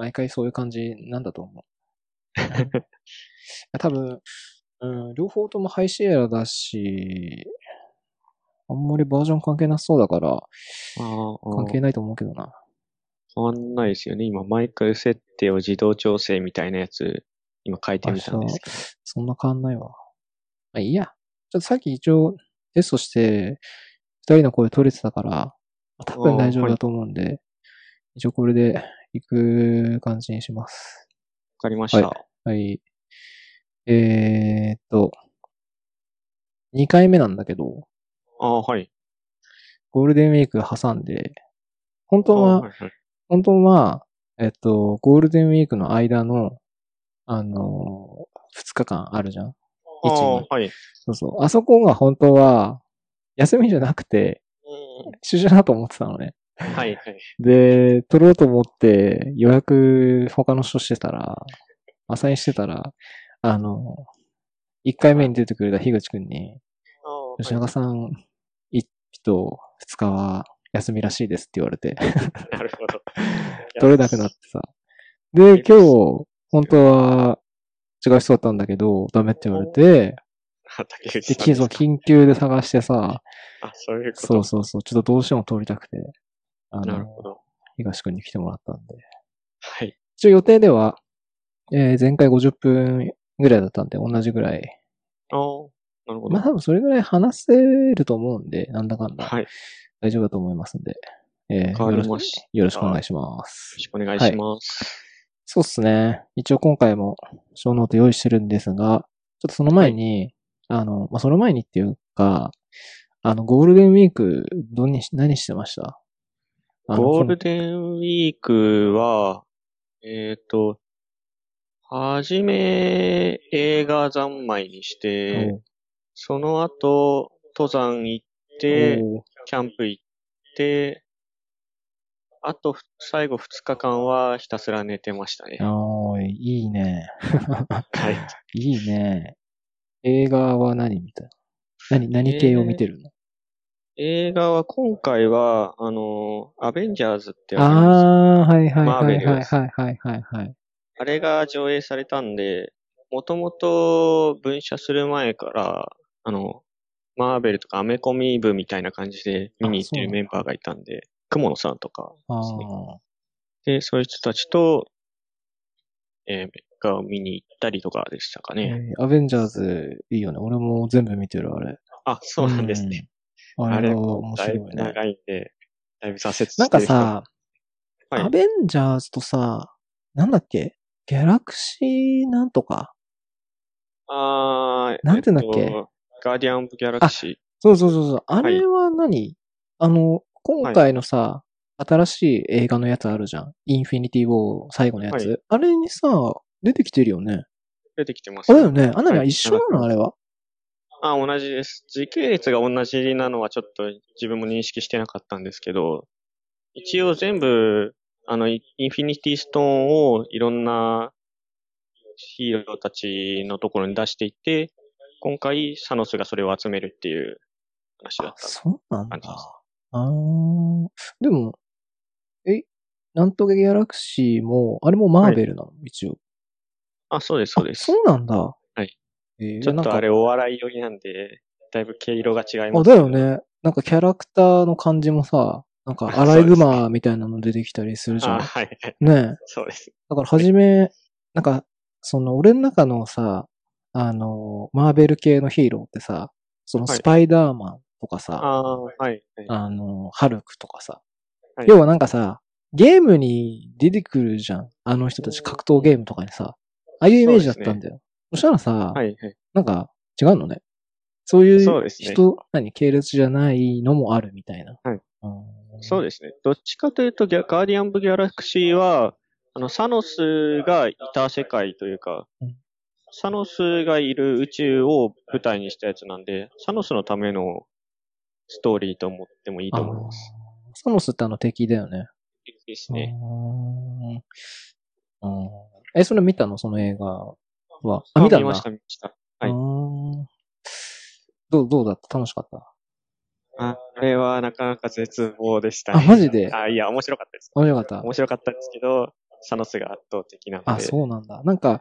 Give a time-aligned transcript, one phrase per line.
[0.00, 1.64] 毎回そういう感じなんだと思う。
[3.78, 4.20] 多分、
[4.80, 7.44] うん、両方とも High Sierra だし、
[8.66, 10.40] あんまりバージョン関係なさそうだから、
[10.96, 12.50] 関係ないと思うけどな。
[13.34, 14.24] 変わんないですよね。
[14.24, 17.26] 今、マイク設定を自動調整みたいなやつ、
[17.64, 18.76] 今書いてみたんですけど。
[19.04, 19.88] そんな変わんないわ。
[20.72, 21.12] まあいいや。
[21.50, 22.36] ちょっとさっき一応
[22.72, 23.60] テストして、
[24.22, 25.54] 二人の声取れてたから、
[26.06, 27.42] 多分大丈夫だと思うんで、
[28.14, 31.08] 一応これで行く感じにします。
[31.58, 32.08] わかりました。
[32.08, 32.14] は
[32.44, 32.80] はい。
[33.86, 35.10] えーっと、
[36.74, 37.86] 2回目なんだけど、
[38.40, 38.90] ああ、はい。
[39.90, 41.32] ゴールデンウィーク挟んで、
[42.06, 42.92] 本当は、あはいはい
[43.28, 44.04] 本当は、
[44.38, 46.58] えっと、ゴールデンウィークの間の、
[47.26, 48.26] あの、
[48.58, 49.46] 2日間あるじゃん。
[49.46, 49.52] あ
[50.02, 50.70] 一あ部はい。
[50.94, 51.44] そうそう。
[51.44, 52.80] あそこが本当は、
[53.36, 54.42] 休みじゃなくて、
[55.22, 56.34] 一緒だなと思ってたのね。
[56.60, 57.18] はいはい。
[57.38, 61.36] で、取ろうと思って予約他の人してたら、
[62.08, 62.92] アサインしてたら、
[63.42, 63.96] あの、
[64.86, 66.58] 1回目に出てくれた樋口くんに、
[67.38, 68.10] 吉永さん、
[68.72, 68.82] 1
[69.24, 71.94] と2日は休みらしいですって言われて、
[72.52, 73.00] なるほど。
[73.80, 74.60] 取れなくなってさ。
[75.32, 77.38] で、今日、本当は
[78.04, 80.16] 違う人だったんだけど、ダメって言われて、で、
[81.68, 83.22] 緊急で探してさ、
[83.62, 84.26] あ、そういうこと。
[84.26, 85.98] そうそうそう、ちょっとどうしても通りたくて、
[86.70, 87.40] あのなるほ、ど。
[87.76, 88.94] 東くんに来てもらったんで。
[89.60, 89.96] はい。
[90.16, 90.96] 一応予定では、
[91.72, 94.80] えー前回50分ぐらいだったんで、同じぐらい。
[95.32, 95.40] ああ、
[96.06, 96.34] なるほど。
[96.34, 99.24] まあ多分それぐらい話せると思うんで、なんだかんだ。
[99.24, 99.42] はい。
[99.42, 99.48] よ
[100.00, 100.94] 大丈夫だと思いますんで。
[101.48, 103.80] えーよろしましよろしくお願いしますろ。
[103.80, 105.06] しくお願いします。
[105.46, 106.22] そうっすね。
[106.36, 107.16] 一応今回も
[107.54, 109.04] ショーノート用意してるんですが、
[109.40, 110.32] ちょっとその前に、
[110.68, 112.52] あの、まあ、その前にっていうか、
[113.22, 115.99] あの、ゴールデンウィーク、どんにし、何してました？
[116.86, 119.44] ゴールデンウィークは、
[120.02, 120.78] えっ、と、
[121.88, 125.60] はじめ映画三昧にしこて、の
[126.14, 128.26] その後、登山行っ
[128.60, 129.02] て、
[129.46, 130.04] キャンプ行っ
[130.56, 131.04] て、
[132.42, 135.58] あと、最後2日間はひたすら寝てましたね。
[135.60, 137.06] おーいいね。
[137.92, 138.16] はい。
[138.54, 139.36] いいね。
[140.02, 141.28] 映画は何見た
[141.90, 143.10] 何、何系を見てるの、
[143.96, 150.54] 映画は今回は、あの、アベンジャーズってあありますあー、はいはいマーはいはいはいはいはいはい。
[150.98, 152.72] あれが上映されたんで、
[153.10, 155.88] もともと分社する前から、
[156.22, 156.62] あの、
[157.16, 162.66] マーベルとかアメコミ部みたいな感じで見に行ってるメンバーがいたんで、雲野さんとかあですね。
[162.68, 162.98] あ。
[163.64, 164.86] で、そういう人たちと、
[166.26, 166.48] えー、
[166.80, 168.94] が見に行ったりとかでしたかえね。
[168.98, 170.38] ーアベンジャーズいいよね。
[170.38, 171.76] 俺も全部見てる、あれ。
[172.04, 173.08] あ、そうなんですね。
[173.66, 173.72] うん。
[173.72, 174.64] ああれれは面白いね。
[174.64, 175.52] ぶ長いんで、
[176.00, 177.24] だいぶ挫折してなんかさ、は
[178.18, 179.72] いアベンジャーズとさ、
[180.14, 180.76] なんだっけ？
[181.06, 182.92] ギャラクシーなんとか？
[184.08, 185.60] あーなんてんだっけ？
[185.60, 185.88] えと
[186.24, 187.34] ガーディアン・オブ・ギャラクシー。
[187.60, 188.22] そうそうそうそう。
[188.26, 189.36] あれは何、
[189.78, 191.44] あの、今回のさ、
[191.76, 193.52] 新しい映画のやつあるじゃん。
[193.66, 195.28] インフィニティ・ウォー最後のやつ。
[195.28, 196.08] はあれにさ、
[196.62, 197.44] 出てきてるよね。
[197.96, 198.92] 出てきてますあれだよね。
[198.94, 199.84] あんなにははい一緒なの？
[199.84, 200.14] あれは。
[201.02, 201.84] あ、同じです。
[201.88, 203.84] 時系列が同じなのはちょっと
[204.16, 206.06] 自分も認識してなかったんですけど、
[206.74, 207.94] 一応全部、
[208.26, 211.12] あの、イインフィニティストーンをいろんな
[212.16, 214.72] ヒーローたちのところに出していって、
[215.20, 217.40] 今回サノスがそれを集めるっていう
[217.98, 218.48] 話だあ、った。
[218.48, 219.18] そうなんだ。
[219.92, 220.88] あー。
[221.20, 221.58] でも、
[222.46, 222.62] え、
[223.14, 226.18] なんとかギャラクシーも、あれもマーベルなの、一応。
[227.08, 227.84] あ、そうです、そうです。
[227.84, 228.54] あそうなんだ。
[229.40, 229.54] はい。
[229.56, 231.40] えーちょっとあれお笑い寄りなんで、
[231.72, 233.08] だいぶ毛色が違いあ、ますだよ。
[233.08, 233.40] ね。
[233.62, 238.32] なんかキャラクターの感じもさ、なんかアライグマみたいなの出てきたりするじゃん。
[238.36, 238.96] あ、はい、はい。
[239.00, 239.36] ねえ。
[239.46, 239.92] そうです。
[240.08, 240.90] だから初め、
[241.34, 241.64] なんか、
[242.02, 243.46] その俺の中のさ、
[243.92, 246.30] あの、マーベル系のヒーローってさ、
[246.64, 249.22] そのはいスパイダーマンとかさ、ああ、はい、はい。
[249.48, 251.00] あの、ハルクとかさ、
[251.56, 252.40] はい要はなんかさ、
[252.72, 254.70] ゲームに出てくるじゃん。
[254.84, 256.54] あの人たち格闘ゲームとかにさ、
[257.00, 258.00] ああいうイメージだったんだよ。
[258.32, 259.36] そしたらさ、はい、はい。
[259.54, 260.62] なんか違うのね。
[261.24, 264.78] そういうそうですね人、何、系列じゃないのもあるみたいな。
[264.82, 265.82] はいうん。
[265.82, 266.32] そうですね。
[266.42, 269.14] どっちかというと、ギャガーディアン・オブ・ギャラクシーは、
[269.54, 272.56] あの、サノスがいた世界というか、うん
[273.12, 277.66] サノスがいる宇宙を舞台にしたやつなんで、サノスのための
[278.46, 280.32] ストーリーと思ってもいいと思います。
[280.74, 282.06] サノスってあの敵だよね。
[282.68, 283.16] ですね。
[283.20, 283.26] うー
[285.28, 285.50] んうん
[285.96, 286.56] え、それ見たの？
[286.56, 287.34] その映画
[287.82, 288.04] は。
[288.14, 288.38] あ、見た。
[288.38, 289.16] 見ました、見ました。
[289.40, 289.52] はい
[291.50, 292.18] どう、どうだった？
[292.18, 292.72] 楽しかった？
[293.58, 296.04] あれはなかなか絶望でしたね。
[296.04, 296.52] あマジで？
[296.54, 297.50] あ、いや、面白かったです。
[297.54, 298.02] 面白かった？
[298.02, 300.70] 面白かったですけど、サノスが圧倒的なので。
[300.70, 301.42] あ、そうなんだ。
[301.42, 301.80] なんか、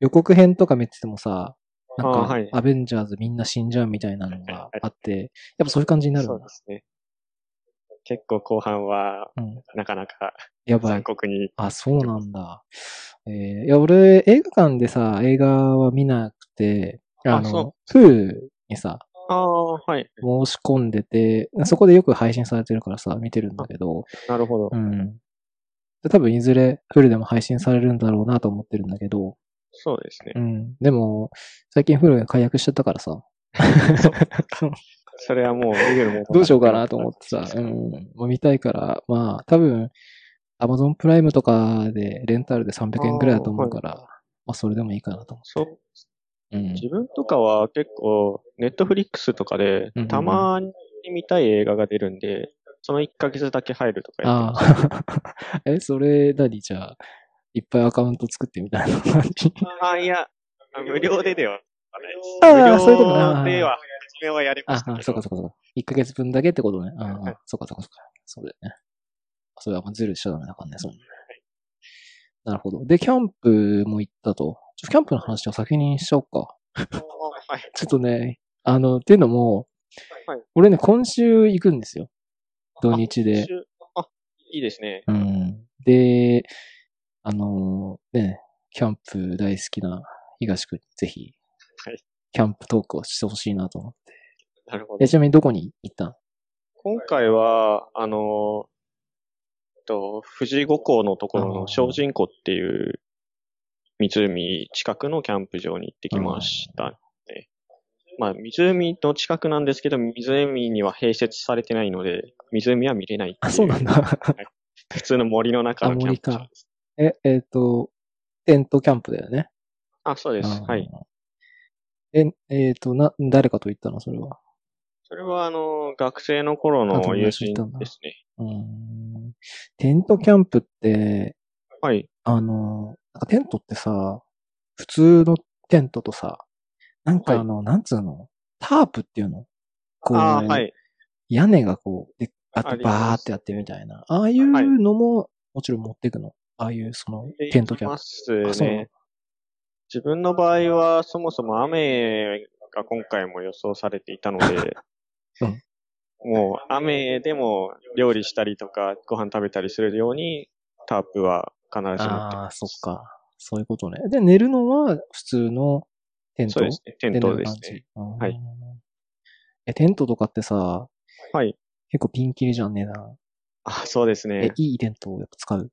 [0.00, 1.56] 予告編とか見ててもさ、
[1.96, 6.48] なんか、あはいアベンジャーズみんな死んじゃうみたいなのがあって、やっぱそういう感じになるんだそうで。
[6.48, 6.84] すね。
[8.04, 9.62] 結構後半は、うん。
[9.74, 10.32] なかなか
[10.64, 11.02] やばい残。
[11.02, 11.50] 酷に。
[11.56, 12.62] あ、そうなんだ。
[13.26, 16.32] えー、いや、俺、映画館でさ、映画は見な
[17.24, 18.98] あの、フにさ、
[19.30, 20.10] ああ、はい。
[20.20, 24.70] 申し込んでて、そこでよく配信されてるからさ、見てるんだけど、なるほど。
[24.72, 25.18] うん。
[26.02, 29.36] で多分いずれフルでも配信されるんだろうなと思ってるんだけど、
[29.72, 30.40] そうですねう。
[30.40, 30.76] ん。
[30.80, 31.30] でも、
[31.70, 33.22] 最近フルが解約しちゃったからさ、
[35.18, 37.64] そ れはもう見るものどうしようかなと思ってさ、うん。
[38.14, 39.90] もう見たいから、まあ、多分、
[40.58, 43.94] アマゾンプライムとかでレンタルで300円ぐらいだと思うから、
[44.46, 45.42] まあ、それでもいいかなと思。
[45.42, 45.70] って。
[45.70, 45.78] う
[46.56, 46.72] ん。
[46.72, 50.72] 自分とかは結構、ネットフリックスとかでたまに
[51.10, 52.52] 見たい映画が出るんで、
[52.82, 54.98] その1ヶ月だけ入るとかやってあ。
[54.98, 55.60] あ。
[55.66, 56.60] え、それ、何？
[56.60, 56.96] じゃあ、
[57.54, 59.52] いっぱいアカウント作ってみたいな感じ？
[59.80, 60.28] ああ、いや、
[60.86, 61.60] 無料ででは
[62.00, 62.38] ないです。
[62.42, 63.78] ああそういうことね無料では、
[64.20, 64.92] 初めはやりまあした。
[64.94, 65.54] あ、そうかそうかそうか。
[65.76, 66.92] 1ヶ月分だけってことね。
[66.98, 68.10] ああ、はいそうかそうかそうか。
[68.24, 68.74] そうだよね。
[69.58, 70.98] それはもうズルしちゃダメだからね、そうね。
[72.48, 72.86] なるほど。
[72.86, 74.58] で、キャンプも行ったと。
[74.76, 76.56] ちょキャンプの話を先にしちゃおうか。
[76.74, 77.60] はい。
[77.76, 79.68] ちょっとね、あの、っていうのも、
[80.26, 82.08] はい俺ね、今週行くんですよ。
[82.82, 83.46] 土日で。
[83.94, 84.06] あ、
[84.52, 85.02] いいですね。
[85.06, 85.66] うん。
[85.84, 86.44] で、
[87.22, 88.40] あのね、
[88.70, 90.02] キャンプ大好きな
[90.38, 91.34] 東くんにぜひ、
[91.84, 91.98] はい
[92.32, 94.14] キャンプトークをしてほしいなと思って。
[94.66, 95.08] なるほどえ、。
[95.08, 96.14] ちなみにどこに行ったの
[96.74, 98.68] 今回は、あの、
[99.88, 103.00] と、富士五湖のところの精進湖っていう
[103.98, 107.48] 湖近くのキャンプ場に行ってきましたね。
[108.18, 113.36] まあ、湖の近くなんですけど、湖には併設されてないので、湖は見れない。
[113.40, 113.92] あ、そうなんだ。
[114.92, 116.68] 普通の森の中のキャンプ場です。
[116.98, 117.90] え、えっ、と、
[118.44, 119.48] テントキャンプだよね。
[120.04, 120.62] あ、そうです。
[120.64, 120.90] はい。。
[122.12, 124.00] え、えっ、と、な、誰かと行ったの？
[124.00, 124.40] それは。
[125.10, 128.14] それは、あの、学生の頃の友人ですね。
[128.36, 129.32] うーん。
[129.78, 131.34] テントキャンプって、
[131.80, 132.08] はい。
[132.24, 134.20] あの、なんかテントってさ、
[134.76, 135.36] 普通の
[135.68, 136.38] テントとさ、
[137.04, 138.28] なんかあの、なんつうの？
[138.58, 139.46] タープっていうの？
[140.00, 140.74] こう、はい。
[141.30, 144.04] 屋根がこう、で、あってありますバーってやってみたいな。
[144.08, 146.34] ああいうのも、もちろん持っていくの？
[146.58, 148.50] ああいう、その、テントキャンまプ。
[148.50, 148.88] あすね。
[149.92, 152.40] 自分の場合は、そもそも雨
[152.74, 154.62] が今回も予想されていたので、う ん
[156.24, 160.48] もう雨でも料理したりとか、ご飯食べたりするように、
[160.86, 162.58] タープは必ず持ってああ、ます。
[162.58, 163.04] そっか。
[163.38, 164.00] そういうことね。
[164.08, 165.86] で、寝るのは普通の
[166.34, 166.52] テント？
[166.54, 166.96] そうですね。
[166.98, 167.84] テントですね。
[167.94, 168.40] はい。
[169.66, 170.88] え、テントとかってさ、
[171.32, 171.56] はい。
[171.90, 173.16] 結構ピンキリじゃん、値段。
[173.64, 174.52] あ、そうですえね、。
[174.56, 175.70] いいテントをやっぱ使う？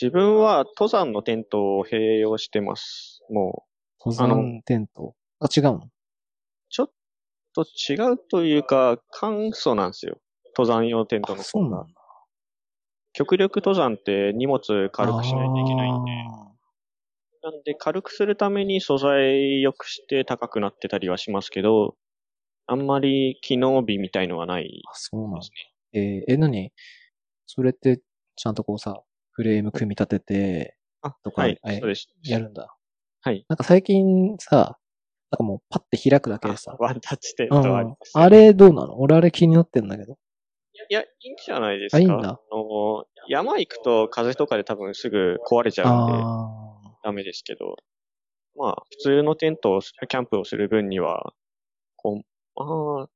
[0.00, 3.22] 自分は登山のテントを併用してます。
[3.30, 3.64] も
[4.00, 5.14] う、登山テント？
[5.40, 5.88] あ、違うの？
[7.54, 10.18] と違うというか、簡素なんですよ。
[10.56, 11.62] 登山用テントのあ、そう。
[11.70, 11.94] なんだ。
[13.12, 14.60] 極力登山って荷物
[14.90, 16.12] 軽くしないといけないんで。
[17.42, 21.96] なんで、軽くするために素材良くして高くなってたりはしますけど、
[22.66, 25.42] あんまり機能美みたいのはないあ、そうなんだで。
[25.44, 25.50] す
[25.92, 26.72] えーえ、何？
[27.46, 28.00] それって、
[28.36, 29.02] ちゃんとこうさ、
[29.32, 32.08] フレーム組み立てて、あと、かはいそうです。
[32.24, 32.74] やるんだ。
[33.20, 33.44] はい。
[33.48, 34.78] なんか最近さ、
[35.34, 38.12] なんかもうパッて開くだけでさあ、ワンタッチテンうんトあります、。
[38.14, 39.00] あれどうなの？
[39.00, 40.16] 俺あれ気になってんだけど。
[40.88, 41.96] いや、いいんじゃないですか。
[41.96, 47.76] あいいんだあの、山行くと風とかで多分すぐ壊れちゃうんで、あダメですけど、
[48.56, 51.32] まあ、普通のテントを、キャンプをする分には、
[51.96, 53.08] こう、ああ、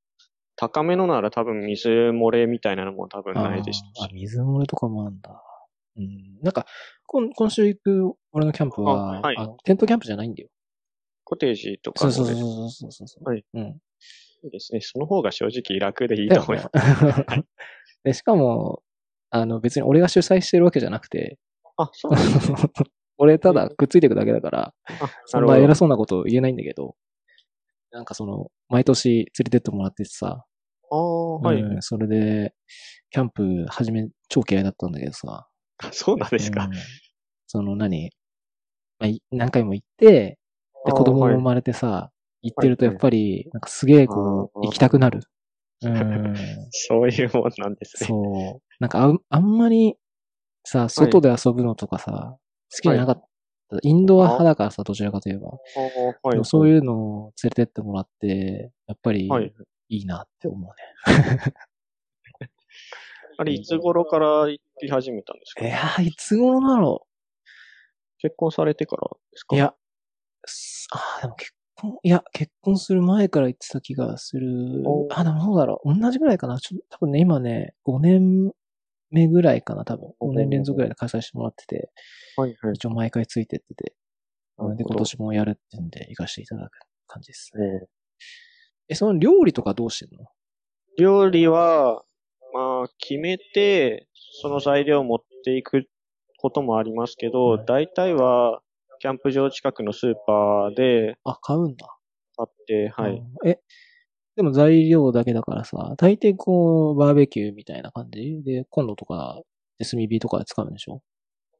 [0.56, 3.48] 高めのなら多分水漏れみたいなのも多分あ。
[3.48, 5.40] ないですしあーあ、水漏れとかもあるんだ。
[5.96, 6.40] うん。
[6.42, 6.66] なんか、
[7.06, 10.48] 今今週行く俺のキャンプは、あはいテントキャンプじゃないんだよ。
[11.28, 13.28] コテージとかもでそうそうそうそうそうそう。
[13.28, 13.44] はい。
[13.52, 13.62] うん。
[14.44, 14.80] いいですね。
[14.80, 16.70] その方が正直楽でいいと思います。
[18.02, 18.82] で しかも、
[19.28, 21.38] あの別に俺が主催してるわけじゃなくて、
[21.76, 22.56] あ、そうなんですね。
[23.18, 26.96] 俺ただくっついていくだけだから、あ、そんな偉そうなこと言えないんだけど、
[27.90, 30.46] なんかその、毎年連れてってもらっててさ、
[30.90, 30.96] ど。
[30.96, 32.54] ああ、はい、うん、それで、
[33.10, 36.64] キャンプ始め、超嫌いだったんだけどさ、あそうなんですか。
[36.64, 36.72] うん
[37.50, 38.10] その何、
[38.98, 40.37] まあ、い何回も行って、
[40.88, 42.10] で、子供もはい生まれてさ、
[42.42, 45.20] 行ってるとやっぱり、なんかすげえこう、行きたくなる。
[45.82, 46.34] うん。
[46.72, 48.06] そういうもんなんですね。
[48.08, 48.62] そう。
[48.80, 49.96] なんかあん、あんまり、
[50.64, 52.36] さ、外で遊ぶのとかさ、
[52.72, 53.14] 好きじゃなかっ
[53.70, 53.78] た。
[53.82, 55.50] インドア派だからさ、どちらかといえば。
[56.22, 56.44] はい。
[56.44, 59.52] そういうのを連れてってもらって、やっぱりはい。
[59.90, 60.74] いいなって思うね。
[63.38, 65.64] あれ、いつ頃から行き始めたんですか？
[65.66, 67.06] いやー、いつ頃だろ
[68.18, 69.54] 結婚されてからですか？
[69.54, 69.60] うい。
[69.60, 69.74] や、
[70.48, 75.06] すあーでも結婚、いや、結婚する前から言ってた気がするお。
[75.10, 75.94] あ、でもそうだろう。
[75.98, 76.58] 同じぐらいかな。
[76.58, 78.52] ちょ多分ね、今ね、5年
[79.10, 80.12] 目ぐらいかな、多分。
[80.18, 81.90] 5年連続ぐらいで開催してもらってて、
[82.36, 82.72] はいはい。
[82.74, 83.94] 一応毎回ついてってて、
[84.76, 87.64] で、今年もやるってんで、行かせていただく感じですね。
[87.64, 87.86] ええ
[88.90, 90.26] え、その料理とかどうしてんの？
[90.98, 92.02] 料理は、
[92.52, 94.08] まあ、決めて、
[94.42, 95.88] その材料を持っていく
[96.38, 98.62] こともありますけど、うん大体は、
[98.98, 101.86] キャンプ場近くのスーパーであ、買うんだ。
[102.36, 103.12] 買って、はい。
[103.12, 103.60] うんえ、
[104.36, 108.42] でも材料だけだからさ、大抵こう、バーベキューみたいな感じ？
[108.44, 109.42] で、コンロとか、
[109.78, 111.02] で炭火とかで使うんでしょ？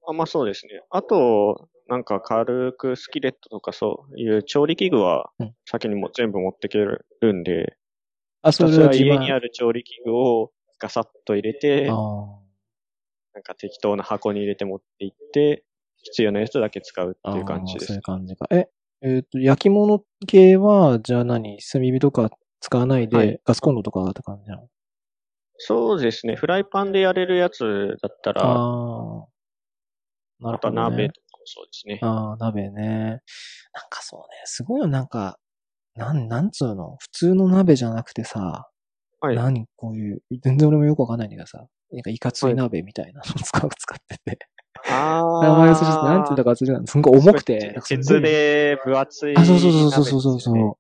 [0.09, 0.83] あ、まあそうですね。
[0.91, 7.05] あと、なんか軽くスキレットとかそういう調理器具はうん先にも全部持ってける
[7.35, 7.77] んで、
[8.43, 9.35] あ、ひたすら家にる。
[9.35, 12.39] ある調理器具をガサッと入れてあ、
[13.35, 15.65] なんか適当な箱に入れて持って行って、
[16.03, 17.31] 必要なやつだけ使うあ。
[17.31, 18.03] っていう感じですそういう。
[18.03, 18.47] 感じか。
[18.51, 18.69] え、
[19.03, 21.59] えっ、と、焼き物系は、じゃあ何？
[21.61, 24.69] 炭火とか使わないで、はいガスコンロとかって感じなの？
[25.59, 26.37] そうですね。
[26.37, 29.27] フライパンでやれるやつだったら、ああ。
[30.41, 30.81] なるほど、ね。
[30.81, 31.99] は鍋とかもそうですね。
[32.03, 32.85] ああ、鍋ね。
[32.85, 33.21] なん
[33.91, 35.39] かそうね、すごいよ、なんか、
[35.97, 38.69] なん、なんつうの、普通の鍋じゃなくてさ、
[39.21, 39.37] はい。
[39.37, 39.67] 何？
[39.75, 44.39] こういう、全然俺もよくわかんないんだけどさ、なんかいかつい鍋みたいなのを使う、使ってて。
[44.89, 46.03] あ名前忘れちゃった。
[46.03, 46.87] なんて言うんだか忘れちゃった。
[46.87, 47.81] すんごい重くて。
[47.87, 50.57] 鉄で分厚い、あ、そうそうそうそうそうそうそう。
[50.57, 50.71] えーっ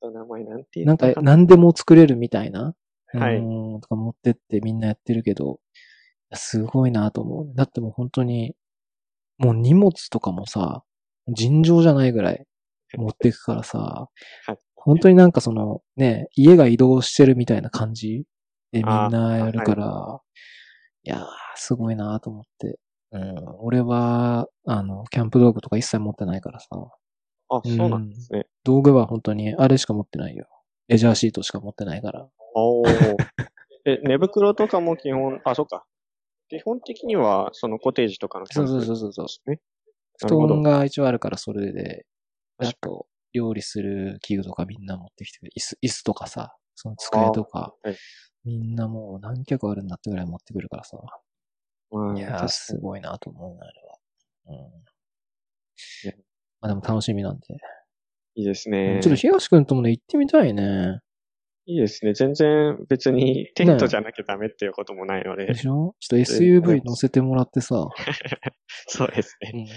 [0.00, 2.74] と、名前なんて言なんか何でも作れるみたいな。
[3.14, 5.60] はいうーん、とか持ってってみんなやってるけど、
[6.34, 7.52] すごいなと思う。
[7.54, 8.54] だってもう本当に、
[9.38, 10.82] もう荷物とかもさ、
[11.28, 12.44] 尋常じゃないぐらい
[12.96, 14.08] 持っていくからさ、
[14.46, 18.24] はい本当になんかその、ね、家が移動してるみたいな感じ
[18.72, 20.20] でみんなやるから、
[21.02, 22.78] い、やー、すごいなと思って。
[23.12, 26.68] うん、俺は、あの、キャンプ道具とか一切持ってないからさ、
[27.50, 28.46] あ、そうなんですね。
[28.64, 30.46] 道具は本当にあれしか持ってないよ。
[30.88, 32.28] レジャーシートしか持ってないから。
[32.54, 33.16] おー
[33.86, 35.86] え、寝袋とかも基本、あ、そうか。
[36.48, 39.60] 基本的には、そのコテージとかのキャンプそうそうそうそうね。
[40.20, 42.04] 布団が一応あるからそれで、
[42.58, 47.96] あと、料理する器具とかみんな持ってきて椅子、椅子とかさ、その机とか、はい
[48.44, 50.96] みんなもう何脚あるんだってぐらい持ってくるからさ。
[51.90, 53.98] うん、いやすごいなと思うな、あれは。
[54.46, 54.56] うん。
[56.08, 56.12] や
[56.60, 57.46] まあでも楽しみなんで。
[58.36, 59.02] にいいですちょねっ。
[59.02, 61.00] と東くんともね、行ってみたいね。
[61.66, 62.14] いいですね。
[62.14, 65.46] 全然別にテントじゃなきゃダメっていうこともないので。
[65.46, 65.94] でしょ？
[66.00, 67.88] ちょっと SUV 乗せてもらってさ、
[68.88, 69.50] そうですね。
[69.54, 69.74] うんちょ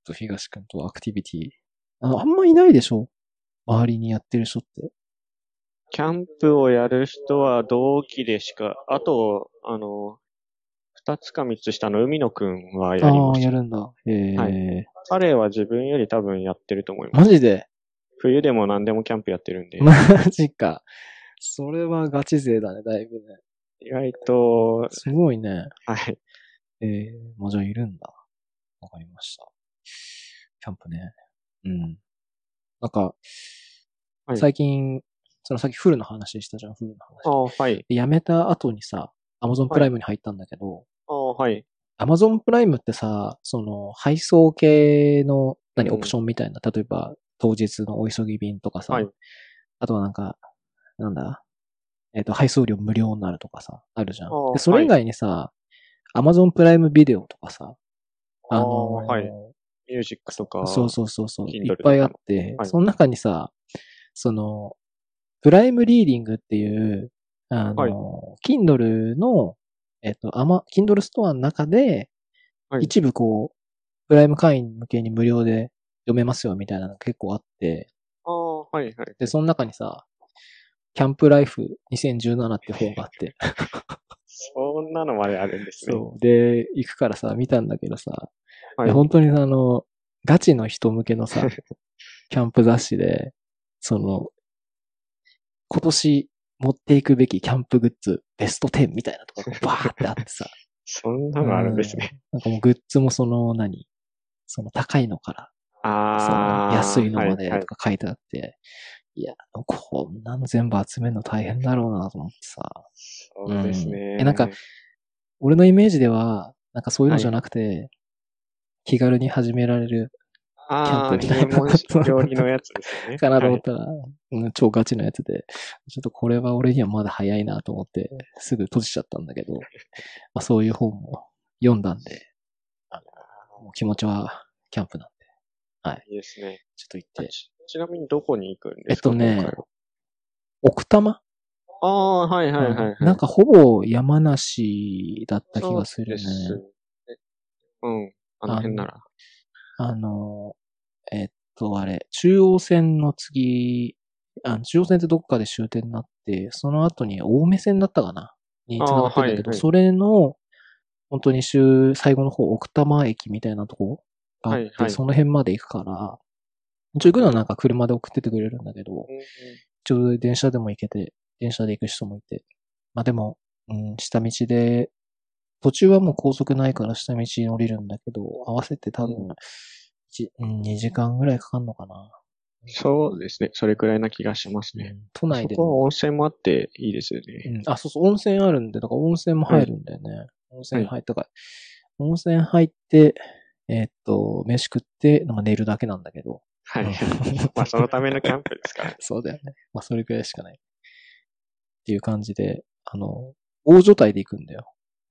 [0.00, 1.48] っと東くんとアクティビティ。
[2.00, 3.08] ああんまいないでしょ？
[3.66, 4.90] 周りにやってる人って。
[5.90, 10.18] キャンプをやる人は同期でしか、あと、あの、
[11.04, 13.50] 二つか三つ下の海野くんはやりあますや。
[13.50, 13.92] るんだ。
[14.06, 14.48] ええは
[15.08, 17.26] 彼は自分より多分やってると思います。
[17.26, 17.66] マジで？
[18.18, 19.92] 冬でも何でもキャンプやってるんで、 マ
[20.30, 20.84] ジか。
[21.40, 23.22] それはガチ勢だね、だいぶね。
[23.80, 25.66] 意外と、すごいね。
[25.86, 26.18] はい。
[26.80, 28.06] ええまあじゃあいるんだ。
[28.80, 29.48] わかりました。
[30.60, 31.12] キャンプね。
[31.64, 31.98] うん。
[32.80, 33.00] なんか、
[34.26, 35.02] はい最近、
[35.42, 37.26] そのさっきフルの話したじゃん、フルの話。
[37.26, 37.84] ああ、はい。
[37.88, 40.84] で辞めた後にさ、アマゾンプライムに入ったんだけど、ああ、
[41.34, 41.64] はい。
[41.98, 49.08] アマゾンプライムってさ、その、配送系の、何、うんオプションみたいな、例えば、当日のお急ぎ便とかさ、はい
[49.80, 50.38] あとはなんか、
[50.96, 51.42] なんだ、
[52.14, 54.30] えっ、と、配送料無料になるとかさ、あるじゃん。
[54.52, 55.50] で、それ以外にさ、
[56.14, 57.74] アマゾンプライムビデオとかさ、
[58.48, 59.24] あのーはい
[59.88, 60.66] ミュージックとか。
[60.68, 63.50] そうそうそうそう、いっぱいあって、はいその中にさ、
[64.14, 64.76] その、
[65.40, 67.10] プライムリーディングっていう、
[67.48, 67.92] あの、はい
[68.46, 69.56] Kindle の、
[70.02, 72.08] えっ、と、アマ、Kindle ストアの中で、
[72.68, 73.56] はい一部こう、
[74.08, 75.70] プライム会員向けに無料で
[76.04, 77.88] 読めますよみたいなのが結構あって、
[78.24, 78.94] ああ、はい、はい。
[79.18, 80.06] で、その中にさ、
[80.94, 83.34] キャンプライフ2017って本があって、
[84.26, 85.92] そんなのまであるんですね。
[85.92, 86.18] そう。
[86.20, 88.10] で、行くからさ、見たんだけどさ、
[88.76, 89.84] はい本当にあの、
[90.24, 91.46] ガチの人向けのさ、
[92.30, 93.34] キャンプ雑誌で、
[93.80, 94.30] その、
[95.68, 96.28] 今年
[96.62, 100.46] 持っていくべきキャンプグッズベスト10みたいなとこがバーってあってさ。
[100.84, 102.10] そんなのあるんですね。
[102.32, 102.38] うん。
[102.38, 103.86] なんかもうグッズもその何？
[104.46, 105.50] その高いのから、
[105.82, 108.58] そあ安いのまではいはいとか書いてあって、
[109.14, 112.62] いや、こんなの全部集めるの大変だろうなと思ってさ。
[112.94, 113.98] そうですね。
[113.98, 114.48] うんえなんか
[115.40, 117.88] 俺のイメージでは、なんかそういうのじゃなくて、
[118.84, 120.12] 気軽に始められる
[120.68, 123.18] ああ、キャンプみたいな料理のやつですよね。
[123.18, 123.86] かなと思っはいたら、
[124.32, 125.44] うん超ガチのやつで、
[125.88, 129.60] ちょっとこれは俺にはまだ早いなと思って、すぐ閉じちゃったんだけど、ま
[130.36, 131.26] あそういう本も
[131.62, 132.26] 読んだんで、
[132.90, 136.60] あのもう気持ちはキャンプなんで、いいですね。
[136.76, 137.28] ちょっと行って。
[137.28, 139.50] ちちなみにどこに行くんですかえっとね
[140.62, 141.20] 奥多摩？
[141.84, 146.18] ああ、はいはいはい、はいうんなんかほぼ山梨だった気がするね。
[146.18, 146.72] そう
[147.06, 147.20] です
[147.82, 148.12] うん。
[148.40, 149.00] あの辺なら。
[149.78, 150.54] あの、
[151.10, 153.96] えっと、あれ、中央線の次、
[154.44, 158.34] あ中央線ってどっかで終点になって、その後に青梅線だったかな？
[158.66, 159.58] に繋がってるんだけど、はいはい。
[159.58, 160.36] それの、
[161.10, 164.02] 本当に週、最後の方、奥多摩駅みたいなとこ
[164.42, 164.90] があって、はいはい。
[164.90, 166.18] その辺まで行くから、
[166.94, 169.06] 一応行くのはなんか車で送ってってくれるんだけど、うん
[169.84, 172.44] ちょうど電車でも行けて、電車で行く人もいて。
[172.94, 173.36] まあでも、
[173.66, 174.90] うん、下道で、
[175.62, 179.28] 途中はもう高速ないから下道に降りるんだけど、合わせて多分、うん
[180.12, 182.10] 一うん、2時間ぐらいかかんのかな。
[182.66, 183.50] そうですね。
[183.54, 184.90] それくらいな気がしますね。
[184.92, 187.42] うん都内でそこはも、温泉もあっていいですよね。
[187.46, 187.62] うん。
[187.66, 190.26] あ、そうそう、温泉あるんで、だから温泉も入るんだよね。
[190.50, 191.28] 温泉入ったから、
[191.98, 193.14] 温泉入って、
[193.68, 196.42] えーっと、飯食って、なんか寝るだけなんだけど。
[196.64, 196.92] はいうん。
[197.56, 198.96] まあ、そのためのキャンプですからね。
[199.00, 199.54] そうだよね。
[199.72, 200.54] まあ、それくらいしかない。
[200.54, 203.32] っていう感じで、あの、
[203.64, 204.66] 大所帯で行くんだよ。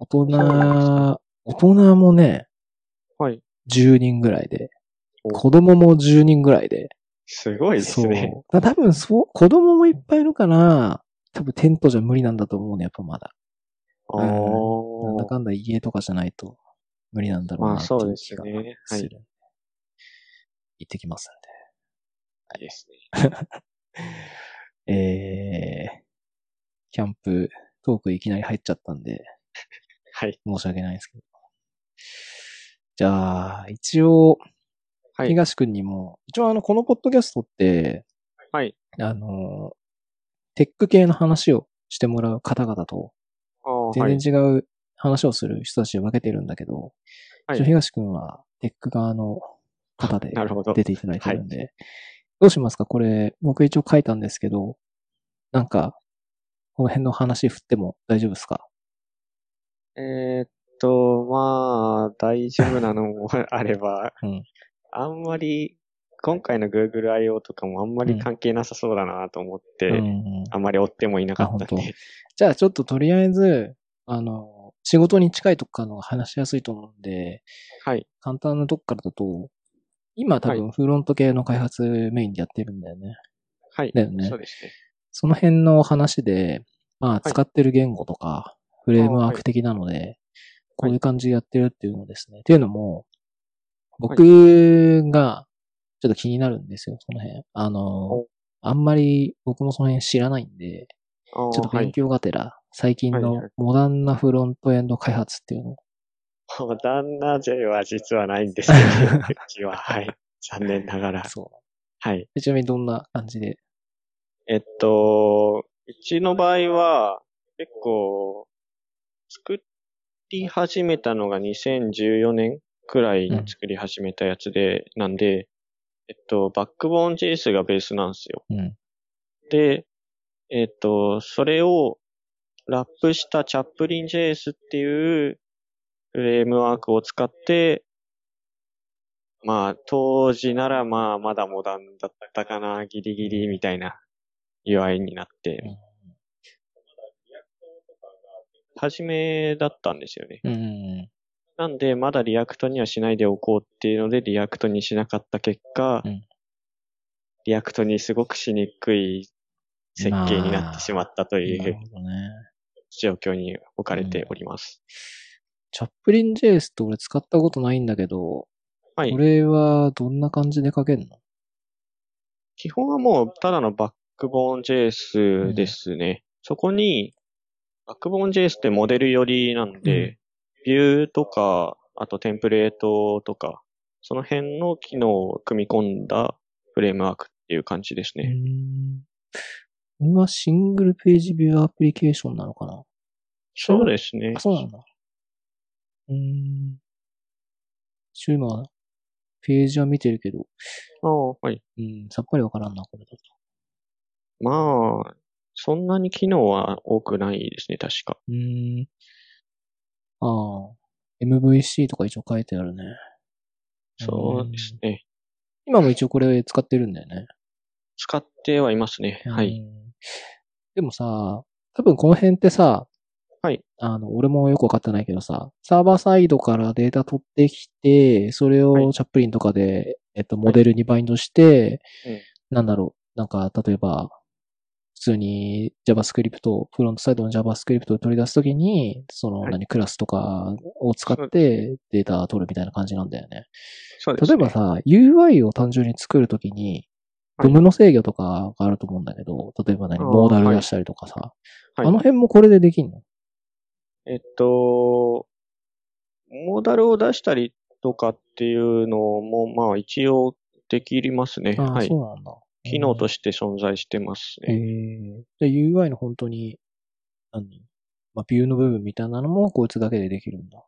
[0.09, 2.47] 大人、 大人もね、
[3.17, 3.41] はい。
[3.71, 4.69] 10人ぐらいで、
[5.23, 6.89] お子供も10人ぐらいで。
[7.27, 8.31] すごいですね。
[8.33, 8.61] そう。
[8.61, 11.03] だ多分そう、子供もいっぱいいるから、
[11.33, 13.31] 多分テントじゃ無理なんだと思うね、やっぱまだ。
[14.13, 14.27] あなん
[15.17, 16.57] だーかんだ家とかじゃないと
[17.13, 18.75] 無理なんだろうなまあ、っていそうです気がね。
[18.89, 19.09] はい。
[20.79, 21.29] 行ってきます
[22.57, 23.29] いですんで。
[23.29, 23.47] ね。
[24.87, 26.03] えー、
[26.91, 27.49] キャンプ
[27.83, 29.23] トークいきなり入っちゃったんで、
[30.21, 30.39] はい。
[30.45, 31.23] 申し訳ないですけど。
[32.95, 34.37] じゃあ、一応、
[35.15, 35.29] はい。
[35.29, 38.05] 東くんにも、一応あの、このポッドキャストって、
[38.51, 38.75] はい。
[38.99, 39.71] あの、
[40.53, 43.13] テック系の話をしてもらう方々と。
[43.95, 46.93] 全然違う話をする人たちで分けてるんだけど、
[47.47, 49.39] はい一応東くんはテック側の
[49.97, 50.33] 方で。
[50.75, 51.73] 出ていただいてるんで、
[52.39, 52.85] どうしますか？
[52.85, 54.77] これ、僕一応書いたんですけど、
[55.51, 55.97] なんか、
[56.75, 58.67] この辺の話振っても大丈夫ですか？
[59.97, 60.49] えーっ
[60.79, 64.43] と、まあ、大丈夫なのもあれば、うん
[64.93, 65.77] あんまり、
[66.21, 67.39] 今回の Google I.O.
[67.41, 71.95] とかもあんまり関係なさそうだなと思って、うんうんあんまり追ってもいなかったんで。
[72.35, 73.75] じゃあちょっととりあえず、
[74.05, 77.41] あの、仕事に近いとこからの話しやすいと思うんで、
[77.85, 78.07] はい。
[78.19, 79.49] 簡単なとこからだと、
[80.15, 83.15] 今多は分フロント系の開発メインでやってるんだよね。
[83.73, 83.91] はい。
[83.93, 84.71] だよねそうですね。
[85.11, 86.63] その辺の話で、
[86.99, 90.17] まあい使ってる言語とか、フレームワーク的なので、
[90.75, 92.39] こういう感じでやってるっていうのですね。
[92.39, 93.05] っていうのも、
[93.99, 95.45] 僕が
[95.99, 97.43] ちょっと気になるんですよ、その辺。
[97.53, 98.27] あのお、
[98.61, 100.87] あんまり僕もその辺知らないんで、
[101.27, 105.75] ちょっと勉強がてら、最近のはいはいモダンなフロントエンド開発っていうのを、
[106.59, 110.09] モダンな J は実はないんですけど、うちは、はい。
[110.41, 111.23] 残念ながら。
[111.25, 111.57] そう。
[111.99, 112.27] はい。
[112.33, 113.57] でちなみにどんな感じで？
[114.47, 117.21] えっと、うちの場合は、
[117.57, 118.47] 結構、
[119.33, 119.63] 作
[120.29, 125.47] り始めたのが2014年くらいに作り始めたやつで、なんで、
[126.09, 128.43] えっと、バックボーン JS がベースなんですよ。
[128.49, 128.75] うん。
[129.49, 129.85] で、
[130.49, 131.97] えっと、それを
[132.67, 135.39] ラップしたチャップリン JS っていう
[136.11, 137.85] フレームワークを使って、
[139.45, 143.97] まあ、当時ならまあ、まだモダンだったかな、ギリギリみたいな
[144.67, 145.63] UI になって、
[148.81, 150.41] 初めだったんですよね。
[150.43, 150.57] うんう
[151.03, 151.09] ん
[151.57, 156.23] なんで、まだ React にはしないでおこうっていうので、 React にしなかった結果、うん
[157.45, 159.27] React にすごくしにくい
[159.95, 161.43] 設計になってしまったとうん。
[161.43, 161.75] いう。
[162.91, 164.83] 状況に置かれております。
[165.71, 168.47] チャップリン JS って俺使ったことないんだけど、
[168.95, 169.17] はいこ。
[169.17, 171.17] れはどんな感じで書けるの？
[172.57, 176.23] 基本はもう、ただのバックボーン JS ですね。
[176.43, 177.13] そこに、
[177.91, 180.17] バックボーン JS ってモデル寄りなんで、
[180.65, 183.61] ビューとか、あとテンプレートとか、
[184.01, 186.37] その辺の機能を組み込んだ
[186.73, 188.29] フレームワークっていう感じですうね。
[188.29, 189.01] ん。
[189.99, 192.81] これはシングルページビューアプリケーションなのかな？
[193.55, 194.39] そうですねあ、。
[194.39, 194.79] そうなんだ。
[196.07, 196.77] うーん。
[198.13, 198.63] 一応今、
[199.41, 200.47] ページは見てるけど、
[201.03, 201.61] ああ、はい。
[201.77, 203.17] うん、さっぱりわからんな、これだと。
[204.39, 205.15] まあ、
[205.53, 208.17] そんなに機能は多くないですね、確か。
[208.27, 208.87] うーん。
[210.19, 210.75] ああ、
[211.23, 212.83] MVC とか一応書いてあるね。
[213.97, 215.03] そうですね。
[215.65, 217.27] 今も一応これ使ってるんだよね。
[217.97, 219.21] 使ってはいますね。
[219.25, 219.59] はうい。
[219.59, 219.93] ん。
[220.75, 222.87] でもさ、多分この辺ってさ、
[223.43, 223.63] はい。
[223.79, 234.09] あの、俺もよくわかってないけどさ、サーバーサイドからデータ取ってきて、それはいをチャップリンとかで、えっと、モデルにバインドして、うんなんだろう、なんか、例えば、
[235.01, 243.47] 普通に JavaScript、フロントサイドの JavaScript を取り出すときに、その、はい何、クラスとかを使ってデータ取るみたいな感じなんだよね。
[243.97, 244.37] そうです、ね。
[244.37, 246.87] 例えばさ、UI を単純に作るときに、はい
[247.43, 251.33] ドムの制御とかがあると思うんだけど、例えば何、モーダル出したりとかさ、
[251.75, 253.01] はいあの辺もこれでできんの？
[254.05, 255.25] えっと、
[256.29, 260.35] モーダルを出したりとかっていうのも、まあ一応
[260.69, 261.55] できますね。
[261.57, 261.97] ああ、はいそ。
[261.97, 262.37] うなんだ。
[262.63, 265.23] 機能として存在してますえね。
[265.39, 266.59] えじゃあ UI の本当に、
[267.31, 267.63] 何？
[268.13, 270.63] まあ、ビューの部分みたいなのもこいつだけでできるんだ。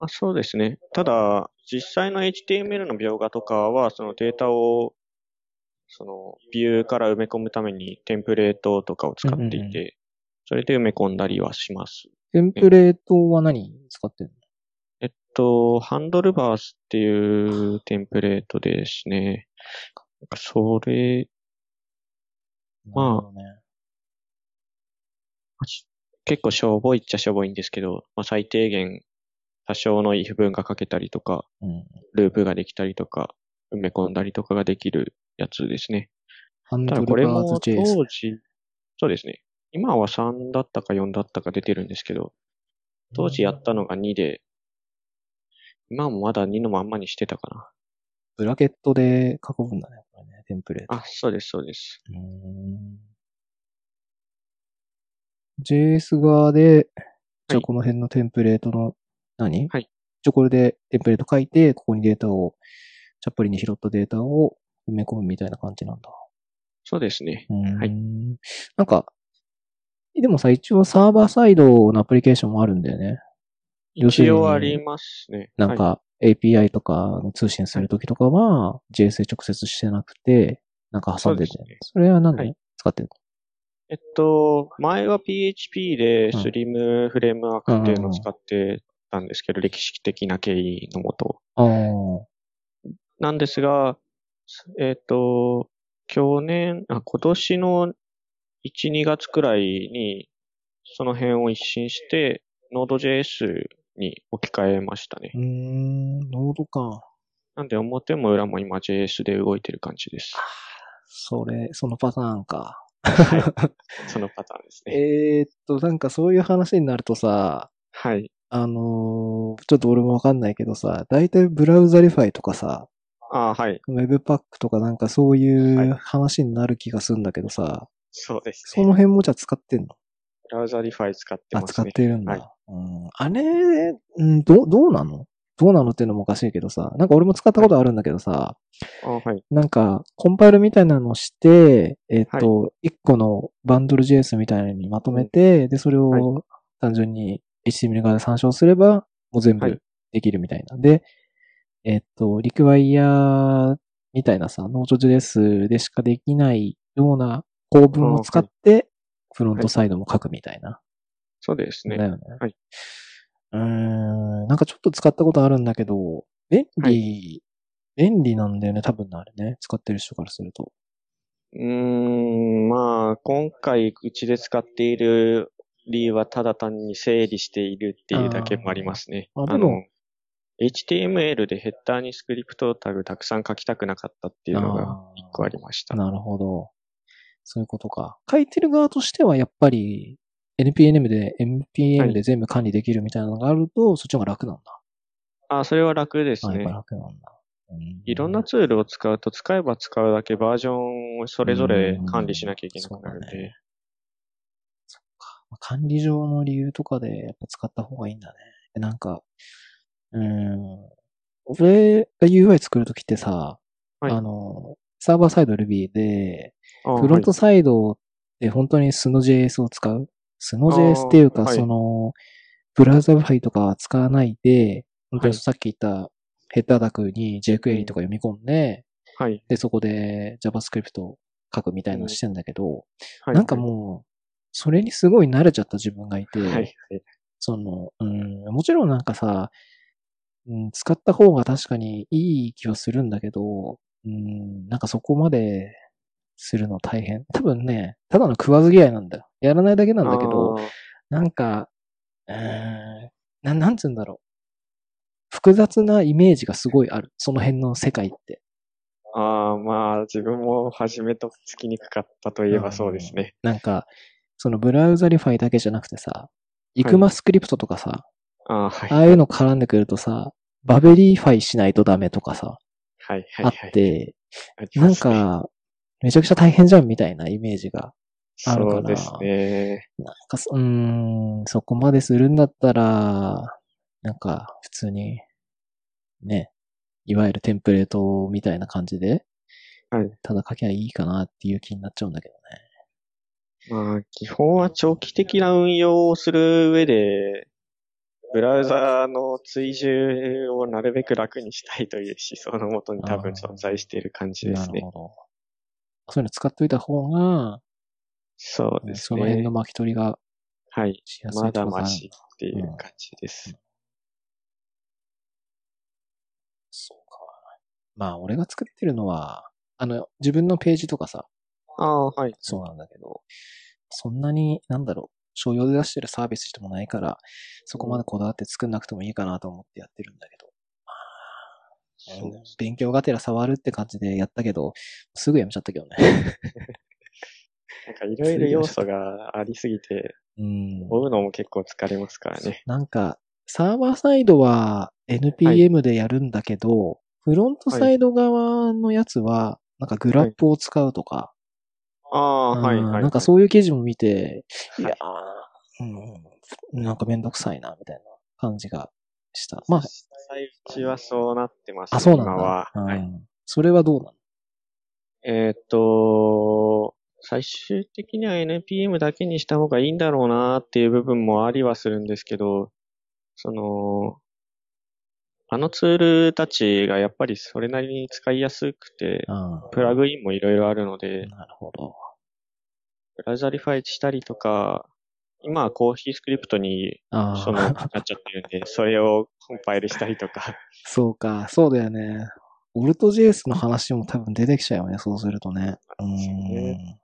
[0.00, 0.78] あそうですね。
[0.92, 4.94] ただ、実際の HTML の描画とかは、そのデータを、
[5.88, 9.90] その、ビューから埋め込むためにテンプレートとかを使っていて、うんうん
[10.44, 12.08] それで埋め込んだりはします。
[12.32, 14.32] テンプレートは何使ってんの？
[15.00, 19.46] えっと、ハンドルバースっていうテンプレートですね。
[20.22, 21.28] なんかそれ、
[22.84, 23.60] まあね。
[26.24, 29.02] 結構しょぼいっちゃしょぼいんですけど、まあ、最低限
[29.66, 31.84] 多少の if 文が書けたりとか、うん。
[32.14, 33.34] ループができたりとか、
[33.72, 36.10] 埋め込んだりとかができるやつですね。
[36.64, 38.04] ハンたドルバーだこれもズ当。
[38.06, 38.38] 時、
[38.98, 39.42] そうですね。
[39.72, 42.32] 今は3だったか4だったか出てるんですけど、
[43.14, 44.42] 当時やったのが2で、
[45.90, 47.70] 今もまだ2のまんまにしてたかな。
[48.36, 50.94] ブラケットで書く分だね、これね、テンプレート。
[50.94, 52.02] あ、そうです、そうです。
[52.10, 52.98] うーん
[55.62, 56.88] JS 側で、
[57.48, 58.96] じゃあはいこの辺のテンプレートの
[59.36, 59.88] 何、はい
[60.24, 62.54] じゃあこれでテンプレート書いて、ここにデータを、
[63.20, 64.56] チャップリに拾ったデータを
[64.88, 66.10] 埋め込むみたいな感じなんだ。
[66.84, 67.46] そうですね。
[67.50, 67.78] うーん。
[67.78, 67.90] はい
[68.76, 69.06] なんか、
[70.14, 73.18] でもさ、一応サーバーサイドのアプリケーションもあるんだよね。
[73.94, 75.38] 一応ありますね。
[75.38, 81.78] はい、なんか、API とかの通信するときとかは、JS で直接してなくて、なんか挟んでて、そね。
[81.80, 82.54] それはなんで、はい。
[82.76, 83.08] 使ってる
[83.88, 86.40] えっと、前は PHP でうん。
[86.40, 91.40] Slim フレームワークっていうのを使ってたんですけど、歴史的な経緯のもと。
[91.56, 92.26] の
[93.18, 93.98] なんですが、
[94.78, 95.68] えっと、
[96.06, 97.92] 去年、あ、今年の
[98.64, 100.28] 1、2月くらいに、
[100.84, 102.42] その辺を一新して、
[102.74, 103.66] Node.js
[104.02, 105.30] に置き換えましたね。
[105.34, 107.02] うーん、ノードか。
[107.56, 110.32] なんで表も裏も今 JS で動いてる感じです。
[111.06, 112.78] それ、そのパターンか。
[113.02, 113.42] はい。
[114.08, 114.94] そのパターンですね。
[114.96, 118.30] えーっと、なんかそういう話になるとさ、はい。
[118.48, 122.88] あのーちょっと俺もわかんないけどさ、だいたい Browserify とかさ、
[123.30, 123.80] あはい。
[123.86, 128.92] webpack とかなんかそういはいう話になる気がするんだけどさ、そうですそのね。
[128.92, 129.88] 辺もじゃあ使ってんの？
[130.50, 131.74] Browserify 使ってあ、ますね。
[131.74, 132.32] 使ってるんだ。
[132.32, 135.26] はいうん、あれ、うん、どう、どうなの？
[135.58, 138.56] どうなのっていうのもおかしいけどさ、なんか俺も使ったことあるんだけどさ、
[139.04, 139.44] あはい。
[139.50, 146.44] なんか、コンパイルみたいなのをして、えっ、と、一、個のバンドル JS みたいなのにまとめて、で、それはを
[146.80, 149.72] 単純に HTML 側で参照すれば、もう全はい。
[149.72, 149.82] 部
[150.12, 150.78] できるみたいな。
[150.78, 151.02] で、
[151.84, 153.76] えっ、と、リクワイヤー
[154.14, 158.88] みたいなさ、Node.js でしかできないような構文を使って、
[159.34, 160.80] フロントサイドも書くみたいな。
[161.42, 161.98] そうですね。
[161.98, 162.18] だよね。
[162.40, 162.56] はい。
[163.52, 167.42] うーん、なんかちょっと使ったことあるんだけど、便利、
[167.96, 169.56] は便利なんだよね、多分あれね。
[169.60, 170.72] 使ってる人からすると。
[171.54, 175.52] うーん、まあ、今回うちで使っている
[175.90, 179.28] 理由はただ単に整理しているっていうだけもありますね。
[179.34, 179.84] あーあでも
[180.60, 185.96] HTML でヘッダーにスクリプトタグたくさん書きたくなかったっていうのが一個ありました。
[185.96, 186.70] なるほど。
[187.42, 188.18] そういうことか。
[188.30, 190.18] 書いてる側としてはやっぱり
[190.58, 194.80] NPM で、NPM で全部管理できるみたいなのがあると、そっちの方が楽なんだ。
[195.48, 196.70] あ、それは楽ですねぱ。
[196.70, 197.32] 楽なんだ。
[197.70, 203.54] うんいろんなツールを使うと、使えば使うだけバージョンをそれぞれ管理しなきゃいけなくなるんでうんそうだね。
[204.88, 205.44] そっか。
[205.50, 208.34] まあ管理上の理由とかでやっぱ使った方がいいんだね。
[208.74, 209.22] でなんか、
[210.12, 210.90] うーん。
[211.46, 213.58] 俺が UI 作るときってさ、
[214.00, 217.98] はいあの、サーバーサイド Ruby で、あフロントサイド
[218.40, 220.08] で本当に 素の JS を使う
[220.42, 222.12] ?素の JS っていうか、はいその、
[222.74, 226.10] Browserify とかは使わないで、本当はいにさっき言った
[226.48, 228.84] ヘッダータグに jQuery とか読み込んで、
[229.16, 229.42] はい。
[229.48, 231.18] で、そこで JavaScript を
[231.54, 232.84] 書くみたいなのしてんだけど、
[233.22, 233.34] はい。
[233.34, 234.06] なんかもう、
[234.52, 236.50] それにすごい慣れちゃった自分がいて、はい。
[236.50, 236.74] はい。
[237.38, 239.50] その、うん、もちろんなんかさ、
[240.46, 245.74] うん、使った方が確かにいい気はするんだけど、うん、なんかそこまで
[246.36, 247.24] するの大変。
[247.32, 249.28] 多分ね、ただの食わず嫌いなんだよ。
[249.42, 250.56] やらないだけなんだけど、
[251.10, 251.68] なんか、
[252.28, 253.10] うん、
[253.42, 254.32] ななんつうんだろう。
[255.30, 257.12] 複雑なイメージがすごいある。
[257.18, 258.40] その辺の世界って。
[259.14, 263.34] ああ、まあ、自分も初めとつきにくかったといえばそうですね。
[263.42, 263.86] なんか、
[264.38, 266.28] その Browserify だけじゃなくてさ、
[266.74, 268.04] ECMAScript とかさ、
[268.48, 268.90] ああ、はい。
[268.90, 270.32] ああいうの絡んでくるとさ、
[270.64, 272.58] Babelify しないとダメとかさ、
[272.98, 273.46] はい、はい。
[273.46, 274.14] あって、
[274.76, 275.48] なんか、
[276.02, 277.92] めちゃくちゃ大変じゃんみたいなイメージが
[278.46, 278.76] あるから。
[278.76, 279.86] そうですね。
[279.98, 283.42] なんか、うん、そこまでするんだったら、
[284.02, 285.20] なんか、普通に、
[286.22, 286.50] ね、
[287.04, 289.24] いわゆるテンプレートみたいな感じで、
[289.90, 290.10] はい。
[290.22, 292.40] ただ書きゃいいかなっていう気になっちゃうんだけどね。
[293.70, 297.48] まあ、基本は長期的な運用をする上で、
[298.32, 302.16] ブラウザーの追従をなるべく楽にしたいという
[302.48, 304.80] 思想のもとに多分存在している感じですね。
[304.80, 305.10] なるほど。
[306.08, 307.60] そういうの使っといた方が、
[308.44, 309.02] そうですね。
[309.04, 310.18] その辺の巻き取りが、
[310.70, 311.00] はい。
[311.32, 313.50] まだましっていう感じです。
[313.50, 313.56] うん、
[316.70, 317.18] そうか。
[317.94, 321.24] まあ、俺が作ってるのは、あの、自分のページとかさ。
[321.78, 322.34] ああ、はい。
[322.40, 323.22] そうなんだけど、
[323.90, 327.18] そんなに、なんだろう、商用で出してるサービスでもないから、
[327.64, 330.52] そこまでこだわって作んなくてもいいかなと思ってやってるんだけど。
[332.24, 334.72] うん、勉強がてら触るって感じでやったけど、
[335.14, 335.96] すぐやめちゃったけどね。
[337.86, 340.86] なんかいろいろ要素がありすぎて、うん。
[340.90, 342.62] 追うのも結構疲れますからね。
[342.66, 351.32] なんか、サーバーサイドは NPM でやるんだけど、はい、フロントサイド側のやつは、なんかグラップを使うとか、
[352.10, 353.02] ああ、はい、はい。
[353.02, 354.44] なんかそういう記事も見て、
[354.78, 354.90] いや
[355.80, 358.02] うん、なんかめんどくさいな、みたいな
[358.36, 358.90] 感じが
[359.32, 359.62] した。
[359.68, 359.82] まあ。
[360.28, 362.32] 最中はそうなってます、ね、あ、そうなんだ。
[362.32, 362.70] 今は。
[362.74, 363.10] はい。
[363.44, 364.12] それはどうなの？
[365.24, 372.70] えー、っと、最終的には NPM だけにした方がいいんだろうなっていう部分もありはするんですけど、
[373.36, 374.18] その、
[375.48, 379.26] あのツールたちがやっぱりそれなりに使いやすくて、
[379.70, 381.94] プラグインもいろいろあるので、なるほど。
[383.16, 384.86] Browserify したりとか、
[385.44, 390.56] 今は CoffeeScript に、その、なっちゃってるんで、それをコンパイルしたりとか。
[390.86, 392.26] そうか、そうだよね。
[392.74, 395.76] AltJS の話も多分出てきちゃうよね、そうするとね。
[395.98, 397.01] うん。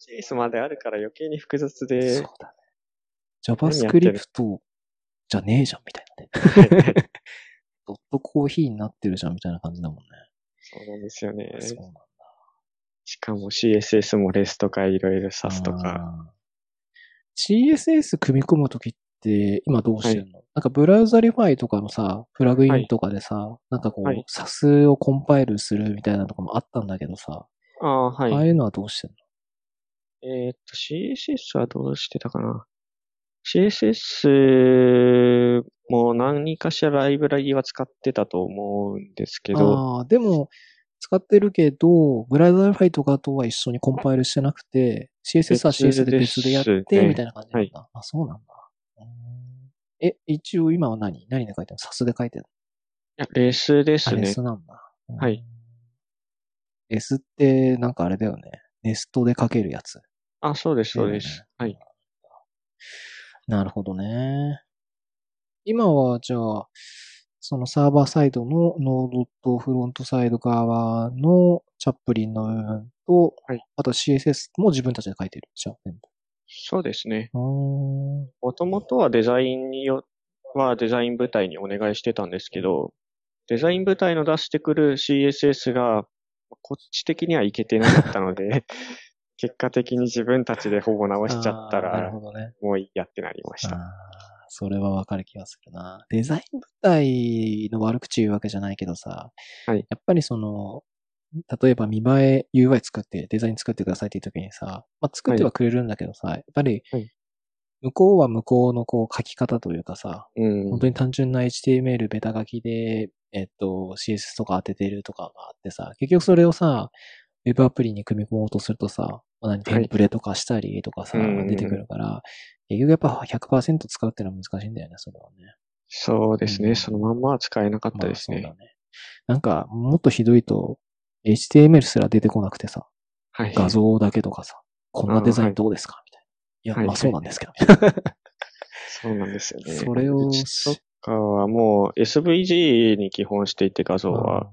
[0.00, 2.14] JS まであるから余計に複雑で。
[2.14, 2.54] そうだね。
[3.46, 4.58] JavaScript
[5.28, 6.94] じゃねえじゃん、みたいなね。
[7.86, 10.02] ドットコーヒーになってるじゃん、みたいな感じだもんね。
[10.58, 11.56] そうなんですよね。
[11.60, 12.00] そうなんだ。
[13.04, 16.32] しかも CSS も LESS とかいろいろ Sass とか。
[17.36, 27.46] CSS 組み込むときって今どうしてんの、はい、なんか Browserify とかのさ、プラグインとかでさ、はい、なんかこう、はい、SAS をコンパイルするみたいなとかもあったんだけどさ、
[27.80, 28.32] ああ、はい。
[28.32, 29.16] ああいうのはどうしてんの？
[30.22, 32.64] えー、っと、CSS はどうしてたかな
[33.46, 39.96] ?CSS も何かしらライブラリは使ってたと思うんですけど。
[39.98, 40.48] ああ、でも、
[41.00, 47.80] 使ってるけど、 Browserify とかとは一緒にコンパイルしてなくて、CSS は CSS で別でやって、みたいな感じなんだ。
[47.80, 48.42] はい、あ、そうなんだ。
[50.02, 51.26] え、一応今は何？
[51.28, 51.78] 何で書いてるの？
[51.78, 52.44] Sass で書いてる
[53.18, 53.24] の？
[53.24, 54.22] いや、 LESSですね。
[54.22, 54.92] LESS なんだ。
[55.18, 55.44] はい。
[56.88, 58.50] S ってなんかあれだよね。
[58.82, 60.00] ネストで書けるやつ。
[60.40, 61.44] あ、そうです、そうです。
[61.58, 61.78] はい。
[63.46, 64.62] なるほどね。
[65.64, 66.68] 今はじゃあ、
[67.40, 76.00] そのサーバーサイドのノードとフロントサイド側のチャップリンの部分と、はい、あと CSS も自分たちで書いてるじゃあ、全部。
[76.46, 77.30] そうですね。
[77.32, 80.04] もともとはデザインによ、
[80.54, 82.92] はデザイン部隊にお願いしてたんですけど、
[83.48, 86.04] デザイン部隊の出してくる CSS が、
[86.62, 88.64] こっち的にはいけてなかったので、
[89.40, 93.78] 結果的に自分たちでほぼ直しちゃったら、ね、もういいやってなりました。
[94.48, 96.04] それはわかる気がするな。
[96.10, 99.30] デザイン部隊の悪口言うわけじゃないけどさ、
[99.66, 100.82] はい、やっぱりその、
[101.62, 106.82] 例えば見栄え UI 作って、デザイン作ってくださいっていう時にさ、まあ、作ってはくれるんだけどさ、はい、やっぱり、
[107.80, 116.90] 向こうは向こうのこう書き方というかさ、うん、本当に単純な HTML ベタ書きで、えっと、CSS とか当ててるとかがあってさ、結局それをさ、
[117.46, 122.22] ウェブアプリに組み込もうとするとさ、何、テンプレとかしたりとかさ、はい、出てくるから、
[122.68, 125.54] 結局やっぱ100%使うってのは難しいんだよね、それはね。
[125.88, 128.42] そうですね、うん、そのまんまは使えなかったですね。
[128.42, 128.74] まあ、そうだね。
[129.26, 130.78] なんか、もっとひどいと、
[131.26, 132.86] HTML すら出てこなくてさ、
[133.32, 134.60] はい、画像だけとかさ、
[134.92, 136.26] こんなデザインどうですか、みたいな。
[136.62, 137.52] いや、はい、まあそうなんですけど。
[139.02, 139.72] そうなんですよね。
[139.72, 140.30] それを。
[140.32, 144.50] そっかはもう SVG に基本していて画像は。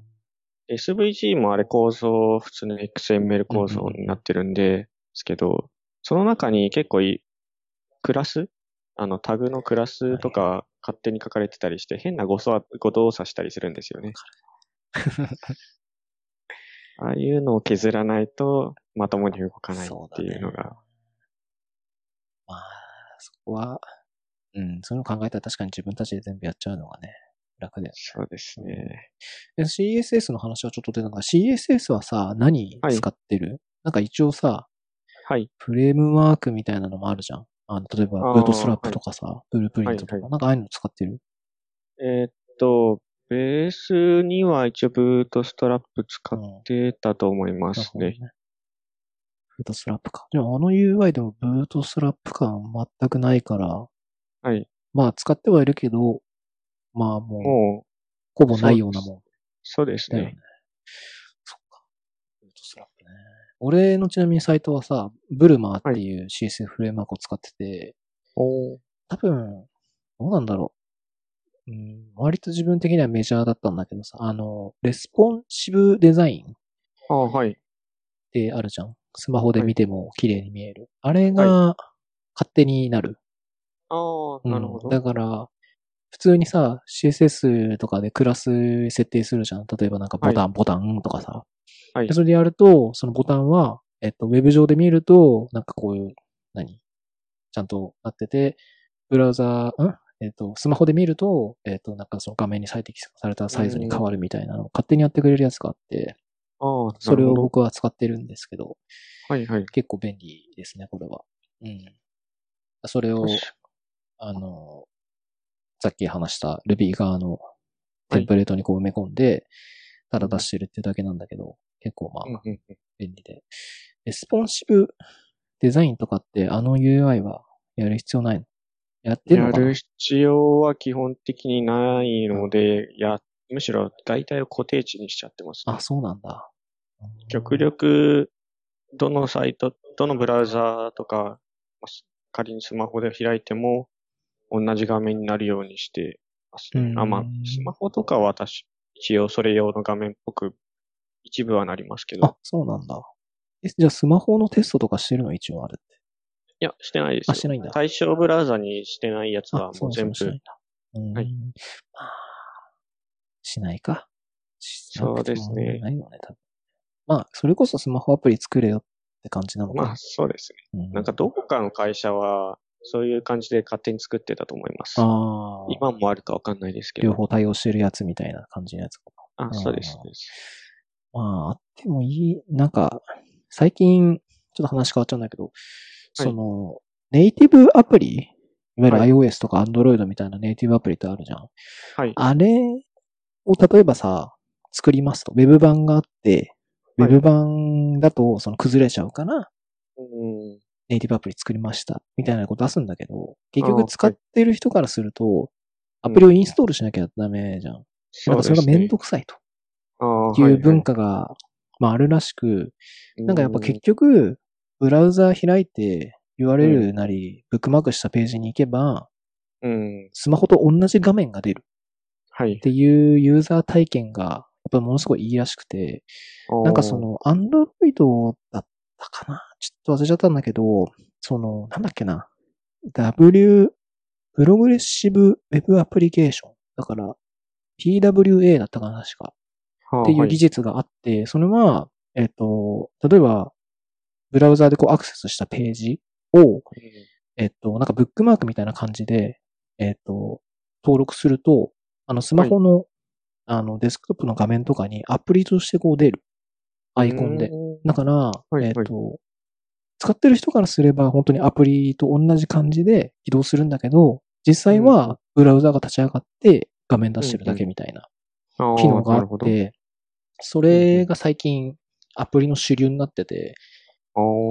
[0.69, 5.69] SVG もあれ構造、普通の XML 構造になってるんで、ですけど、
[6.03, 7.23] その中に結構い
[8.01, 8.49] クラス？
[8.95, 14.13] あの、タグのクラスとか勝手に書かれてたりして、変な誤作誤動作したりするんですよね。
[16.99, 20.77] ああいうのを削らないと、まともに動かないっていうのが。
[22.47, 22.63] まあ、
[23.19, 23.79] そこは、
[24.53, 27.13] うん、そういうの考えたら確かに自分たちで全部やっちゃうのがね、
[27.59, 27.91] 楽だよね。
[27.93, 29.09] そうですね。
[29.55, 34.67] で CSS の話はちょっと出たのが、CSS はさ、何使ってる、なんか一応さ、
[35.29, 35.49] はい。
[35.57, 37.45] フレームワークみたいなのもあるじゃん。
[37.67, 41.19] あの、例えば、ブートストラップとかさ、ブループリントとか、はいはいなんかああいうの使ってる？
[42.01, 48.05] えーっと、ベースには一応ブートストラップ使ってたと思いますね。
[48.05, 48.31] なるほどね。
[49.57, 50.27] ブートストラップか。
[50.31, 52.61] でもあの UI でもブートストラップ感
[52.99, 53.87] 全くないから、
[54.43, 54.69] はい。
[54.93, 56.21] まあ使ってはいるけど、
[56.97, 57.87] まあもう、もう、
[58.35, 59.21] ほぼないようなもん
[59.63, 60.37] そうですねね。。
[61.43, 61.83] そっか。
[62.41, 63.11] Bootstrap ね。
[63.59, 67.95] 俺のちなみにサイトはさ、 Bulma っていう CSS フレームワークを使ってて、
[68.35, 68.77] おー
[69.09, 69.65] 多分、
[70.19, 70.73] どうなんだろ
[71.67, 71.71] う。
[71.71, 76.55] うん、割と自分的にはメジャーだったんだけどさ、あの、レスポンシブデザインっ
[77.09, 77.57] ああ、はい。
[78.31, 78.95] てあるじゃん。
[79.15, 80.89] スマホで見ても綺麗に見える。
[81.01, 81.75] あれが
[82.35, 83.19] 勝手になる。
[83.89, 84.89] ああ、うんなるほど。
[84.89, 85.49] だから、
[86.09, 89.65] 普通にさ、CSS とかでクラス設定するじゃん。
[89.79, 91.31] 例えばなんかボタン、ボタンとかさ。
[91.31, 91.47] はい
[92.07, 96.13] でそれでやると、そのボタンは、えっと、ウェブ上で見ると、なんかこういう、
[96.53, 96.79] 何？
[97.51, 98.55] ちゃんとなってて、
[99.09, 99.95] ブラウザー、ん？
[100.19, 106.15] えっと、スマホで見ると、えっと、なんかその画面に最適されたサイズに変わるみたいなのを勝手にやってくれるやつがあって、
[106.59, 108.77] ああ、それを僕は使ってるんですけど、
[109.29, 109.65] はいはい。
[109.65, 111.23] 結構便利ですね、これは。
[111.61, 111.95] うん。
[112.85, 113.25] それを
[114.19, 114.85] あの、
[115.79, 117.39] さっき話した Ruby 側の
[118.09, 119.45] テンプレートにこう埋め込んで、
[120.09, 122.59] ただ出してるってだけなんだけど、結構まあ便
[123.13, 123.43] 利で。
[124.05, 124.87] レスポンシブ
[125.59, 127.43] デザインとかってあの UI は
[127.75, 128.45] やる必要ないの？
[129.03, 135.79] やってるのやる必要は基本的にないので、や、むしろ大体を固定値にしちゃってます、ねあ、。
[135.79, 136.49] そうなんだ。
[137.29, 138.31] 極力、
[138.97, 141.39] どのサイト、どのブラウザーとか、
[142.31, 143.87] 仮にスマホで開いても、
[144.49, 146.19] 同じ画面になるようにして
[146.51, 146.81] ますね。
[146.81, 150.55] うんあ、まあ、スマホとかは私、一応それ用の画面っぽく、
[151.23, 152.25] 一部はなりますけど。
[152.25, 153.01] あ、そうなんだ。
[153.63, 155.95] え、じゃあスマホのテストとかしてるの一応あるって？
[156.59, 157.31] いや、してないですよ。
[157.33, 160.15] あしてないんだ対象ブラウザにしてないやつはもう全部。
[160.15, 160.57] そうんだ。
[160.95, 161.13] うん。
[161.13, 162.11] はいまあ、
[163.43, 164.07] しないか。
[164.59, 166.37] しそうですねないよね、多分。
[167.07, 168.83] まあ、それこそスマホアプリ作れよっ
[169.23, 169.87] て感じなのかな。
[169.89, 170.85] まあ、そうですね。
[170.85, 172.57] うんなんかどこかの会社は、
[172.89, 174.99] そういう感じで勝手に作ってたと思います。
[174.99, 177.09] ああ、今もあるかわかんないですけど。
[177.09, 179.03] 両方対応してるやつみたいな感じのやつか
[179.37, 179.97] あ、そうです。
[181.13, 183.01] まあ、あってもいい、なんか、
[183.49, 184.17] 最近、
[184.53, 185.51] ちょっと話変わっちゃうんだけど、
[186.13, 186.79] その、
[187.11, 188.29] ネイティブアプリ
[188.77, 191.47] いわゆるはい iOS とか Android みたいなネイティブアプリってあるじゃん。
[191.95, 192.13] はい。
[192.15, 192.47] あれ
[193.45, 194.35] を例えばさ、
[194.71, 196.53] 作りますと、ウェブ版があって、
[196.97, 199.49] ウはいェブ版だとその崩れちゃうから、
[199.97, 200.59] うん。
[200.89, 205.49] ネイティブアプリ作りました、みたいなこと出すんだけど、結局使ってる人からすると、
[206.01, 207.83] アプリをインストールしなきゃダメじゃん。
[208.27, 209.35] なんかそれがめんどくくさいと
[210.37, 210.53] いい。
[210.53, 211.35] う文化が、
[211.79, 212.73] まああるらしく、
[213.17, 214.39] なんかやっぱ結局、
[214.79, 219.09] ブラウザー開いて URL なり、ブックマークしたページに行けば、
[219.61, 220.09] うん。
[220.13, 221.65] スマホと同じ画面が出る。
[222.29, 222.57] はい。
[222.57, 222.59] っ。
[222.59, 226.03] ていうユーザー体験が、やっぱりものすごいいいらしくて、
[226.63, 228.65] なんかその、アンドロイドだっ
[228.97, 230.91] たかなちょっと忘れちゃったんだけど、
[231.21, 232.27] その、なんだっけな。
[232.93, 233.71] W、
[234.33, 236.51] プログレッシブウェブアプリケーション。
[236.75, 237.15] だから、
[237.79, 239.33] PWA だったかな確か。
[240.01, 243.51] っていう技術があって、それは、えっ、と、例えば、
[244.31, 246.01] ブラウザーでこうアクセスしたページ
[246.33, 246.61] を、
[247.37, 249.39] えっ、と、なんかブックマークみたいな感じで、
[249.77, 250.41] えっ、と、
[250.83, 251.71] 登録すると、
[252.05, 252.85] あの、スマホの、
[253.45, 256.23] あの、デスクトップの画面とかにアプリとしてこう出る。
[256.95, 257.47] アイコンで。
[257.49, 259.19] うんだから、いえっ、と、
[259.99, 264.85] 使ってる人からすれば本当にアプリと同じ感じで起動するんだけど、実際うん。
[264.85, 268.07] はブラウザが立ち上がって画面出してるだけみたいな
[268.77, 269.73] 機能があって、
[270.39, 271.75] それが最近
[272.15, 273.55] アプリの主流になってて、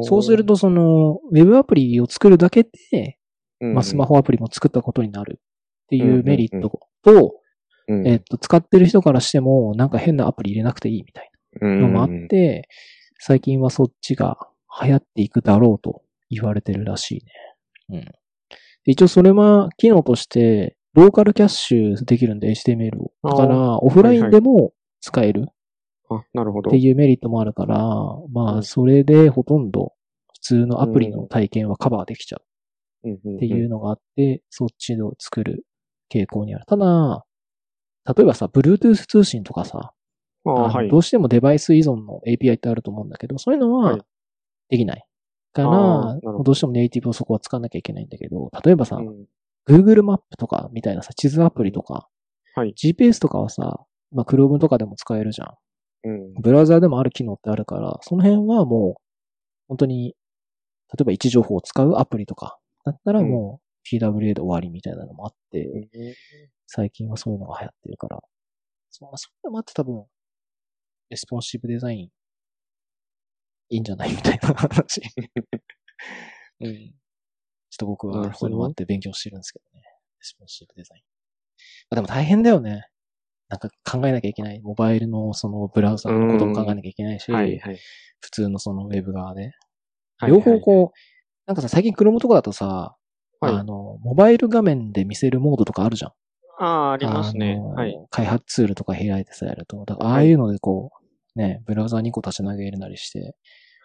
[0.04, 3.18] そうするとその、ウェブアプリを作るだけで、
[3.60, 7.34] うんまあ、スマホアプリも作ったことになるっていんうメリットと、
[7.88, 8.06] うん。
[8.06, 12.68] えっと、使ってる人からしても、なんか変なアプリ入れなくていいみたいなのもあっうんて、
[13.18, 14.38] 最近はそっちが
[14.82, 18.00] 流行っていくだろうと言われてるらしいね。
[18.00, 18.04] うん。
[18.04, 18.12] で
[18.92, 23.12] 一応それは機能として、ローカルキャッシュできるんで HTML を。
[23.22, 25.48] だから、オフラインでも使える。
[26.08, 26.70] あ、なるほど。
[26.70, 27.78] っていうメリットもあるから、
[28.32, 29.92] まあ、それでほとんど
[30.32, 32.38] 普通のアプリの体験はカバーできちゃ
[33.04, 35.66] うっていうのがあって、そっちを作る
[36.10, 36.64] 傾向にある。
[36.66, 37.24] ただ、
[38.16, 39.92] 例えばさ、Bluetooth 通信とかさ、
[40.88, 40.98] ど。
[40.98, 44.00] うしてもデバイス依存の API ってあると思うんだけど、そういうのははい
[44.68, 45.06] できない。
[45.52, 45.68] から
[46.20, 49.26] ど、どうしてもネイティブをそこは使わなきゃいけないんだけど、例えばさ、うん
[49.68, 52.08] Google マップとかみたいなさ、地図アプリとか、
[52.54, 52.72] はい。
[52.80, 53.80] GPS とかはさ、
[54.12, 55.54] まあ、Chrome とかでも使えるじゃん。
[56.04, 56.34] うん。
[56.34, 59.02] ブラウザーでもある機能ってあるから、その辺はもう、
[59.68, 60.14] 本当に、
[60.96, 63.60] 例えば位置情報を使うアプリとか、だったらも
[63.92, 65.68] う PWA で終わりみたいなのもあって、
[66.68, 68.20] 最近はそういうのが流行ってるから、
[68.90, 70.04] そそういうのもあって多分、
[71.10, 72.08] レスポンシブデザイン、
[73.68, 74.10] いいんじゃない？
[74.14, 75.02] みたいな話。
[76.60, 76.74] うん。
[76.74, 79.82] ちょっと僕はなるほどそういうのもあって勉強してるんですけどね。
[79.82, 79.88] レ
[80.20, 81.02] スポンシブデザイン。
[81.90, 82.86] まあ、でも大変だよね。
[83.48, 84.60] なんか考えなきゃいけない。
[84.60, 87.78] モバイルのそのブラウザのことも考えなきゃいけないし、はい、はい。
[88.20, 89.52] 普通のそのウェブ側で。
[90.18, 90.98] はい両方こう、
[91.46, 92.96] なんかさ、最近 Chrome とかだとさ、
[93.40, 96.10] はいあの、モバイル画面で見せるモードとかあるじゃん。
[96.58, 97.58] ああ、ありますね。
[97.60, 97.94] はい。
[98.10, 101.05] 開発ツールとか開いてさやると、だからあはいあいうのでこう、
[101.36, 103.36] ね、ブラウザ2個立ち上げるなりして、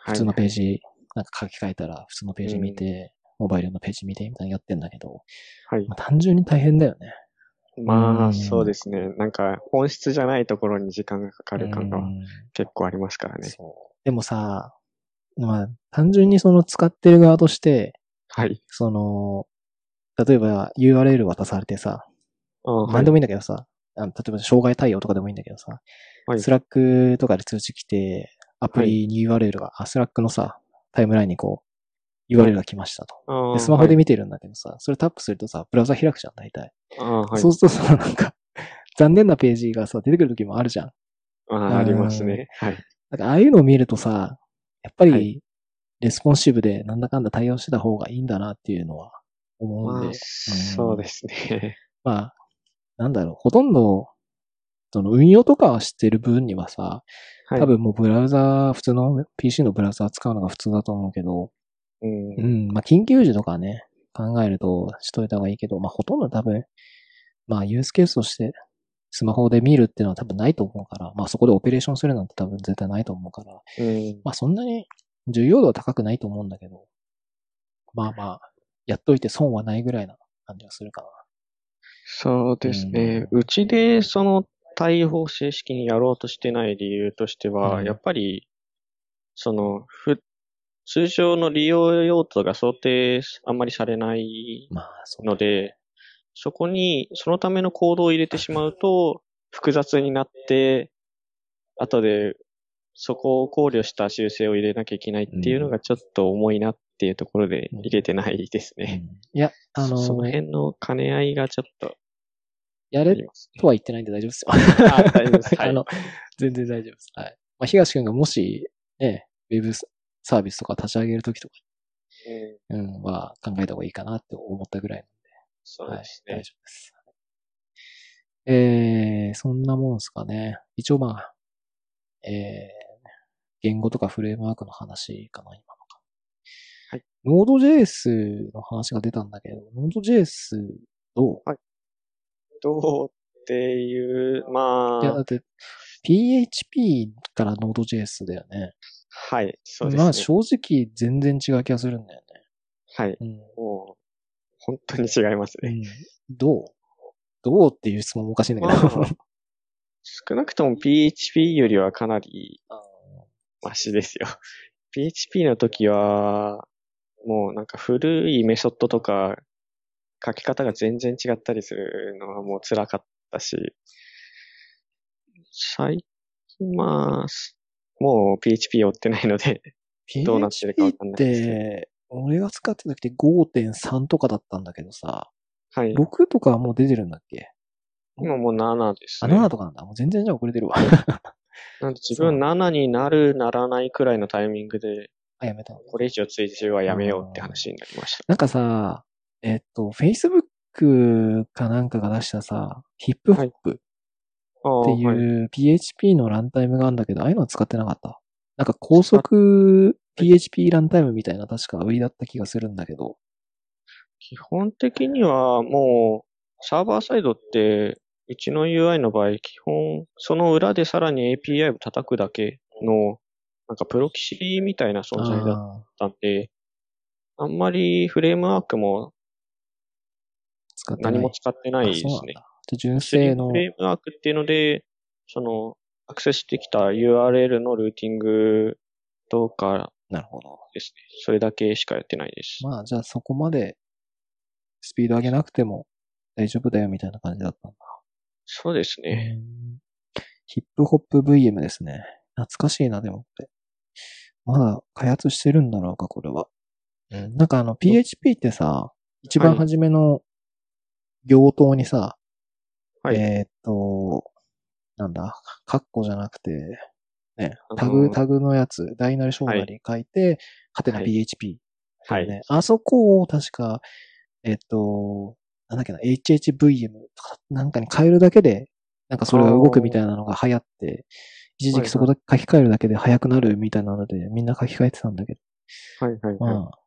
[0.06, 0.80] 普通のページ、
[1.16, 5.22] なんか書き換えたら普通のページ見て、モバイルのページ見てみたいなのやってんだけど、
[5.68, 5.88] はい。
[5.88, 7.14] まあ、単純に大変だよね。
[7.84, 9.10] まあ、うんそうですね。
[9.18, 12.24] なんか、本質じゃないところに時間がかかる感がうん
[12.54, 13.50] 結構ありますからね。
[13.50, 13.94] そう。
[14.04, 14.74] でもさ、
[15.38, 17.94] まあ、単純にその使ってる側として、
[18.28, 18.62] はい。
[18.68, 19.46] その、
[20.24, 22.06] 例えば URL 渡されてさ。
[22.64, 23.66] 何でもいいんだけどさ、
[23.96, 25.72] あの例えば障害対応とかでもいいんだけどさ、
[26.28, 30.60] はい Slack とかで通知来て、アプリに URL が、あ、 Slack のさ、
[30.92, 31.64] タイムラインにこ
[32.30, 33.54] う、URL が来ましたと。
[33.54, 36.72] で、スマホではい見てるんだけどさ、それタップするとさ、ブラウザ開くじゃん、大体。
[37.00, 37.42] ああ、はい。
[37.42, 38.34] そうするとさ、なんか、
[38.98, 40.86] 残念なページがさ、出てくる時もあるじゃん。
[40.88, 40.94] あ
[41.56, 42.48] あ、ありますね。
[42.60, 42.78] はい。
[43.10, 44.38] なんか、ああいうのを見るとさ、
[44.84, 45.42] やっぱり、
[46.00, 49.12] レスポンシブでなんだかんだ対応してた方がいいんだなっていうのは
[49.60, 50.08] 思うんで。
[50.08, 51.78] まあ、そうですね。
[52.04, 52.34] まあ、
[53.02, 54.10] なんだろう、ほとんど、
[54.94, 57.04] その運用とかは知ってる分にはさ、
[57.48, 57.60] はい。
[57.60, 61.52] 多分もうブラウザー、普通の PC のブラウザー使うのが普通だと思うけど、
[62.04, 62.42] うんう。
[62.44, 66.64] ん、まあ緊急時とかね、考えるとしといた方がいいけど、まあほとんど多分、
[67.48, 68.54] まあユースケースとして
[69.10, 74.22] スマホで見るっていうのは多分ないと思うから、まあそこでオペレーションするなんて多分絶対ないと思うから、うん。
[74.24, 74.86] まあそんなに
[75.28, 76.86] 重要度は高くないと思うんだけど、
[77.96, 78.40] まあまあ、
[78.86, 81.08] やっといて損はないぐらいな感じがするかな。
[82.14, 83.28] そうですね。
[83.32, 84.46] うちでその
[84.76, 87.86] 対応を正式にやろうとしてない理由としては、うん。
[87.86, 88.48] やっぱり、
[89.34, 90.22] その、ふ、
[90.86, 95.78] 通常の利用用途が想定あんまりされないまあ、そうので、
[96.34, 100.92] そこに、そのためのコードを入れてしまうと、複雑になって、
[101.78, 102.36] 後で、
[102.94, 108.84] そこを考慮した修正を入れなきゃいけないっていうのがちょっと重いなっていうところで入れてないですうん。
[108.84, 109.04] ね。
[109.32, 111.96] いや、あの、その辺の兼ね合いがちょっと
[112.92, 113.16] やれ。
[113.60, 114.52] とは言ってないんで大丈夫ですよ。
[114.54, 115.86] あ大丈夫です はいあの、
[116.38, 117.08] 全然大丈夫です。
[117.16, 117.38] はい。
[117.58, 118.70] まあ、東くんがもし、
[119.00, 121.56] ね、ウェブサービスとか立ち上げるときとか、
[122.70, 125.06] うんうん、は考えた方がいいかなって思ったぐらい
[125.64, 126.36] そうはいです、ね。
[126.36, 126.94] 大丈夫です。
[128.46, 130.58] えー、そんなもんですかね。
[130.76, 131.34] 一応まあ、
[132.24, 132.70] えー、
[133.62, 136.02] 言語とかフレームワークの話かな、今のか。
[136.90, 137.04] はい。
[137.26, 140.58] Node.js の話が出たんだけど、Node.js
[141.16, 141.44] どう
[142.62, 145.42] どうっていう、まいや、だあっ、て、
[146.04, 148.74] PHP から Node.js だよね。
[149.10, 150.04] はい、そうですね。
[150.04, 152.22] まあ正直全然違う気がするんだよ
[152.98, 153.18] はい、ね。
[153.58, 154.02] もう、
[154.60, 155.70] 本当に違いますね。
[155.70, 155.78] うん。
[155.78, 155.84] うん、
[156.30, 156.66] どう？
[157.44, 158.98] どうっていう質問もおかしいんだけど。
[159.00, 159.10] まあ
[160.04, 162.60] 少なくとも PHP よりはかなり
[163.62, 164.28] マシですよ。
[164.92, 166.68] PHP の時は、
[167.26, 169.38] もうなんか古いメソッドとか、
[170.24, 173.58] 書き方が全然違ったりするのはもう辛かったし、
[175.52, 176.06] 最
[176.58, 177.26] 近まあ、
[178.00, 179.62] もう PHP 追ってないので、
[180.26, 185.30] どうなってるかわかんないです PHP っけどて、俺が使ってた時って5.3とかだったんだけどさ、
[185.74, 185.94] はい。
[185.94, 187.52] 6とかはもう出てるんだっけ？
[188.18, 189.36] 今もう7ですあ、ね。
[189.36, 189.86] 7とかなんだ。
[189.86, 190.76] もう全然じゃあ遅れてるわ。
[191.82, 195.10] なんで自分7になる、ならないくらいのタイミングで、
[195.40, 198.24] あ、やめたのこれ以上追従はやめようって話になりました。
[198.28, 199.06] なんかさ、
[199.44, 208.20] えっと、Facebook かなんかが出したさ、ヒップホップっていう PHP のランタイムがあるんだけど、ああいうのは使ってなかった？
[208.58, 213.18] なんか高速 PHP ランタイムみたいな確か売りだった気がするんだけど。
[214.20, 216.28] 基本的にはもう、
[216.62, 217.98] サーバーサイドって
[218.30, 223.18] うちの UI の場合、基本、その裏でさらに API を叩くだけの、
[223.68, 226.52] なんかプロキシみたいな存在だったんで、
[227.38, 229.12] あんまりフレームワークも
[231.00, 232.12] 何も使ってないですね。
[232.78, 233.50] 純正の。
[233.50, 234.84] フレームワークっていうので、
[235.28, 235.76] その、
[236.08, 238.78] アクセスしてきた URL のルーティング
[239.30, 240.60] とか、なるほど。
[240.74, 241.02] ですね。
[241.24, 242.60] それだけしかやってないです。
[242.64, 243.78] まあ、じゃあそこまで
[244.82, 245.86] スピード上げなくても
[246.36, 247.78] 大丈夫だよみたいな感じだったんだ。
[248.46, 249.40] そうですね。
[250.48, 252.04] ヒップホップ VM ですね。
[252.36, 253.50] 懐かしいな、でもって。
[254.44, 256.48] まだ開発してるんだろうか、これは。
[257.12, 258.92] うん、なんかあの PHP ってさ、
[259.24, 260.22] 一番初めの
[261.26, 262.18] 行頭にさ、
[263.04, 264.24] はい、えー、っと、
[264.98, 266.52] なんだ、カッコじゃなくて、
[267.38, 270.38] ね、タグ、タグのやつ、大なり小なり書いて、
[270.74, 271.58] はてな PHP、
[272.08, 272.28] はい。
[272.28, 273.82] ね、あそこを確か、
[274.44, 275.36] えっと、
[275.70, 278.70] なんだっけな、HHVM とかなんかに変えるだけで、
[279.10, 281.06] なんかそれが動くみたいなのが流行って、
[281.58, 285.40] 一時期そこで書き換えるだけで速くなるみたいなので、みんな書き換えてたんだけど。
[286.06, 286.81] はいはい、はい、まあ、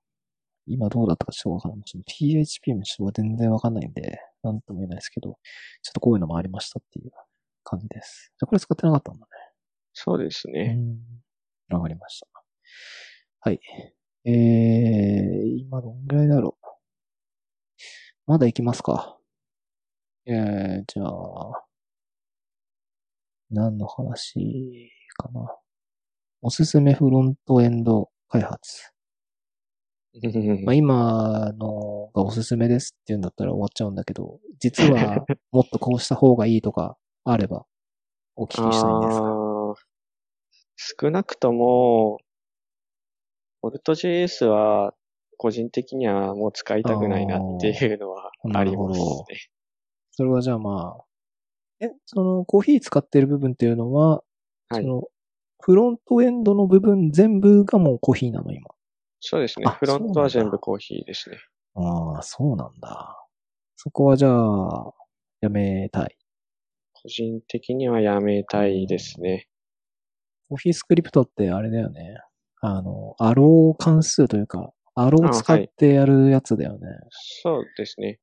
[0.67, 2.03] 今どうだったかちょっとわかんない。
[2.07, 5.39] PHP もちょっと全然わかんないんで、なんとも言えないですけど、
[5.83, 7.11] ちょっとこういうのもありましたっていう
[7.63, 8.33] 感じです。
[8.39, 9.27] じゃこれ使ってなかったんだね。
[9.93, 10.79] そうですね。
[11.71, 12.27] わかりました。
[13.41, 13.61] はい。
[14.25, 16.67] えー、今どんぐらいだろう。
[18.27, 19.19] まだ行きますか。
[20.27, 21.65] えー、じゃあ、
[23.51, 25.47] 何の話かな。
[26.41, 28.94] おすすめフロントエンド開発。
[30.65, 37.67] まあ今のがおすすめですって言うんだったら終わっちゃうんだけど、実は もっとこうした方がいいとかあれば
[38.37, 39.75] お聞きしたいんですが。
[40.77, 42.19] 少なくとも、
[43.63, 44.95] ボルト JS は
[45.37, 49.25] 個人的にはもう使いたくないなっていうのはありますね。
[50.13, 51.05] それはじゃあまあ、
[51.81, 54.23] え、そのコーヒー使ってる部分っていうのは、
[54.69, 55.03] はい、その
[55.61, 58.74] フロントエンドの部分全部がもうコーヒーなの今？
[59.27, 59.67] そうですね。
[59.81, 61.39] フロントは全部コーヒーですね。
[61.77, 63.27] ああ、そうなんだ。
[63.75, 64.93] そこはじゃあ、
[65.41, 66.19] やめたい。
[66.93, 69.49] 個人的にはやめたいですね。
[70.51, 72.19] コーヒースクリプトってあれだよね。
[72.61, 76.87] あの、アロー関数というか、アロー使ってやるやつだよね。
[76.87, 76.99] はい、
[77.43, 78.21] そうですね。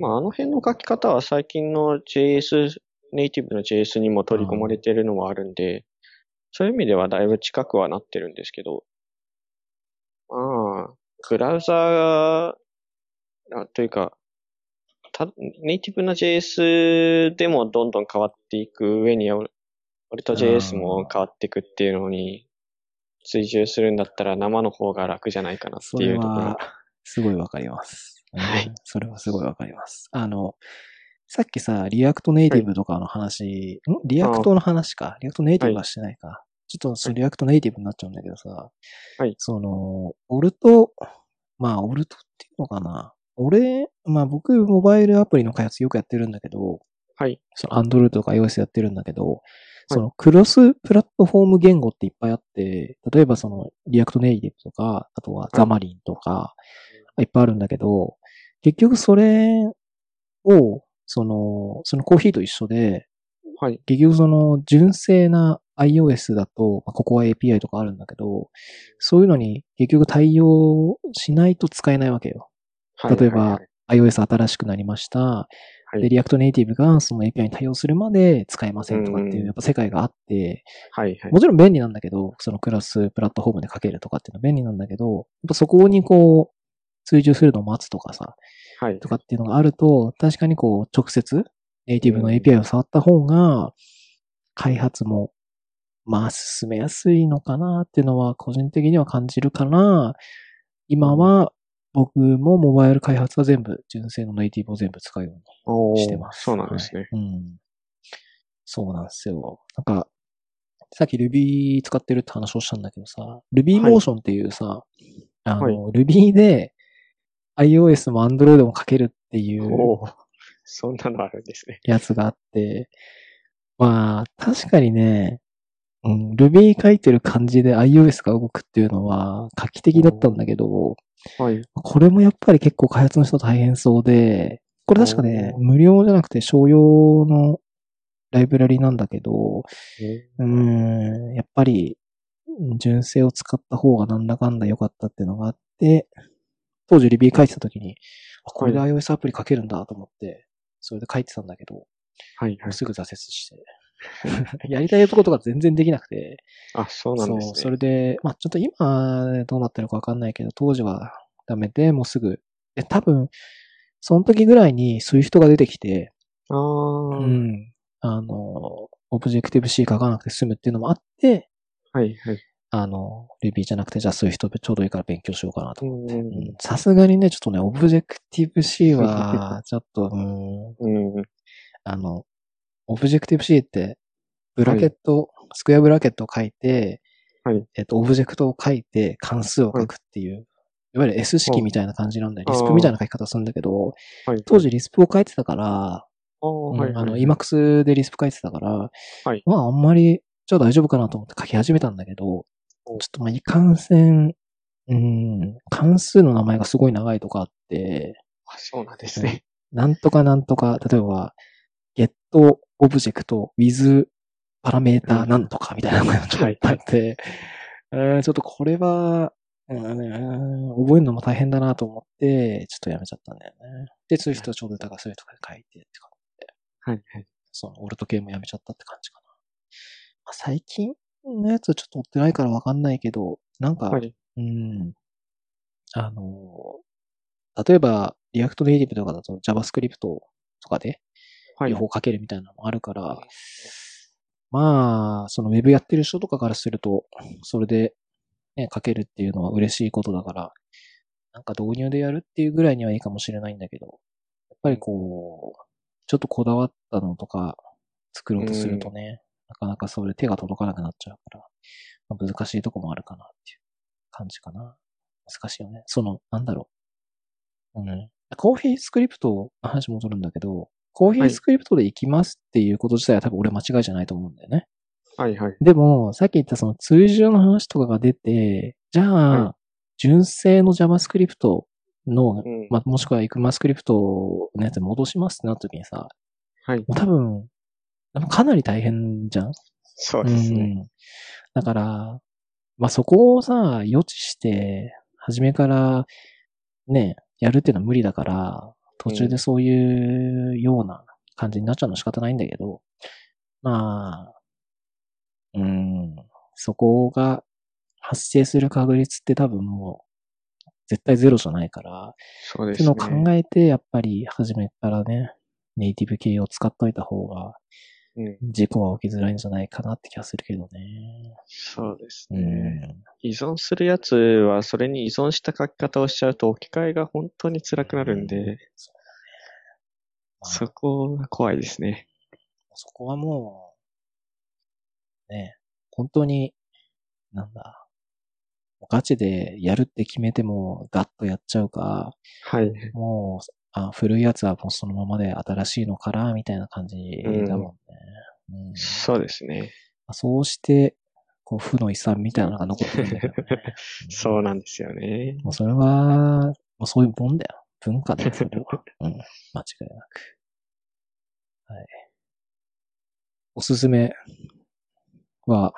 [0.00, 2.78] まあ、あの辺の書き方は最近の JS、
[3.12, 5.84] ネイティブの JS にも取り込まれてるのもあるんで、
[6.50, 8.82] そういう意味ではだいぶ近くはなってるんですけど、
[10.30, 10.94] まあ、
[11.28, 14.12] ブラウザー、というか、
[15.12, 15.26] た
[15.62, 19.50] ネイティブな JS でもどんどん変わっていく上に、割
[20.24, 22.46] と JS も変わっていくっていうのに
[23.24, 26.56] 追従するんだったら生の方が楽じゃないかなっていうところ。
[27.04, 28.24] すごいわかります。
[28.32, 28.72] はい。
[28.84, 30.08] それはすごいわかります。
[30.12, 30.54] あの、
[31.26, 34.00] さっきさ、 React Native とかの話、はい、ん？
[34.04, 35.16] React の話か。
[35.20, 36.28] React Native はしてないか。
[36.28, 36.38] はい、
[36.70, 38.70] ちょっとその React Native になっちゃうんだけどさ、
[39.18, 39.34] はい。
[39.38, 40.92] その、 Alt、
[41.58, 43.12] まあ、 Alt っていうのかな。
[43.34, 46.78] 俺、まあ僕、モバイルアプリの開発よくやってるんだけど、
[47.16, 47.40] はい。
[47.56, 49.42] その Android とか iOS やってるんだけど、
[49.88, 56.54] そのクロスプラットフォーム言語っていっぱいあって、例えばその React Native とか、あとは Xamarin とか、
[57.18, 58.14] いっぱいあるんだけど、
[58.62, 59.48] 結局それ
[60.44, 63.08] を、その、そのコーヒーと一緒で、
[63.58, 63.80] はい。
[63.84, 68.48] 結局その純正な iOS だと、まあ、ここは API とかあるんだけど、
[68.98, 72.48] そういうのに結局対応しないと使えないわけよ。
[73.18, 75.48] 例えば、iOS 新しくなりました。
[75.92, 80.62] はい、で、 React Native がその API に対応するまで使えませんとかっていう、やっぱ世界があって、
[80.92, 86.54] はいはい、もちろん便利なんだけど、そのクロスプラットフォームで書けるとかっていうのは便利なんだけど、やっぱそこにこう、
[87.04, 88.36] 追従するのを待つとかさ、
[88.78, 89.00] はい。
[89.00, 91.44] とかっていうのがあると、確かにこう、直接、
[91.86, 93.72] ネイティブの API を触った方が、
[94.54, 95.32] 開発も、
[96.04, 100.14] まあ、進めやすいのかなっていうのは、個人的には感じるから、
[100.88, 101.52] 今は、
[101.92, 105.32] 僕もモバイル開発は全部、純正のネイティブを全部使うよ
[105.66, 106.42] うにしてます。
[106.42, 107.56] そうなんですね、はい、うん。
[108.64, 109.60] そうなんですよ。
[109.76, 110.06] なんか、
[110.92, 116.74] さっき Ruby 使ってるって話をしたんだけどさ、Ruby Motion っていうさ、はい、あの、はい、Ruby で
[117.56, 119.68] iOS も Android も書けるっていう、
[120.64, 121.80] そんなのあるんですね。
[121.84, 122.88] やつがあって、
[123.78, 125.40] まあ、確かにね、
[126.02, 130.96] うん、Ruby 書いてる感じで iOS が動くっていうのは画期的だったんだけど、
[131.38, 131.62] はい。
[131.74, 137.58] これもやっぱり結構開発の人大変そうで、これ確かね、無料じゃなくて商用の
[138.30, 139.62] ライブラリなんだけど、
[140.38, 141.98] うん、やっぱり
[142.78, 146.08] 純正を使った方がなんだかんだ良かったっていうのがあって、
[146.88, 147.96] 当時リビー書いてた時に、
[148.44, 150.46] あ、これで iOS アプリ書けるんだと思って、
[150.80, 151.86] それで書いてたんだけど、
[152.36, 152.72] はいはい。
[152.72, 153.56] すぐ挫折して。
[154.68, 156.38] やりたいことが全然できなくて。
[156.74, 157.54] あ、そうなんですね。
[157.54, 161.12] そう、それで、まあちょっと今どうなってるかわかんないけど、当時は
[161.46, 162.40] ダメで、もうすぐ。
[162.74, 163.28] で、多分、
[164.00, 166.12] その時ぐらいにそういう人が出てきて、
[166.48, 167.72] ああ、うん。
[168.00, 171.48] あの、オブジェクティブ C 書かなくて済むっていうのもあって、
[171.92, 172.38] はいはい。
[172.72, 175.84] あの、Ruby じゃなくて、じゃあそういう人ちょうどいいから勉強しようかなと。
[175.84, 181.24] うんうんさすがにね、ちょっとね、 Objective-C は、 ちょっと、うん、うん。
[181.84, 182.24] あの、
[182.90, 183.98] Objective-C って、
[184.56, 187.00] ブラケット、スクエアブラケットを書いて、
[187.44, 190.44] はいえっと、オブジェクトを書いて関数を書くっていう、
[190.94, 192.46] いわゆる S 式みたいな感じなんだよ。
[192.50, 193.94] Lisp みたいな書き方するんだけど、
[194.26, 194.42] はい。
[194.44, 196.04] 当時 Lisp を書いてたから、
[196.42, 197.22] あの、はい。
[197.22, 198.90] Emacs でリスプ書いてたから、
[199.24, 202.44] はいまあ、あんまり、じゃあ大丈夫かなと思って書き始めたんだけど、ちょ
[202.86, 204.32] おっとまあ、いかんせん、
[204.88, 208.14] うん、関数の名前がすごい長いとかあって、
[208.46, 209.44] あそうなんですね。
[209.70, 211.34] なんとかなんとか、例えば、
[212.80, 214.06] get object with
[214.62, 217.16] パラメータなんとかみたいなのがちょっとあって、
[217.92, 219.32] えーちょっとこれは、
[219.68, 223.86] うんうん覚えるのも大変だなと思って、ちょっとやめちゃったんだよね。
[224.08, 226.20] で、そういう人はちょうどだからそういうとかで書いてって感じ
[226.82, 227.26] はいはい。
[227.52, 229.26] その、オルト系もやめちゃったって感じかな。
[230.24, 230.92] まあ、最近
[231.24, 234.14] のやつちょっと追ってないからわかんないけど、なんか、はい。
[234.36, 234.92] うん。
[235.94, 236.80] あの、
[237.66, 240.20] 例えば、 React Native とかだと JavaScript と
[240.68, 241.00] かで、はい。
[241.68, 243.18] 両方書けるみたいなのもあるから、
[244.50, 247.04] まあ、その Web やってる人とかからすると、
[247.42, 247.94] それで、
[248.56, 250.52] ね、書けるっていうのは嬉しいことだから、
[251.32, 253.92] なんか導入でやるっていうぐらいにはいいかもしれないんだけど、や
[254.56, 255.62] っぱりこう、
[256.06, 257.56] ちょっとこだわったのとか
[258.12, 261.44] 作ろうとするとね、なかなかそれ手が届かなくなっちゃうから、
[262.08, 263.60] まあ、難しいとこもあるかなっていう
[264.10, 264.76] 感じかな。
[265.26, 265.84] 難しいよね。
[265.86, 266.68] その、なんだろ
[267.74, 267.82] う。
[267.82, 268.10] うん。
[268.36, 270.68] コーヒースクリプト、話戻るんだけど、
[271.00, 274.66] コーヒースクリプトで行きますっていうこと自体は多分俺間違いじゃないと思うんだよね。
[275.16, 275.56] はいはい。
[275.58, 279.12] でも、さっき言ったその通常の話とかが出て、じゃあ、
[279.46, 279.56] は
[279.96, 281.62] 純正の JavaScript
[282.06, 286.06] の、うんまあ、もしくは ECMAScript のやつに戻しますってなった時にさ、
[286.66, 286.84] はい。
[286.94, 287.48] 多分
[288.28, 289.52] かなり大変じゃん？
[289.82, 290.60] そうですね。
[290.60, 290.86] うん。
[291.54, 292.20] だから、
[292.76, 296.04] まあ、そこをさ、予知して、初めから、
[296.88, 302.82] ね、やるっていうのは無理だから、途中でそういうような感じになっちゃうのは仕方ないんだけど、
[303.62, 304.40] まあ、
[305.54, 306.16] うん、
[306.54, 307.42] そこが
[307.98, 310.04] 発生する確率って多分も
[310.66, 312.90] う、絶対ゼロじゃないから、そうですね。
[312.92, 315.32] っていうのを考えて、やっぱり初めからね、
[315.78, 317.52] ネイティブ系を使っといた方が、うん。
[318.42, 321.34] 事故は起きづらいんじゃないかなって気がするけどね。
[321.46, 322.40] そうですうね。
[322.40, 323.02] ん。
[323.22, 329.10] 依存するやつは、それに依存した書き方をしちゃうと、置き換えが本当に辛くなるんで、そうだね。
[330.42, 332.06] そこが怖いですね。
[332.74, 333.74] そこはも
[335.28, 335.56] う、ね、
[335.90, 336.54] 本当に、
[337.32, 337.86] なんだ、
[338.88, 342.12] ガチでやるって決めてもガッとやっちゃうか、
[342.44, 342.72] はい。
[342.94, 346.96] もう、あ古いやつはもうそのままで新しいのから、みたいな感じ
[347.46, 347.76] だもんね。
[348.52, 349.70] うんそうですね。
[350.12, 350.96] そうして、
[351.44, 353.20] こう、負の遺産みたいなのが残ってるね。
[354.10, 355.36] そうなんですよね。
[355.44, 357.64] もうそれは、もうそういうもんだよ。
[357.80, 358.66] 文化だよ、それは。
[359.00, 359.12] うん。
[359.12, 360.38] 間違いなく。
[361.72, 361.86] はい。
[363.54, 364.12] おすすめ
[365.46, 365.72] は、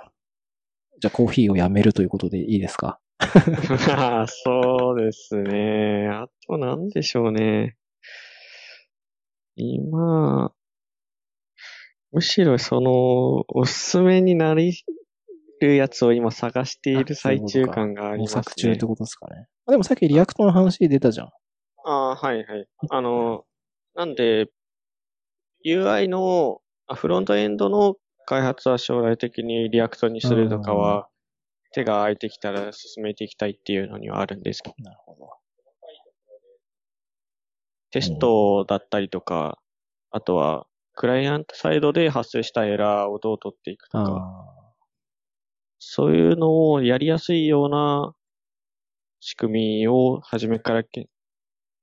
[1.00, 3.00] じゃあコーヒーをやめるということでいいですか？
[4.44, 6.08] そうですね。
[6.08, 7.76] あと何でしょうね。
[9.56, 10.52] 今、
[12.12, 14.84] むしろその、おすすめになりう
[15.60, 18.40] るやつを今探している最中感がありますね。
[18.40, 19.46] 模索中ってことですかね。
[19.66, 21.26] でもさっき React の話出たじゃん。
[21.84, 22.66] ああ、はいはい。
[22.90, 23.44] あの、
[23.94, 24.48] なんで、
[25.64, 27.96] UI の、あフロントエンドの
[28.26, 31.08] 開発は将来的に React にするとかは、
[31.72, 35.30] 手が空いてきたら進めていきたいっていうのにはあるんですけど、なるほど。
[37.92, 39.58] テストだったりとか、
[40.10, 44.72] あとは、クライアントサイドで発生したエラーをどう取っていくとか、あ
[45.80, 48.14] そういうのをやりやすいような
[49.20, 51.08] 仕組みを初めからけ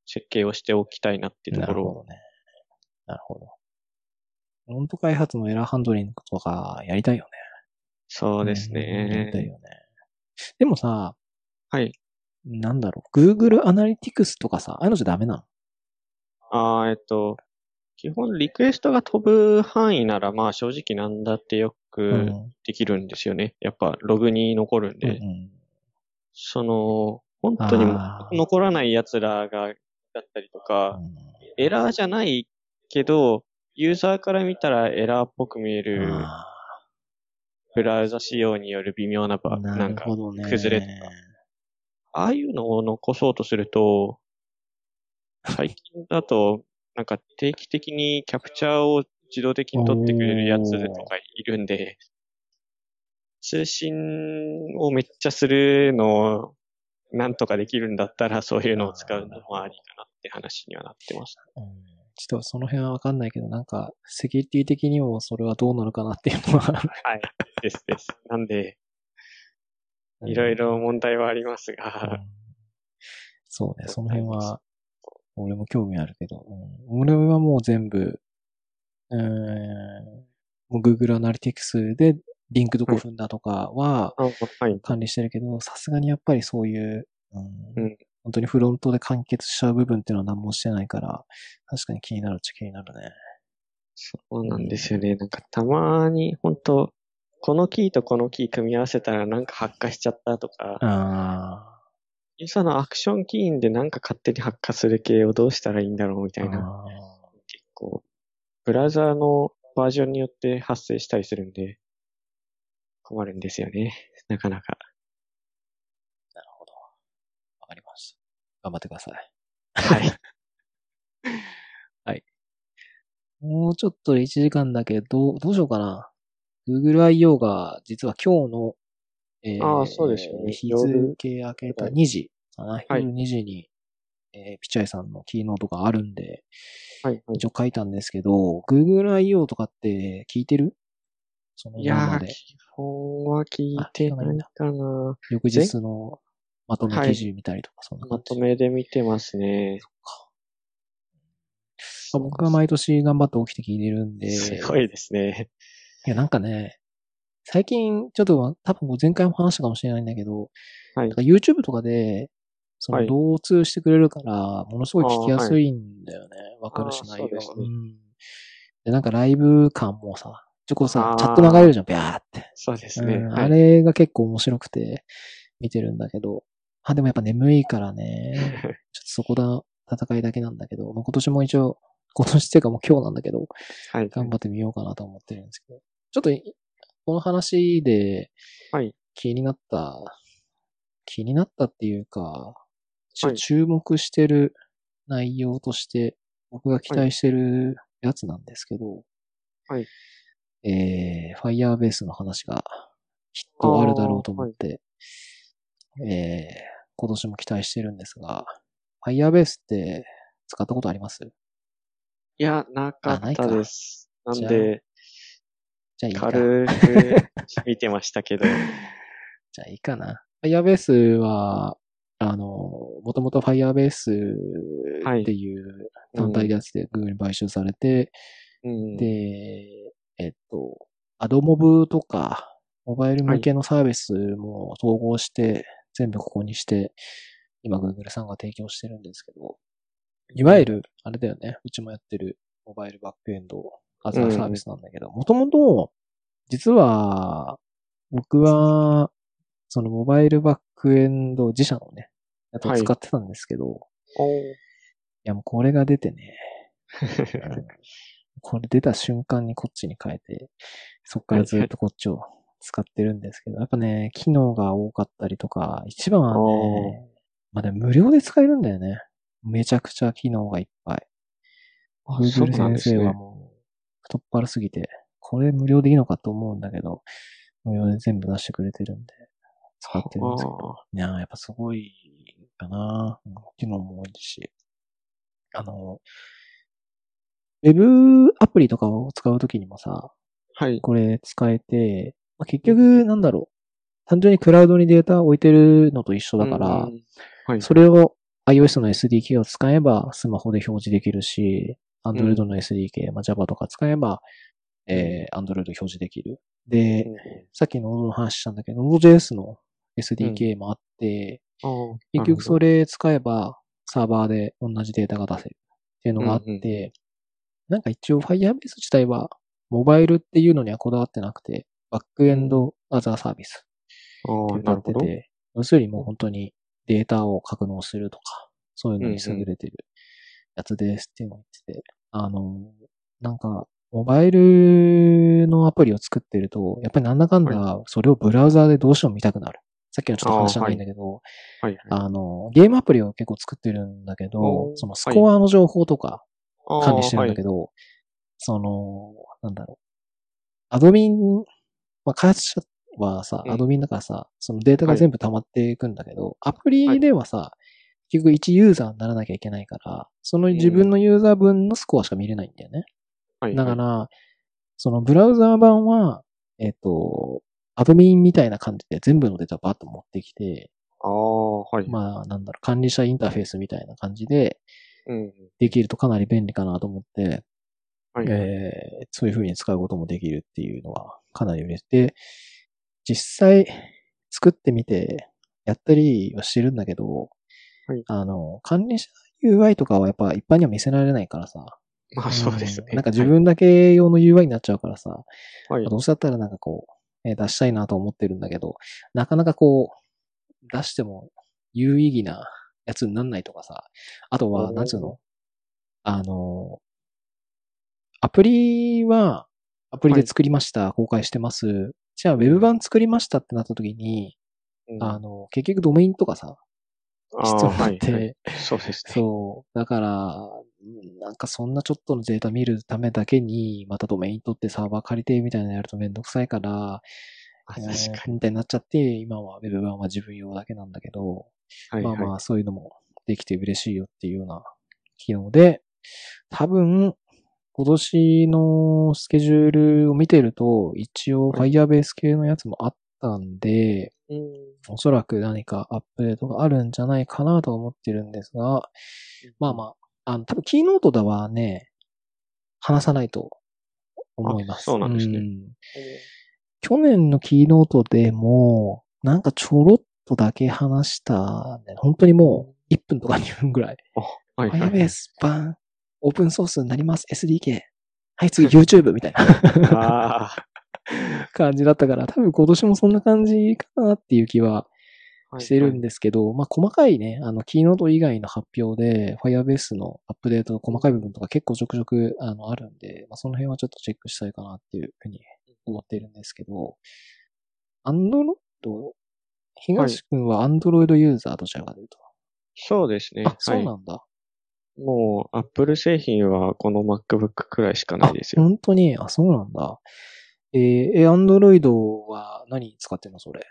[0.05, 2.21] 設計をしておきたいなっていあ、うところをなるほどね。
[3.07, 3.47] なるほど。
[4.67, 7.31] フロント開発のエラーハンドリングとかやりたいよね。
[8.07, 9.47] そうですうんやりたいね。
[9.47, 9.69] よね。
[10.59, 11.15] でもさ、
[11.69, 11.93] はい。
[12.45, 15.43] なんだろう、Google Analytics とかさ、ああいうのじゃダメなの？
[16.51, 17.37] あーえっと、
[17.97, 23.55] 基本リクエストが飛ぶ範囲ならまあ正直なんだってよくうんできるんですよね。
[23.59, 25.17] やっぱログに残るんで。
[25.17, 25.51] うん
[26.41, 27.85] その、本当に
[28.37, 29.73] 残らない奴らが、
[30.13, 31.15] だったりとか、うん
[31.57, 32.47] エラーじゃない
[32.87, 33.43] けど、
[33.75, 36.45] ユーザーから見たらエラーっぽく見える、あ
[37.75, 40.05] ブラウザ仕様による微妙なバあ、ななんか。
[40.05, 41.11] 崩れとか
[42.13, 44.19] ああいうのを残そうとすると、
[45.45, 46.63] 最近だと、
[46.95, 51.97] なんか定期的にキャプチャーを自動的に取ってくれるやつとかいるんで、
[53.41, 53.93] 通信
[54.77, 56.55] をめっちゃするのを
[57.11, 61.35] なんとかできるんだったらそういうのを使うのもありかなって話にはなってます。
[61.55, 67.21] うんちょっとその辺はわかんないけど、なんか、セキュリティ的にもそれはどうなのかなっていうのは、はい。
[67.61, 68.09] ですです。
[68.27, 68.77] なんで、
[70.25, 72.27] いろいろ問題はありますうが、ん
[73.47, 74.59] そうね、その辺は、
[75.43, 78.19] 俺も興味あるけど、うん俺はもう全部、
[79.11, 79.25] うーん、
[80.69, 82.15] もう Google Analytics で
[82.51, 84.13] リンクどこ踏んだとかは。
[84.81, 91.23] 管理してるけど、さすがにやっぱりそういう、うんうん本当にフロントで完結しちゃう部分っていうのは何もしてないから、
[91.65, 93.11] 確かに気になるっちゃ気になるね。
[93.95, 95.15] そうなんですよね。
[95.15, 96.93] なんかたまに、本当
[97.41, 101.78] このキーとこのキー組み合わせたらなんか発火しちゃったとか、
[102.39, 106.45] あユーザーのアクションキーでなんか勝手に発火する系をどうしたらいいんだろうみたあ。
[106.45, 106.85] いな、あ
[107.47, 108.03] 結構、
[108.65, 111.79] ブラウザーのバージョンによって発生したりするんで、
[113.03, 113.93] 困るんですよね。
[114.29, 114.77] なかなか。
[116.35, 116.73] なるほど。
[117.61, 118.19] わかりました。
[118.63, 119.31] 頑張ってください。
[122.05, 122.23] はい。
[123.41, 126.09] もうちょっと1時間だけど、どうしようかな。
[126.67, 127.37] Google I.O.
[127.37, 128.75] が実は今日の、
[129.43, 132.73] えああそうですよね日付明けた2時かな。
[132.73, 133.69] はい夜2時に、
[134.33, 136.43] えーピチャイさんのキーノートがあるんで、
[137.03, 137.13] はい。
[137.13, 139.47] はい一応書いたんですけど、Google I.O.
[139.47, 140.75] とかって聞いてる？
[141.55, 142.27] そのいやー、ままで。
[142.27, 145.17] 基本は聞いてないかな。
[145.29, 146.19] 翌日の
[146.67, 148.33] まとめ記事見たりとか、そんな感じ。
[148.33, 149.79] まとめで見てますね。
[152.13, 155.49] まあ僕は毎年頑張って起きて聞いてるんで、すごいですね。
[156.05, 156.78] いや、なんかね、
[157.43, 160.49] 最近、ちょっと多分前回も話したかもしれないんだけど、
[160.95, 162.29] はい YouTube とかで、
[162.79, 166.29] そのはい同通してくれるから、ものすごい聞きやすいんだよね。
[166.61, 167.41] わ、かるしあー内容が。
[167.41, 167.95] そうねん。
[168.85, 172.51] で、なんかライブ感もさ、ちょこうさチャット流れるじゃん、ビャーって。
[172.55, 173.15] そうですね。
[173.15, 175.03] うんはいあれが結構面白くて
[175.59, 176.43] 見てるんだけど、
[176.83, 178.75] あ、でもやっぱ眠いからね、 ちょっと
[179.05, 179.61] そこだ、
[179.91, 181.77] 戦いだけなんだけど、まあ、今年も一応、
[182.13, 183.47] 今年っていうかもう今日なんだけど、
[183.91, 184.09] はい。
[184.09, 185.79] 頑張ってみようかなと思ってるんですけど。
[186.11, 186.55] ちょっとい、
[187.05, 188.31] この話で
[188.71, 188.93] はい。
[189.15, 189.97] 気になった、
[191.05, 192.53] 気になったっていうか、
[193.13, 194.53] ちょはい注目してる
[195.07, 196.17] 内容として、
[196.51, 199.03] 僕が期待してるやつなんですけど、
[199.67, 199.87] はい。
[200.63, 202.63] えー、Firebase の話が
[203.33, 204.81] きっとあるだろうと思って、
[206.05, 206.47] えー、
[206.95, 208.45] 今年も期待してるんですが、
[209.05, 210.05] Firebase って
[210.47, 211.19] 使ったことあります？
[211.23, 214.09] いや、なかったです。
[214.25, 214.83] なんで、
[215.99, 216.31] じゃあいいか。
[216.31, 218.45] 軽く見てましたけど。
[219.51, 220.23] じゃあいいかな。
[220.43, 221.77] Firebase は、
[222.19, 222.47] あの、
[223.03, 224.35] もともと Firebase
[225.03, 228.11] はいっていう単体のやつで Google に買収されて、
[228.63, 229.67] うん、で、
[230.17, 230.77] えっと、
[231.21, 236.93] AdMob とか、モバイル向けのサービスも統合して、全部ここにして、
[237.61, 239.57] 今 Google さんが提供してるんですけど、
[240.33, 243.61] いわゆる、あれだよね、うちもやってるモバイルバックエンド
[244.03, 245.91] アザーサービスなんだけど、もともと、
[246.49, 247.59] 実は、
[248.11, 249.11] 僕は、
[249.67, 252.09] そのモバイルバックエンド自社のね、
[252.51, 253.67] やつを使ってたんですけど、い、
[254.17, 254.55] おー
[255.29, 256.37] やもうこれが出てね、
[257.01, 257.67] う ん
[258.41, 260.49] これ出た瞬間にこっちに変えて、
[261.03, 262.21] そっからずっとこっちを
[262.61, 266.33] 使ってるんですけど、やっぱね、機能が多かったりとか、一番は
[266.83, 267.09] ね、
[267.51, 269.01] まあでも無料で使えるんだよね。
[269.43, 271.07] めちゃくちゃ機能がいっぱい。
[272.05, 273.48] Google 先生はもう、
[274.09, 274.89] 太っ腹すぎて、
[275.19, 277.03] これ無料でいいのかと思うんだけど、
[277.63, 279.13] 無料で全部出してくれてるんで、
[279.79, 280.75] 使ってるんですけど。
[280.93, 281.93] いやーやっぱすごい
[282.57, 283.19] かな。
[283.25, 284.51] うん機能も多いし。
[285.53, 285.99] あの、
[287.63, 290.11] ウェブアプリとかを使うときにもさ、
[290.55, 290.81] はい。
[290.81, 293.55] これ使えて、まあ、結局、なんだろう。
[294.05, 296.89] 単純にクラウドにデータを置いてるのと一緒だから、
[297.45, 297.61] はい。
[297.61, 298.15] それを
[298.47, 304.21] iOS の SDK を使えばスマホで表示できるし、Android の SDK、まあ、Java とか使えば、
[304.87, 306.39] えー、Android 表示できる。
[306.67, 307.15] で、うん。
[307.53, 309.57] さっき Node の話したんだけど、Node.js の
[309.99, 312.79] SDK もあって、あー結局それ。
[312.79, 316.91] れ使えばサーバーで同じデータが出せるっていうのがあって、うんうん
[317.69, 319.29] なんか一応 Firebase 自体は
[319.69, 323.65] モバイルっていうのにはこだわってなくて、バックエンドアザーサービス
[324.23, 324.73] ってな。
[324.73, 326.53] ってて、要するにもう本当に
[326.87, 329.85] データを格納するとか、そういうのに優れてる
[330.59, 332.71] やつですっていうのを言ってて、あの、
[333.21, 339.59] なんか、モバイルのアプリを作ってると、やっぱりなんだかんだ、それをブラウザーでどうしても見たくなる。
[339.91, 341.21] さっきのちょっと話じゃないんだけど、
[341.61, 341.71] はい。
[341.71, 341.77] はい。
[341.89, 346.23] あの、ゲームアプリを結構作ってるんだけどそのスコアの情報とか
[346.83, 347.71] 管理してるんだけど、
[348.37, 349.85] その、なんだろう。
[350.69, 351.17] アドミン、
[352.05, 352.61] まあ、開発者
[352.97, 353.51] はさ、うん。
[353.51, 357.53] アドミンだからさ、そのデータが全部溜まっていくんだけど、アプリではさ、
[358.09, 362.85] 結局1ユーザーにならなきゃいけないから、その自分のユーザー分のスコアしか見れないんだよね。
[363.39, 363.55] はい。
[363.55, 364.09] だから、
[364.77, 366.23] そのブラウザー版は、
[366.57, 367.41] えっ、と、
[367.75, 370.69] アドミンみたいな感じで全部のデータをバーッと持ってきて、
[371.01, 371.87] ああ、はい。
[371.87, 374.59] まあ、なんだろう、管理者インターフェースみたいな感じで
[375.07, 375.33] うん。
[375.59, 377.43] できるとかなり便利かなと思って、
[378.13, 378.27] はい。
[378.29, 381.85] えーそういう風に使うこともできるっていうのはかなり嬉しい。
[381.89, 382.13] で、
[383.05, 383.65] 実際
[384.29, 385.29] 作ってみて
[385.65, 387.29] やったりはしてるんだけど、
[387.89, 388.03] はい。
[388.07, 389.09] あの、管理者
[389.43, 391.65] UI とかはやっぱ一般には見せられないからさ。
[392.15, 392.93] まあそうですね。
[392.93, 392.95] ん。
[392.95, 395.23] なんか自分だけ用の UI になっちゃうからさ、
[395.69, 395.85] はい。
[395.85, 398.75] どうせだったらなんかこう、えー出したいなと思ってるんだけど、
[399.13, 401.29] なかなかこう、出しても
[401.73, 402.45] 有意義な
[402.85, 403.83] やつになんないとかさ、
[404.29, 405.17] あとは、なんつうの？
[406.03, 406.79] あの、
[408.21, 409.47] アプリは、
[409.91, 411.91] アプリで作りました、公開してます。
[412.15, 414.37] じゃあ、ウェブ版作りましたってなった時に、
[414.87, 415.03] うん。
[415.03, 416.57] あの、結局ドメインとかさ、
[417.37, 419.13] あ必要になっーはいはいて、そうですね。
[419.13, 419.77] そう。
[419.77, 420.35] だから、
[420.81, 427.01] うんなんかそんなちょっとのデータ見るためだけに、またドメイン取ってサーバー借りてみたいなのやるとめんどくさいから、あ
[427.67, 428.33] 確えーかに。
[428.35, 431.47] みたいになっちゃって、今は Web 版は自分用だけなんだけど、
[431.89, 432.17] はいはい。
[432.17, 432.93] まあまあそういうのも
[433.27, 434.63] できて嬉しいよっていうような
[435.17, 435.81] 機能で、
[436.49, 437.13] 多分、
[437.73, 444.93] 今年のスケジュールを見てると、一応はい Firebase 系のやつもあったんで、うん。
[444.93, 448.89] おそらく何かアップデートがあるんじゃないかなとは思ってるんですが、
[449.59, 449.93] まあま
[450.25, 451.89] あ、あの、多分キーノートではね、
[452.79, 453.49] 話さないと
[454.37, 454.81] 思います。
[454.81, 455.39] あそうなんですね。
[455.39, 455.59] ん。
[456.81, 463.97] 去年のキーノートでも、なんかちょろっとだけ話した、ね、本当にもう1分とか2分ぐらい。
[464.15, 464.91] あ、はいはい。
[464.91, 465.75] Firebase 版、
[466.21, 467.81] オープンソースになります、SDK。
[468.35, 469.41] はい、次 YouTube みたいな。
[469.91, 470.67] ああ、
[471.53, 474.87] 感じだったから、多分今年もそんな感じかなっていう気は
[475.51, 485.41] はいしてるんですけど、まあ細かいね、あの、キーノート以外の発表で、Firebase のアップデートの細かい部分とか結構ちょくちょく、あの、あるんで、まあその辺はちょっとチェックしたいかなっていうふうに
[485.85, 486.97] 思っているんですけど、
[488.05, 488.55] Android?
[489.81, 492.17] 東くんは Android ユーザーどちらかというと。
[492.75, 493.43] そうですね。
[493.45, 494.23] あ、そうはなんだ。
[494.97, 495.01] い。
[495.01, 498.67] もう、Apple 製品はこの MacBook くらいしかないですあ、よ。
[498.67, 499.99] 本当に、あ、そうなんだ。
[500.73, 500.81] えー、
[501.21, 501.89] え、Android
[502.27, 503.39] は何使ってんの？
[503.39, 503.61] それ。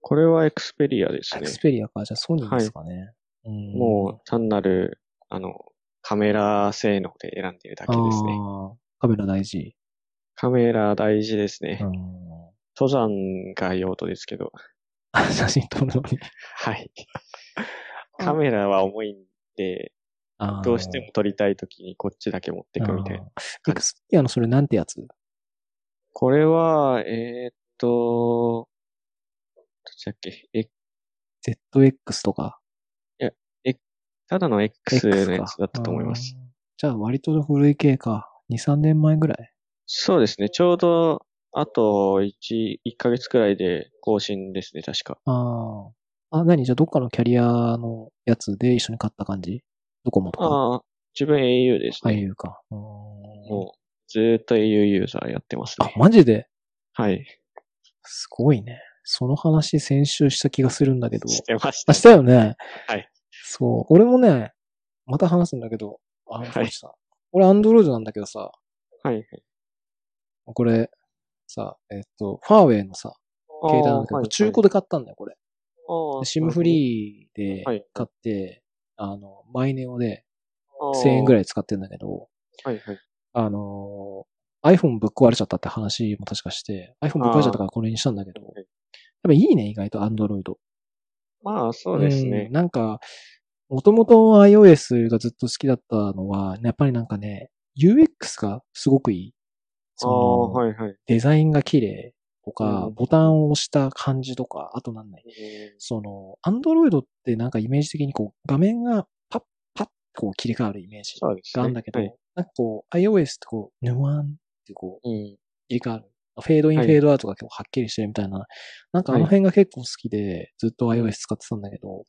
[0.00, 1.42] これは Xperia ですね。
[1.42, 2.04] Xperia か。
[2.04, 3.12] じゃあソニーですかね。
[3.44, 5.00] うんもう、単なる、
[5.30, 5.54] あの、
[6.02, 8.38] カメラ性能で選んでいるだけですね。
[8.98, 9.74] カメラ大事。
[10.34, 11.80] カメラ大事ですね。
[11.82, 11.92] うん。
[12.78, 14.52] 登山が用途ですけど。
[15.12, 16.18] あ写真撮るのに。
[16.56, 16.90] はい。
[18.18, 19.16] カメラは重いん
[19.56, 19.92] で、
[20.62, 23.24] どうしても撮りたいときにこっちだけ持ってくみたいな。
[23.24, 25.06] あー Xperia のそれなんてやつ？
[26.20, 28.66] これは、えーっと、
[29.54, 29.64] どっ
[29.96, 30.48] ちだっけ？
[30.52, 30.68] え、
[31.46, 32.58] ?ZX とか？
[34.26, 36.36] ただの X のやつだったと思います。
[36.76, 38.28] じゃあ割と古い系か。
[38.50, 39.52] 2、3年前ぐらい？
[39.86, 40.50] そうですね。
[40.50, 45.18] ちょうど、あと1、1ヶ月くらいで更新ですね、確か。
[45.24, 45.88] あ
[46.32, 46.38] あ。
[46.40, 46.64] あ、何？
[46.64, 47.44] じゃあどっかのキャリア
[47.76, 49.62] のやつで一緒に買った感じ？
[50.04, 50.46] ドコモとか。
[50.46, 50.82] ああ、
[51.14, 52.14] 自分 au ですね。
[52.14, 52.60] いうか。
[52.72, 53.77] うーんもう、
[54.08, 55.92] ずーっと au ユーザーやってますあね、。
[55.96, 56.48] マジで？
[56.94, 57.24] はい。
[58.02, 58.80] すごいね。
[59.04, 61.28] その話先週した気がするんだけど。
[61.28, 61.92] してました。
[61.92, 62.56] あ、したよね。
[62.86, 63.08] はい。
[63.30, 63.84] そう。
[63.92, 64.52] 俺もね、
[65.06, 66.94] また話すんだけど、あ、はいた。
[67.32, 68.50] 俺、アンドロイドなんだけどさ、
[69.02, 69.24] はいはい。
[70.46, 70.90] これ、
[71.46, 73.14] さ、えっと、ファーウェイのさ、
[73.62, 75.36] 携帯なんだけど、中古で買ったんだよ、これ。
[76.24, 78.62] シムフリーではい買って、
[78.96, 81.42] あの、マイネオでー1000円ぐらい。
[81.42, 82.28] い使ってんだけど、
[82.64, 82.98] はいはい。
[83.38, 88.64] あのー、iPhone ぶっ壊れちゃったって話も確かして、iPhone ぶっ壊れちゃったからこれにしたんだけど、やっ
[89.22, 90.42] ぱいいね、意外と Android。
[91.44, 92.48] まあ、そうですんね。
[92.50, 92.98] なんか、
[93.68, 99.34] もともと iOS がずっと好きだったのは、やっぱりなんかね、UX がすごくいい。
[99.94, 100.96] その、はいはい。
[101.06, 102.14] デザインが綺麗
[102.44, 105.24] とか、うんボタンを押した感じとか、あとなんない。
[105.78, 109.42] その、アンドロイドってなんかイメージ的にこう、画面がパッ
[109.74, 111.20] パッこう切り替わるイメージ。
[111.20, 111.28] が
[111.62, 114.24] あるんだけど、はいなんかこう、iOS ってこう、ヌワンっ
[114.64, 115.36] てこう、うん。
[115.68, 116.04] 切り替わる。
[116.40, 118.46] フェードイン、はいフェードアウトが結構はっきりしてるみたいな。
[118.92, 122.04] なんかあの辺が結構好きで、ずっと iOS 使ってたんだけど、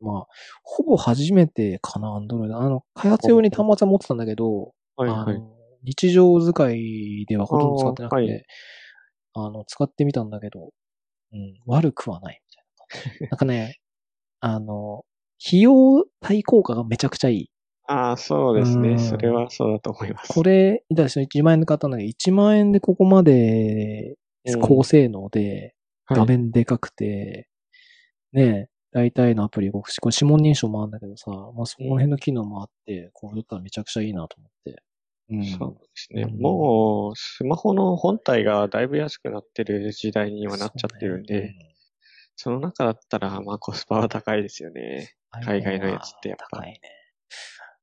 [0.00, 0.26] まあ、
[0.62, 2.58] ほぼ初めてかな、アンドロイド。
[2.58, 5.38] あの、開発用に端末は持ってたんだけど、あはいはい。
[5.38, 8.44] の日常使いではほとんど使ってなくて、あーはい
[9.34, 10.70] あの、使ってみたんだけど、
[11.32, 12.40] うん、悪くはない
[12.90, 13.28] みたいな。
[13.32, 13.78] なんかね、
[14.40, 15.04] あの、
[15.46, 17.50] 費用対効果がめちゃくちゃいい。
[17.88, 18.90] ああ、そうですね。
[18.90, 20.32] うんそれはそうだと思います。
[20.32, 24.16] これ、いたでしょ ?1 万円で買ったんだけど、1万円でここまで
[24.46, 25.74] うん高性能で、
[26.06, 27.48] はい画面でかくて、
[28.32, 34.82] ね大体のアプリ動くし、これ指紋認証もあるんだけどさ、まあそこら辺の機能もあって、これだったらめちゃくちゃいいなと思って。
[35.30, 35.44] うん。
[35.44, 36.22] そうですね。
[36.22, 41.54] うんもう、スマホの本体がだいぶ安くなってる時代にはなっちゃってるんで、
[42.36, 45.14] そ,、の中だったら、まあコスパは高いですよね。
[45.34, 46.80] うん海外のやつってやっぱ高いね。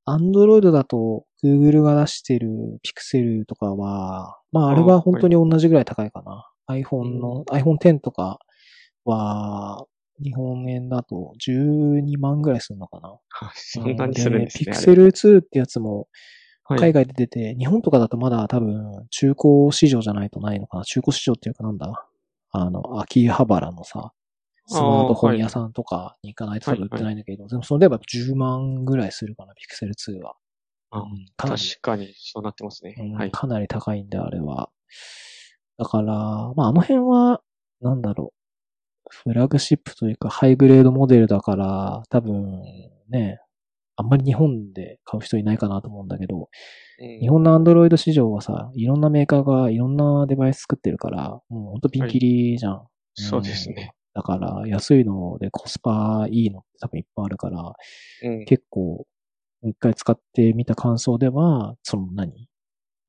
[0.06, 2.48] アンドロイドだと、Google が出してる
[2.84, 6.48] Pixel とかは、まああれは本当に同じぐらい高いかな。
[6.70, 8.40] iPhone の、iPhone X とか
[9.04, 9.86] は、
[10.24, 13.18] 日本円だと12万ぐらいするのかな。
[13.42, 14.72] あそんなにするんですね。
[14.72, 16.08] Pixel 2ってやつも
[16.68, 20.84] はい海外で出て、日本とかだとまだ多分中古市場じゃないとないのかな。
[20.84, 22.08] 中古市場っていうかなんだ
[22.52, 24.14] あの、秋葉原のさ、
[24.68, 30.36] スマートフォン屋さんとかに行かないと多分売ってないんだけど、でもそれでは10万ぐらいするかな、Pixel 2は。
[30.92, 32.96] あうんか確かにそうなってますね。
[32.98, 33.32] うんはい。
[33.32, 34.70] かなり高いんで、あれは。
[35.78, 36.14] だから、
[36.56, 37.42] まあ、あの辺は、
[37.82, 38.36] なんだろう。
[39.10, 42.62] フラグシップというか、ハイグレードモデルだから、多分、
[43.10, 43.40] ね、
[43.98, 46.46] あんまり日本で買う人いないかなと思うんだけど、うん
[46.98, 52.88] 日本のアンドロイド市場はさ、いろんなメーカーがいろんなデバイス作ってるから、もうほんとピンキリじゃん。
[53.16, 53.92] そうですね。
[54.16, 57.74] だから、安いのでコスパいいのって多分いっぱいあるから、
[58.24, 58.46] うん。
[58.46, 59.06] 結構、
[59.62, 62.48] 一回使ってみた感想では、その何？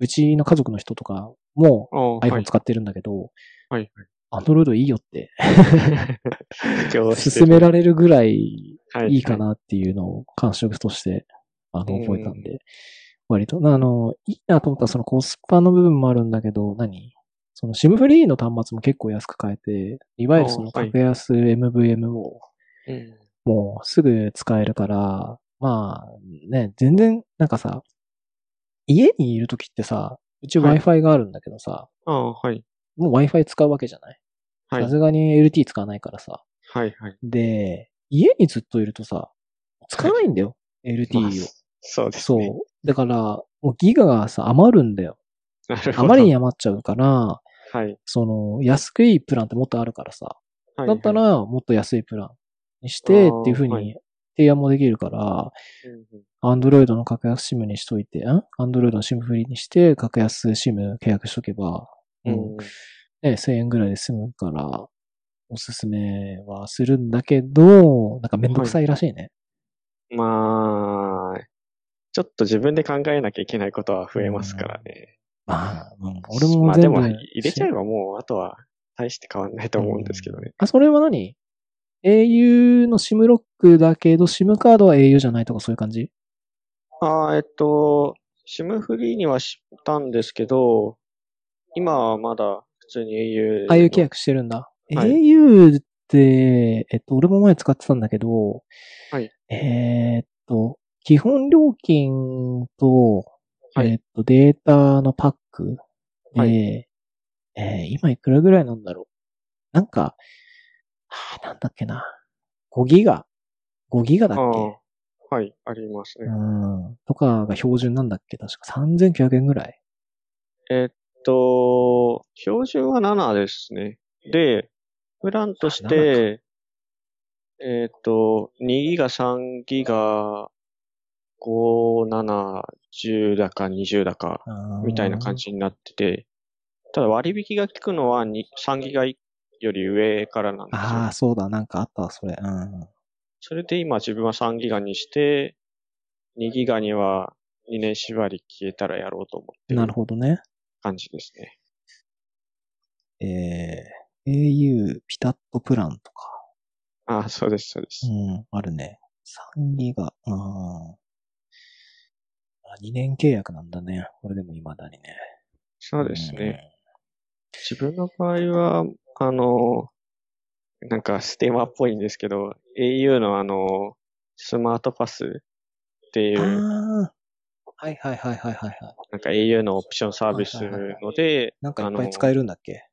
[0.01, 1.89] うちの家族の人とかも
[2.23, 2.45] iPhone い。
[2.45, 3.31] 使ってるんだけど、
[3.71, 3.91] はい。
[4.33, 5.31] Android いいよって。
[6.93, 8.79] 今日勧められるぐらいい。
[8.93, 11.27] はいかなっていうのを感触として、
[11.73, 12.03] あの、うん。
[12.03, 12.59] 覚えたんで、
[13.29, 17.13] 割と、あの、いいなと思ったらそのコスパの部分もあるんだけど、何？
[17.59, 22.41] その SIM フリーの端末も結構安く買えて、いわゆるその格安 MVM を
[22.87, 23.15] うん
[23.47, 27.83] もうすぐ使えるから、まあね、全然なんかさ、
[28.87, 32.63] 家にいるときってさ、うちはい Wi-Fi があるんだけどさ、ああ、はい。
[32.97, 34.19] もう Wi-Fi 使うわけじゃない？
[34.69, 34.83] はい。
[34.85, 36.43] さすがに LT 使わないからさ。
[36.73, 36.91] はい。
[36.99, 37.17] はい。
[37.23, 39.31] で、家にずっといるとさ、
[39.89, 40.57] 使わないんだよ。
[40.85, 41.21] LT を。
[41.23, 41.31] まあ
[41.81, 42.53] そうですそうね。。
[42.85, 43.17] だから、
[43.63, 45.17] もうギガがさ、余るんだよ。
[45.69, 46.01] なるほど。
[46.01, 47.41] あまりに余っちゃうから、
[47.77, 47.99] はい。
[48.05, 50.37] その、安くいいプランってもっとあるからさ。
[50.77, 50.89] はい。
[50.89, 52.31] だったはい、ら、もっと安いプラン
[52.83, 53.97] にして、っていう風はいに
[54.37, 55.51] 提案もできるから、
[56.43, 58.43] アンドロイドの格安 SIM にしといて、ん？
[58.59, 61.89] アンドロイドの SIM フリーにして、格安 SIM 契約しとけば、
[62.25, 62.57] ううんん。
[63.23, 64.87] ね、1000円ぐらいで済むから、
[65.49, 69.31] おすすめはするんだけど、なんかめんどくさいらしいね。
[70.11, 71.41] まあ、
[72.13, 75.19] ちょっと自分で考えなきゃいけないことは増えますからね。
[75.47, 78.57] まあ、うん、俺もまあでも入れちゃえばもう、あとは
[78.97, 80.53] 大して変わんないと思うんですけどね。
[80.59, 81.37] あ、それは何
[82.05, 86.11] ?au の SIM ロックだけど、SIM カードは au じゃないとかそういう感じ？
[87.01, 88.15] ああ、えっと、
[88.47, 90.99] SIM フリーにはしたんですけど、
[91.75, 93.75] 今はまだ普通に au の。
[93.75, 94.71] au 契約してるんだ。
[94.95, 98.63] はい au って、えっと、俺も前使ってたんだけど、
[99.11, 103.25] はいえーっと、基本料金と、
[103.77, 105.77] はいえーっと、データのパック
[106.35, 109.77] で、はえー今いくらぐらいなんだろう？
[109.77, 110.15] なんか、
[111.09, 112.05] はあ、なんだっけな。
[112.71, 113.27] 5ギガ
[113.91, 114.59] ?5 ギガだっあけ？
[115.31, 116.27] あはい、ありますね。
[116.27, 116.31] う
[116.93, 116.99] ん。
[117.07, 118.39] とかが標準なんだっけ？
[118.39, 119.79] 確か3900円ぐらい？
[120.71, 123.99] えっと、標準は7ですね。
[124.33, 124.71] で、
[125.21, 126.41] プランとしあて、
[127.59, 130.51] えっと、2ギガ、3ギガ、
[131.41, 132.65] 5、7、
[133.03, 134.43] 10だか20だか、
[134.85, 135.37] みたいな感。
[135.37, 136.27] じになってて、
[136.93, 139.15] ただ割引が効くのはに3ギガよ
[139.73, 140.81] り上からなんですよ。
[140.81, 141.49] ああ、そうだ。
[141.49, 142.37] なんかあったわ、それ。
[142.41, 142.89] うん。
[143.41, 145.57] それで今自分は3ギガにして、
[146.37, 147.35] 2ギガには
[147.71, 150.41] 2年縛り消えたらやろうと思ってなるるほどね。
[150.83, 151.59] 感じですね。
[153.21, 156.31] えー、au ピタッとプランとか。
[157.07, 158.07] ああ、そうです、そうです。
[158.07, 158.99] うん、あるね。
[159.55, 160.13] 3ギガ。
[160.27, 160.97] うん。
[162.77, 164.09] あ2年契約なんだね。
[164.23, 165.17] これでも未だにね。
[165.79, 166.71] そうですね。
[167.69, 168.85] 自分の場合は、
[169.19, 169.89] あの、
[170.83, 173.97] なんかステマっぽいんですけど、au のあの、
[174.37, 175.43] スマートパス
[176.09, 176.39] っていう。
[176.39, 178.79] はいはいはいはいはいはい。
[179.11, 180.55] なんか au のオプションサービス
[181.03, 182.89] ので、なんかいっぱい使えるんだっけ？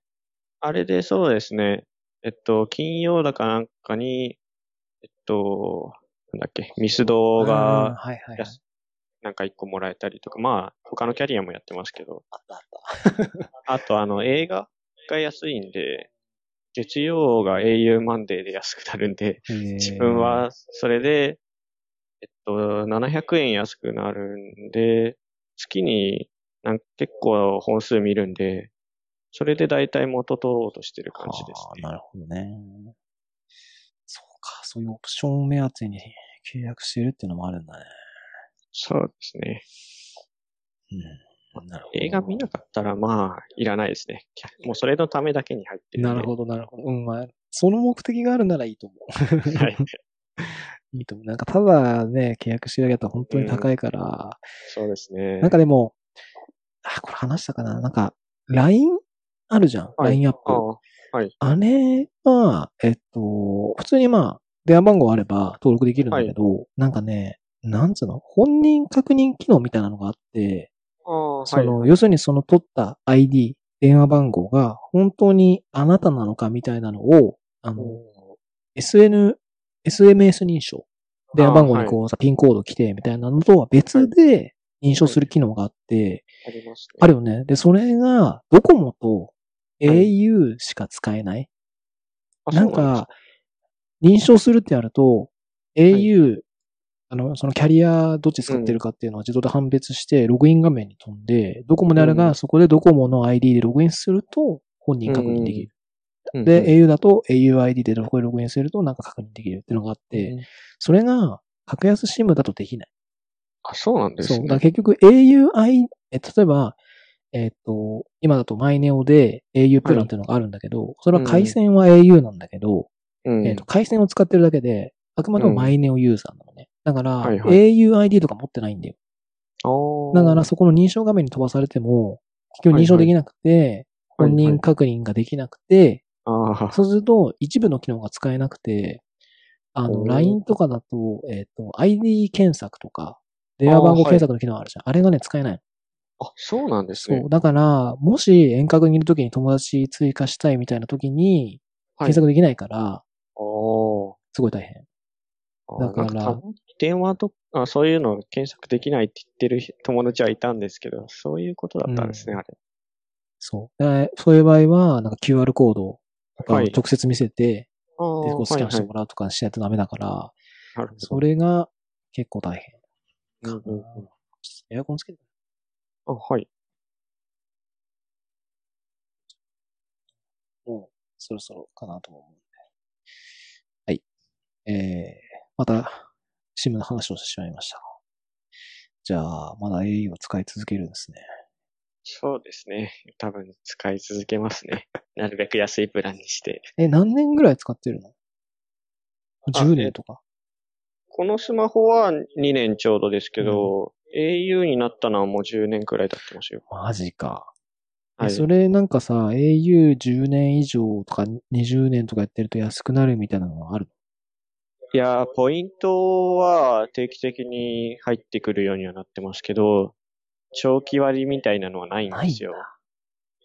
[0.61, 1.83] あれでそうですね。
[2.23, 4.37] えっと、金曜だかなんかに、
[5.03, 5.93] えっと、
[6.31, 8.47] なんだっけ、ミスドがはいはいはい。
[9.23, 12.23] 安なんか1個もらえたりとか、まあ、他のキャリアもやってますけど。
[12.29, 12.61] あったあっ
[13.65, 13.73] た。
[13.73, 14.67] あと、あの、映画
[15.09, 16.09] が安いんで、
[16.73, 21.37] 月曜が au マンデーで安くなるんで、自分はそれで、
[22.21, 25.17] えっと、700円安くなるんで、
[25.55, 26.29] 月に
[26.63, 28.71] なん結構本数見るんで、
[29.31, 31.81] それで大体元取ろうとしてる感じですね。
[31.81, 32.95] なるほどね。
[34.05, 35.99] そうか、そういうオプション目当てに
[36.53, 37.85] 契約してるっていうのもあるんだね。
[38.73, 39.61] そうですね。
[40.91, 40.99] うん。
[41.67, 41.99] なるほど。
[42.03, 44.25] 映画見なかったら、まあ、いらないですね。
[44.65, 46.03] もうそれのためだけに入ってる。
[46.03, 46.83] なるほど、なるほど。
[46.83, 49.57] うん、まあ、その目的があるならいいと思う。
[49.57, 49.77] はい。
[50.95, 51.25] いいと思う。
[51.25, 54.29] なんか、ただね、契約してるだけだと本当に高いから、うん、
[54.73, 55.39] そうですね。
[55.39, 55.93] なんかでも、
[56.83, 58.13] あ、これ話したかななんか、
[58.47, 58.97] LINE
[59.49, 59.93] あるじゃん。
[59.97, 60.51] はい、LINE アップ。
[61.15, 61.35] はい。
[61.37, 68.19] あれは、えっと、普通にまあ、電話番号あれば登録できるんだけど、はい、なんかね、なんつうの？
[68.19, 70.71] 本人確認機能みたいなのがあって、
[71.05, 77.83] その、はい、要するにその取った ID、電話番号が本当にあなたなのかみたいなのを、あの、
[78.77, 79.35] SN、
[79.87, 80.85] SMS 認証。
[81.35, 84.53] 電話番号にこうさ、ピンコード来てみたいなのとは別で
[84.83, 86.73] 認証する機能があって、ありま。
[86.99, 87.43] あるよね。
[87.45, 89.33] で、それが、ドコモと
[89.81, 91.49] au しか使えない。
[92.51, 93.07] なんか、
[94.03, 95.29] 認証するってやると、
[95.75, 96.41] au
[97.13, 105.75] あの、そのキャリアどっち使ってるかっていうのは自動で判別して、ログイン画面に飛んで、ドコモであれば、そこでドコモの ID でログインすると、本人確認できる。
[106.43, 110.43] で、au だと auID でどこでログインするとなんか確認できるっていうのがあって、
[110.79, 112.89] それが、格安 SIM だとできない。
[113.61, 114.37] あ、そうなんですね。
[114.37, 114.47] そう。
[114.47, 116.75] だ結局 auI、え、例えば、
[117.31, 122.87] えっ、と、今だとマイネオで au プランっていうのがあるんだけど、それは回線は au なんだけど、
[123.23, 126.69] えっ、と、回線を使ってるだけで、あくまでもマイネオユーザーなのね。
[126.83, 128.95] だから、はいはい、auID とか持ってないんだよ。
[130.13, 132.19] だからそこの認証画面に飛ばされても、
[132.55, 133.85] 結局認証できなくて、はいはい、
[134.17, 139.01] 本人確認ができなくて、はいはい、そうすると一部の機能が使えなくて、
[139.73, 143.19] あの、LINE とかだと、えっ、ー、と、ID 検索とか、
[143.57, 144.89] 電話番号検索の機能あるじゃん。
[144.89, 145.59] あ,、れがね、使えない
[146.19, 147.21] あ、そうなんですね。
[147.21, 147.29] そう。
[147.29, 151.59] だから、もし遠隔にいるときに友達追加したいみたいなときに、
[151.97, 153.03] 検索できないから、は
[153.35, 154.85] い、すごい大変。
[155.79, 156.39] だから、
[156.79, 162.57] 電話とか、そういうの検索できないって言ってる友達はいたんですけど、そういうことだったんですね、うん、あれ。
[163.39, 164.09] そう。
[164.17, 165.99] そういう場合は、なんか QR コードを
[166.47, 170.33] 直接見せて、はい、で、こうスキャンしてもらうとかしないとダメだから、は
[170.75, 171.69] いはい、それが
[172.11, 173.53] 結構大変。
[173.53, 173.83] うんうんうん、
[174.69, 175.19] エアコンつけて
[176.05, 176.47] あ、はい。
[180.65, 182.39] もう、そろそろかなと思うんで。
[183.85, 184.03] はい。
[184.65, 185.32] えー、
[185.63, 185.89] また、
[186.57, 187.81] SIM の話をしてしまいました。
[189.05, 191.19] じゃあ、まだ au を使い続けるんですね。
[192.03, 192.91] そうですね。
[193.17, 194.89] 多分使い続けますね。
[195.15, 196.61] なるべく安いプランにして。
[196.75, 198.13] え、何年ぐらい使ってるの
[199.53, 200.19] ?10 年とか？
[201.07, 206.61] このスマホは2年ちょうどですけど、うん、au になったのはもう10年くらい経ってますよ。
[206.69, 207.53] マジか。
[208.17, 213.87] はい、それなんかさ、au10 年以上とか20年とかやってると安くなるみたいなのはある
[214.95, 219.95] いや、ポイントは定期的に入ってくるようにはなってますけど、
[220.51, 222.53] 長期割みたいなのはないんですよ。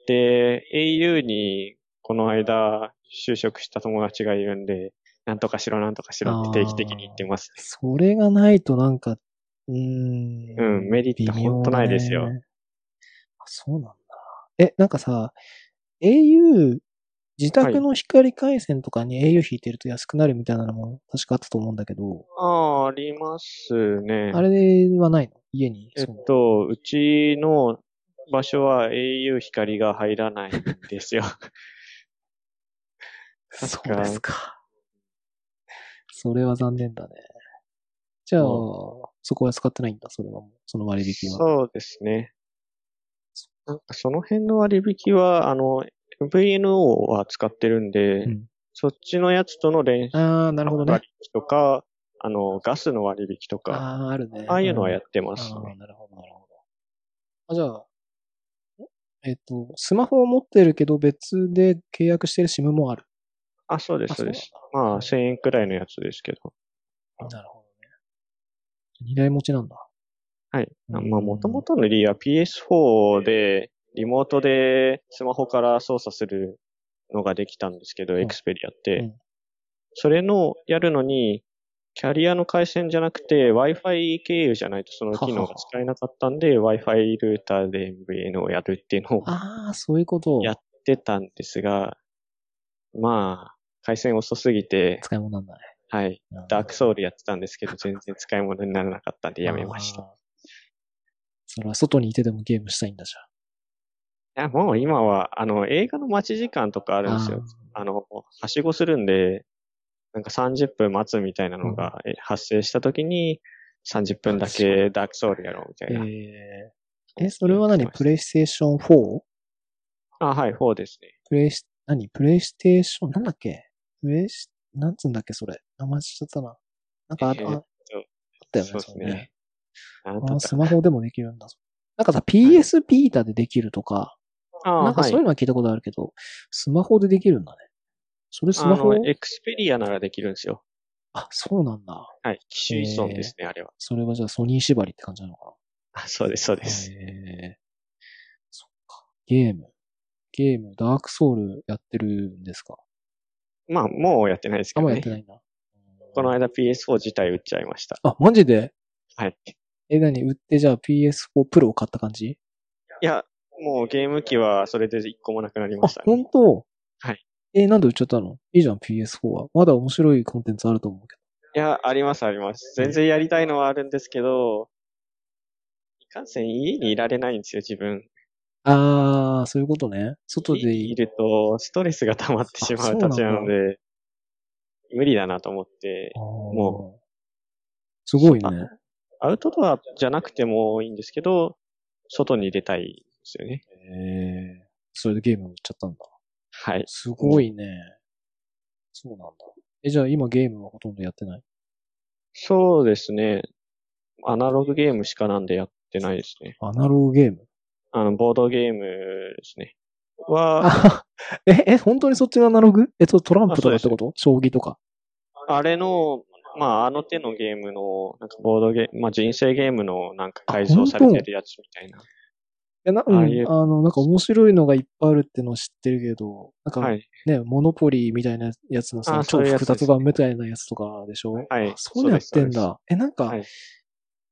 [0.07, 2.93] で、au にこの間
[3.27, 4.93] 就職した友達がいるんで、
[5.25, 9.17] なんとかしろなんとかしろって定期的に言ってます、ね、それがないとなんか、
[9.69, 9.75] うん。
[9.75, 12.29] うん、メリットほんとないですよ。
[13.39, 13.95] あ、そうなんだ。
[14.59, 15.33] え、なんかさ、
[16.03, 16.79] au
[17.39, 22.27] 自宅の光回線とかに au 引いてると安くなるみたいなのも確かあったと思うんだけど。
[22.37, 24.33] ああ、ありますね。
[24.35, 25.35] あれはないの？
[25.53, 25.93] 家に？
[25.97, 27.79] えっと、うちの
[28.33, 30.53] 場所は au 光が入らないん
[30.91, 31.23] ですよ。
[33.51, 34.61] そうですか。
[36.13, 37.15] それは残念だね。
[38.25, 41.39] じゃあ、そこは使ってないんだ、それはもう、その割引は。
[41.39, 42.33] そうですね。
[43.67, 45.85] なんかその辺の割引は、あの、
[46.21, 50.93] VNO は使ってるんで、うん、そっちのやつとの連ああ、なるほどね。
[50.93, 51.85] 割引とか、
[52.21, 54.47] あの、ガスの割引とか、ああ、あるね。
[54.49, 55.77] ああいうのはやってますね。
[55.77, 56.47] なるほど、なるほど。
[57.49, 57.87] あ、じゃあ、
[59.25, 63.05] えっと、スマホを持ってるけど別で契約してる SIM もある。
[63.67, 64.51] あ、そうです、そうです。
[64.73, 66.53] まあ、1000円くらいのやつですけど。
[67.29, 67.69] なるほどね。
[69.01, 69.77] 二台持ちなんだ。
[70.51, 70.73] はい。
[70.89, 76.61] まあ、もともとの理由は PS4 で、リモートでスマホから操作する
[77.13, 79.13] のができたんですけど、エクスペリアって。
[79.95, 81.43] それのやるのに、
[81.95, 90.41] キャリアの回線じゃなくて Wi-Fi 経由じゃないとその機能が使えなかったんで Wi-Fi ルーターで MVN をやるっていうのをああ、そういうこと。
[90.45, 91.97] やってたんですが、
[92.95, 95.61] まあ、回線遅すぎて、使い物なんだね。
[95.89, 96.23] はい。
[96.49, 100.15] ダークソウルやってたんですけど、全然使い物にならなかったんでやめました。
[101.47, 103.15] それは外にいてでもゲームしたいんだじ
[104.41, 107.03] や、もう今は、あの、映画の待ち時間とかあ。
[107.03, 107.43] るんですよ。
[107.75, 108.07] あの、
[108.41, 109.45] はしごするんで、
[110.13, 113.41] なんか30分待つみたいなのがえ発生した時に、
[113.93, 116.05] 30分だけダークソウルやろうみたいな。
[116.05, 117.87] えー、え、それは何？
[117.89, 119.21] プレイステーション 4?
[120.21, 121.09] あ、はい、4ですね。
[121.29, 122.09] プレイス、何？
[122.09, 123.65] プレイステーション、なんだっけ？
[124.01, 125.59] プレイス、なんつうんだっけそれ。
[125.79, 126.57] 名前しちゃったな。
[127.09, 127.65] なんかあ,、えーああっ
[128.51, 129.31] たよね、そうですねれね。
[130.05, 131.47] あスマホでもできるんだ。
[131.97, 134.18] なんかさ、PS ビータでできるとか、
[134.65, 135.25] あなんかそういうはい。
[135.25, 136.13] のは聞いたことあるけど、
[136.51, 137.59] スマホでできるんだね。
[138.31, 138.95] それスマホ？
[138.95, 140.63] エクスペリアならできるんですよ。
[141.15, 142.07] あ、そうなんだ。
[142.23, 142.39] はい。
[142.49, 143.71] 機種依存ですね、あれは。
[143.79, 145.55] それはじゃあソニー縛りって感じなのか
[145.95, 146.93] あ、そうです、そうなです。
[146.93, 147.59] へー
[148.51, 149.07] そっか。
[149.27, 149.73] ゲーム。
[150.33, 152.07] ゲーム、ダークソウルやってる
[152.39, 152.77] んですか？
[153.67, 155.11] まあ、もうやってないですけあ、もどねうやって。
[155.11, 155.41] ないんだ。
[156.15, 157.99] この間 PS4 自体売っちゃいました。
[158.03, 158.73] あ、マジで？
[159.17, 159.37] はい。
[159.89, 160.23] え、何？
[160.23, 162.27] 売ってじゃあ PS4 プロを買った感じ？
[163.01, 163.25] いや、
[163.61, 166.05] もうゲーム機はそれで一個もなくなりあました、ね。
[166.07, 166.67] 本当？
[167.01, 167.25] はい。
[167.55, 168.37] え、なんで売っちゃったの？
[168.53, 169.47] いいじゃん、PS4 は。
[169.55, 171.17] まだ面白いコンテンツあると思うけ
[171.59, 172.75] いや、あります、あります。
[172.77, 174.69] 全然やりたいのはあるんですけど、
[176.01, 178.03] いかんせん家にいられないんですよ、自分。
[178.65, 178.71] ど。
[178.71, 180.15] あー、そういうことね。
[180.27, 183.79] 外でいるとストレスが溜まってしまうたちなので、
[184.95, 187.01] 無理だなと思って、ももう。
[188.05, 188.49] すごいね。
[189.21, 191.57] アウトドアじゃなくてもいいんですけど、
[192.09, 193.63] 外に出たいですよね。
[193.93, 195.97] えー、それでゲーム売っちゃったんだ。
[196.51, 196.85] はい。
[196.87, 197.67] すごいね。
[198.93, 199.33] そうなんだ。
[199.83, 201.43] え、じゃあ今ゲームはほとんどやってない？
[202.33, 203.43] そうですね。
[204.25, 206.57] アナログゲームしかなんでやってないですね。
[206.61, 207.47] アナログゲーム？
[207.93, 209.77] あの、ボードゲームですね。
[210.27, 211.07] は、あ、
[211.47, 212.89] え、え、本当にそっちのアナログ？
[212.99, 214.13] えっと、トランプとかってこと？
[214.17, 214.79] 将棋とか。
[215.47, 216.25] あれの、
[216.59, 222.03] まあ、あの手のゲームの、なんかボードゲーム、まあ、人生ゲームのなんか改造されてるやつみたいな。
[222.89, 227.07] えな、うん、あの、なんか面白いのがいっぱいあるってのは知ってるけど、なんかはい。
[227.27, 231.33] ね、モノポリーみたいなやつのさ、あ超複雑版みたいなやつとかでしょ？
[231.35, 232.81] はいあそういうのやってんだ。
[232.89, 233.45] え、なんか、はい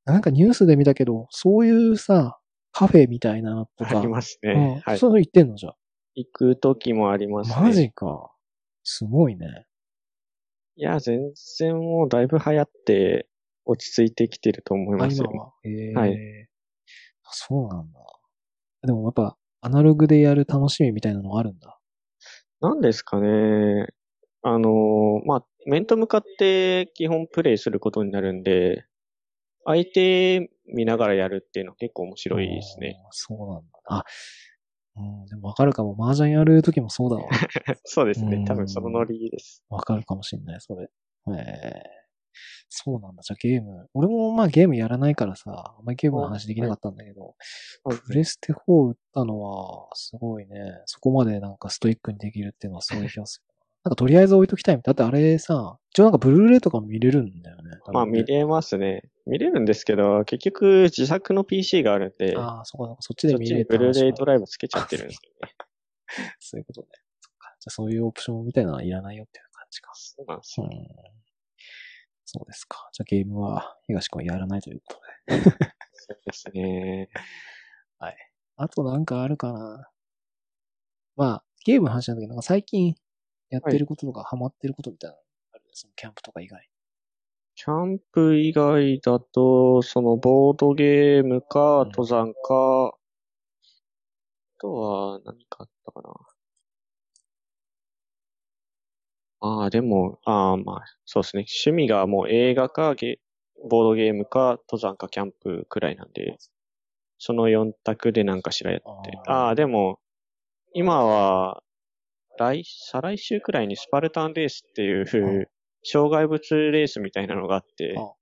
[0.09, 2.39] なんかニュースで見たけど、そういうさ、
[2.70, 4.81] カフェみたいなのとか、ありますうんね。
[4.85, 4.99] はい。
[4.99, 5.73] そういうの行ってんのじゃ
[6.15, 7.57] 行く時もありますね。
[7.61, 8.31] マジか。
[8.85, 9.66] すごいね。
[10.77, 13.27] いや、全然もうだいぶ流行って
[13.65, 15.28] 落ち着いてきてると思いあ、ますよ。
[15.33, 15.53] 今は？
[15.65, 16.49] えーはい
[17.33, 17.99] そうなんだ。
[18.87, 21.79] でもやっぱ、アナログでやる楽しみみたいなのがあるんだ。
[22.61, 23.87] なんですかね。
[24.43, 28.87] あのーまあ、面と向かって基本プレイすることになるんで、
[29.65, 32.97] 相手見ながらやるっていうのは結構面白いですね。
[33.11, 33.65] そうなんだ。
[33.87, 34.05] あ、
[34.97, 35.97] うん、でもわかるかも。
[35.99, 37.29] 麻雀やるときもそうだわ。
[37.85, 38.45] そうですねうん。
[38.45, 39.65] 多分そのノリです。
[39.69, 40.89] わかるかもしんない、それ。
[41.29, 41.95] えー、
[42.69, 43.23] そうなんだ。
[43.23, 43.89] じゃあゲーム。
[43.95, 47.35] 俺もまあゲームやらないからさ、あんまりゲームの話できなかったんだけど、
[47.85, 50.83] はいプレステ4打ったのは、すごいね。
[50.87, 53.57] そこまでなんかストイックにできるっていうのはすごい気がする。
[53.85, 54.81] なんかとりあえず置いときたい。
[54.83, 57.63] だってあれさ、一応なんかブルーレイとかも見れるんだよね。
[57.93, 59.03] まあ見れますね。
[59.27, 65.55] 見れるんですけど、結局自作の PC があるんで、ああ、そこ、そっちでそっちに見れるブルーレイドラライブつけちゃってるんですよね。
[66.41, 66.89] そういうことね。
[67.21, 67.55] そっか。
[67.61, 69.91] じゃあそういうオプションみたいなのはいらないよっていう感じか。
[69.95, 70.67] そうなんですよ。
[70.67, 70.73] うん。
[72.27, 72.90] そうですか。
[72.93, 75.43] じゃあゲームは東君はやらないということで。
[75.43, 75.51] そ
[76.12, 77.09] うですね。
[78.57, 79.90] あとなんかあるかな。
[81.15, 82.94] まあ、ゲームの話なんだけど、なんか最近
[83.48, 85.20] やってることとかハマってることみたいなの
[85.53, 85.65] ある？
[85.65, 85.70] ね。
[85.73, 86.69] そのキャンプとか以外。
[87.55, 92.93] キャンプ以外だと、そのボードゲームか、うん登山か、あ
[94.59, 96.15] とは何かあったかな。
[99.41, 101.45] ああ、でも、ああ、まあ、そうですね。
[101.65, 103.19] 趣味がもう映画かゲ、
[103.69, 106.37] ボードゲームか、登山かキャンプくらいなんで、
[107.19, 108.87] その4択で何かしらやって。
[108.87, 110.01] あーああ、でも、
[110.73, 111.63] 今は、
[112.39, 115.49] 来、再来週くらいにスパルタンレースっていう、
[115.83, 118.13] 障害物レースみたいなのがあってあ、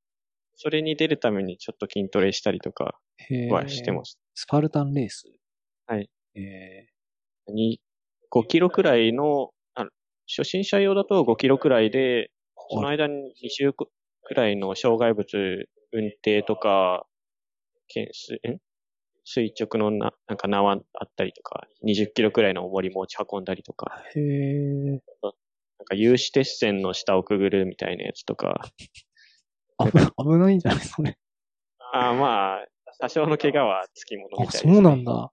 [0.57, 4.13] それに出るためにちょっと筋トレしたりとかへはしてます。
[4.13, 4.43] す。
[4.43, 5.25] スパルタンレース？
[5.87, 6.11] はい。
[6.35, 6.87] え
[7.49, 7.81] に
[8.31, 9.51] 5キロくらいの、あ
[10.27, 12.31] 初心者用だと5キロくらいで、
[12.71, 13.89] その間に2週く
[14.35, 17.07] らいの障害物運転とか、
[17.89, 18.59] けんすん？
[19.25, 25.03] 垂直のな、なんか縄あったりとか、20キロくらいの重り持ち運んだりとか、ー、へえ。
[25.79, 28.71] なんか有刺鉄線の下をくぐるみたいなやつとか、
[29.79, 29.91] 危
[30.23, 30.81] 危ないんじゃない？
[30.81, 31.19] それ。
[31.93, 32.67] ああ、まあ、
[33.01, 34.75] 多少の怪我はつきものみたいあ、です、ね。
[34.75, 35.33] そうなんだ。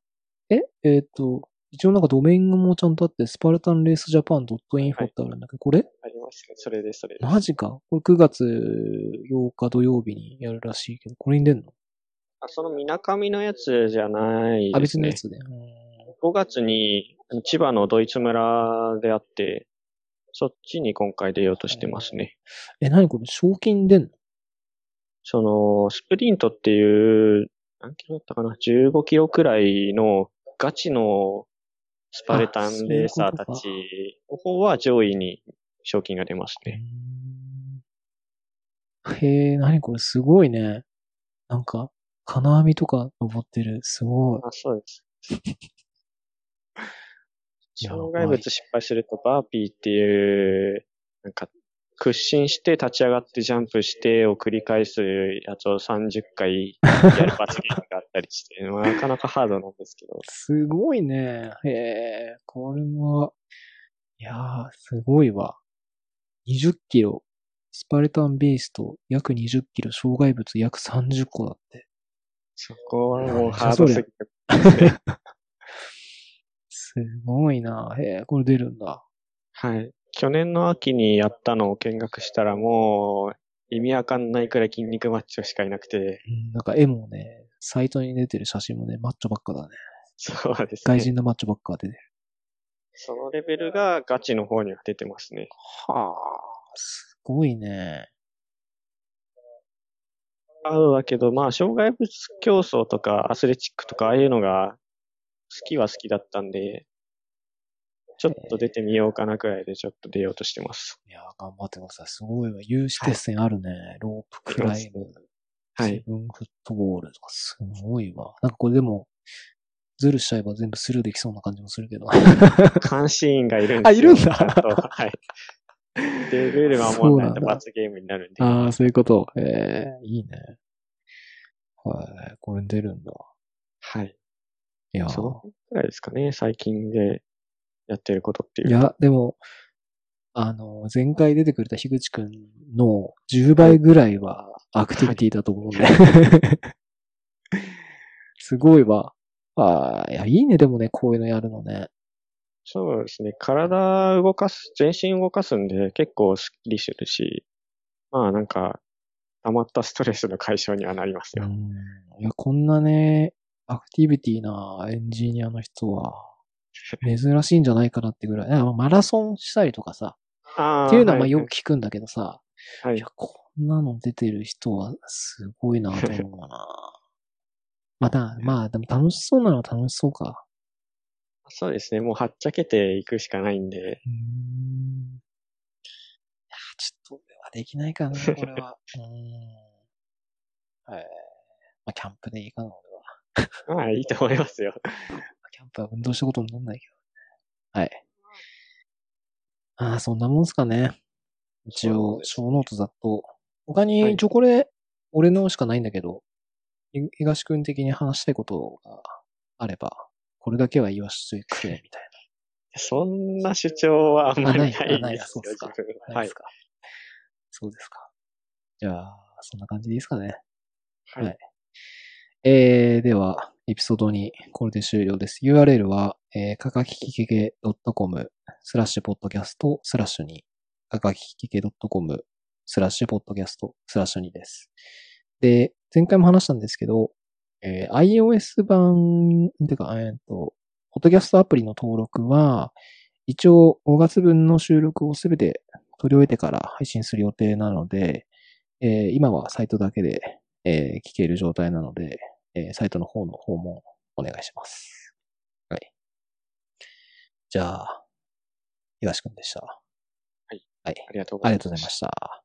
[0.50, 0.62] え？
[0.84, 5.80] えっ、と、一応なんかドメインもちゃんとあって、スパルタンレースジャパン .info ってあるんだけど、これ？
[6.04, 6.56] ありますね。
[6.56, 7.32] それです、それです。
[7.32, 7.80] マジか？
[7.90, 11.64] これ9月8日土曜日にやるらしいけど、これに出んの？
[12.42, 15.40] あそのみなかみのやつじゃないあ、ですね別のや。
[15.44, 15.54] つで。
[15.54, 15.82] うん
[16.24, 19.66] 5月に千葉のドイツ村であって、
[20.34, 22.38] そっちに今回出ようとしてますね。
[22.80, 23.24] え、何これ？
[23.26, 24.10] 賞金出んの？
[25.24, 27.48] その、スプリントっていう、
[27.80, 30.30] 何キロだったかな ?15 キロくらいの
[30.60, 31.46] ガチの
[32.12, 35.42] スパルタンレーサーたちの方は上位に
[35.84, 36.84] 賞金が出ますね。
[39.22, 40.84] へえ、何これすごいね。
[41.48, 41.90] なんか、
[42.26, 43.80] 金網とか登ってる。
[43.82, 44.42] すごい。
[44.44, 45.04] あ、そうです。
[47.76, 50.86] 障害物失敗するとバーピーっていう、
[51.24, 51.50] なんか、
[51.98, 55.02] 屈伸して立ち上がってジャンプしてを繰り返す
[55.46, 60.20] やつを30回やる罰ゲームがあったりして、 まあなかなかハードなんですけど。
[60.24, 61.52] すごいね。
[61.64, 63.32] へえ、これは、
[64.20, 65.58] いやー、すごいわ。
[66.48, 67.24] 20キロ。
[67.74, 71.88] スパルタンベースと約20キロ、障害物約30個だって。
[72.56, 74.12] そこはもうハードすぎて。
[76.70, 76.96] す
[77.26, 77.96] ごいな。
[77.98, 79.04] へえ、これ出るんだ。
[79.54, 79.92] はい。
[80.12, 89.70] 去年の秋にやったのを見学したらもう意味わかんないくらい筋肉マッチョしかいなくて、うん、なんか絵もね、サイトに出てる写真もね、マッチョばっかだね。
[90.18, 91.00] そうです外ね。
[91.00, 92.00] 人のマッチョばっか出てる。
[92.94, 95.48] そのレベルがガチの方には出てますね。
[95.88, 96.16] はあ、
[96.76, 98.10] すごいね。
[100.64, 102.10] あるだけど、まあ、障害物
[102.42, 104.76] 競争とかアスレチックとかああいうのが
[105.50, 106.86] 好きは好きだったんで、
[108.22, 111.02] ちょっと出てみようかなくらいでちょっと出ようとしてます。
[111.10, 112.08] いや、頑張ってください。
[112.08, 112.60] すごいわ。
[112.62, 113.98] 有刺鉄線あるね。
[114.00, 115.08] ロープクライム。
[115.74, 115.90] はい。
[115.90, 118.36] セブンフットボールとかすごいわ。
[118.44, 119.08] なんかこれでも、
[119.98, 122.06] ズルしちゃえば全部スルーできそうな感じもするけど。
[122.88, 124.08] 監視員がいるんですよ。
[124.10, 125.12] あいるんだはい。
[126.30, 128.44] で、ルールが守らないと罰ゲームになるんで。
[128.44, 129.26] ああ、そういうこと。
[129.36, 130.60] ええいいね。
[131.84, 132.04] は
[132.34, 132.38] い。
[132.40, 133.12] これに出るんだ。
[133.80, 134.16] はい。
[134.94, 137.24] いやーそのくらいですかね、最近で
[137.92, 138.70] やってることっていう。
[138.70, 139.36] いや、でも、
[140.34, 142.32] あの、前回出てくれた樋口くん
[142.76, 145.86] の10倍ぐらいはアクティビティだと思うんで。
[148.38, 149.14] すごいわ。
[149.56, 151.90] ああ、いや、いいね、でもね、こういうのやるのね。
[152.64, 153.34] そうですね。
[153.40, 157.44] 体動かす、全身動かすんで結構スッキリするし、
[158.12, 158.80] まあなんか、
[159.44, 161.46] 溜まったストレスの解消にはなりますよ。
[161.46, 162.22] うん。
[162.22, 163.34] いや、こんなね、
[163.68, 166.31] アクティビティなエンジニアの人は、
[167.02, 168.64] 珍しいんじゃないかなってぐらい。
[168.76, 170.18] マラソンしたりとかさ、
[170.88, 172.42] っていうのはまあいよく聞くんだけどさ、
[172.84, 176.68] はいいや、こんなの出てる人はすごいなと思うな。
[178.00, 180.46] また、まあ、でも楽しそうなのは楽しそうか。
[181.50, 182.02] そうですね。
[182.02, 184.14] もうはっちゃけていくしかないんで、うーん。
[184.14, 185.20] い
[186.50, 188.78] や、ちょっと俺はできないかな、 これは。
[188.96, 189.06] うーん。
[190.86, 191.06] はい。
[191.86, 192.70] まあ、キャンプでいいかな、
[193.68, 193.76] 俺は。
[193.76, 194.74] まあいいと思いますよ。
[195.52, 197.80] キャンプは運動したことになんないけど。
[197.80, 198.06] はい。
[199.78, 201.02] ああ、そんなもんすかね。
[201.66, 203.24] 一応、小ノートざっと。
[203.66, 204.70] 他はに、いチョコレ、
[205.12, 206.24] 俺のしかないんだけど、
[206.94, 209.02] ひ東くん的に話したいことが
[209.58, 209.92] あれば、
[210.40, 212.12] これだけは言わせてくれ、みたい
[212.78, 215.68] そんな主張はあんまりないあないあないですよそうっすか。
[216.14, 216.16] は。
[216.16, 216.30] はい。
[217.50, 218.10] そうですか。
[218.80, 220.38] じゃあ、そんな感じでいいですかね。
[221.14, 221.38] はいはい
[222.44, 225.40] えー、では、エピソード2、これで終了です。
[225.46, 227.56] URL は、えー、かかききけけ
[227.96, 228.30] .com
[228.64, 230.40] スラッシュポッドキャストスラッシュ2、
[230.90, 232.26] かかききけ .com
[232.66, 234.70] スラッシュポッドキャストスラッシュ2です。
[235.40, 237.12] で、前回も話したんですけど、
[237.62, 240.54] えー iOS 版、てか、えっ、と、
[240.92, 242.74] ポッドキャストアプリの登録は、
[243.26, 245.62] 一応5月分の収録をすべて
[245.98, 248.28] 取り終えてから配信する予定なので、
[248.82, 250.20] えー今はサイトだけで、
[250.66, 252.20] えー聞ける状態なので、
[252.56, 253.82] えーサイトの方の訪問
[254.18, 255.14] お願いします。
[255.70, 255.94] はい。
[257.50, 258.06] じゃあ、
[259.02, 259.62] 東くんでした。
[260.48, 260.62] はい。
[260.84, 260.96] はい。
[261.08, 261.60] ありがとうごあざいます。
[261.60, 262.44] りがとうございました。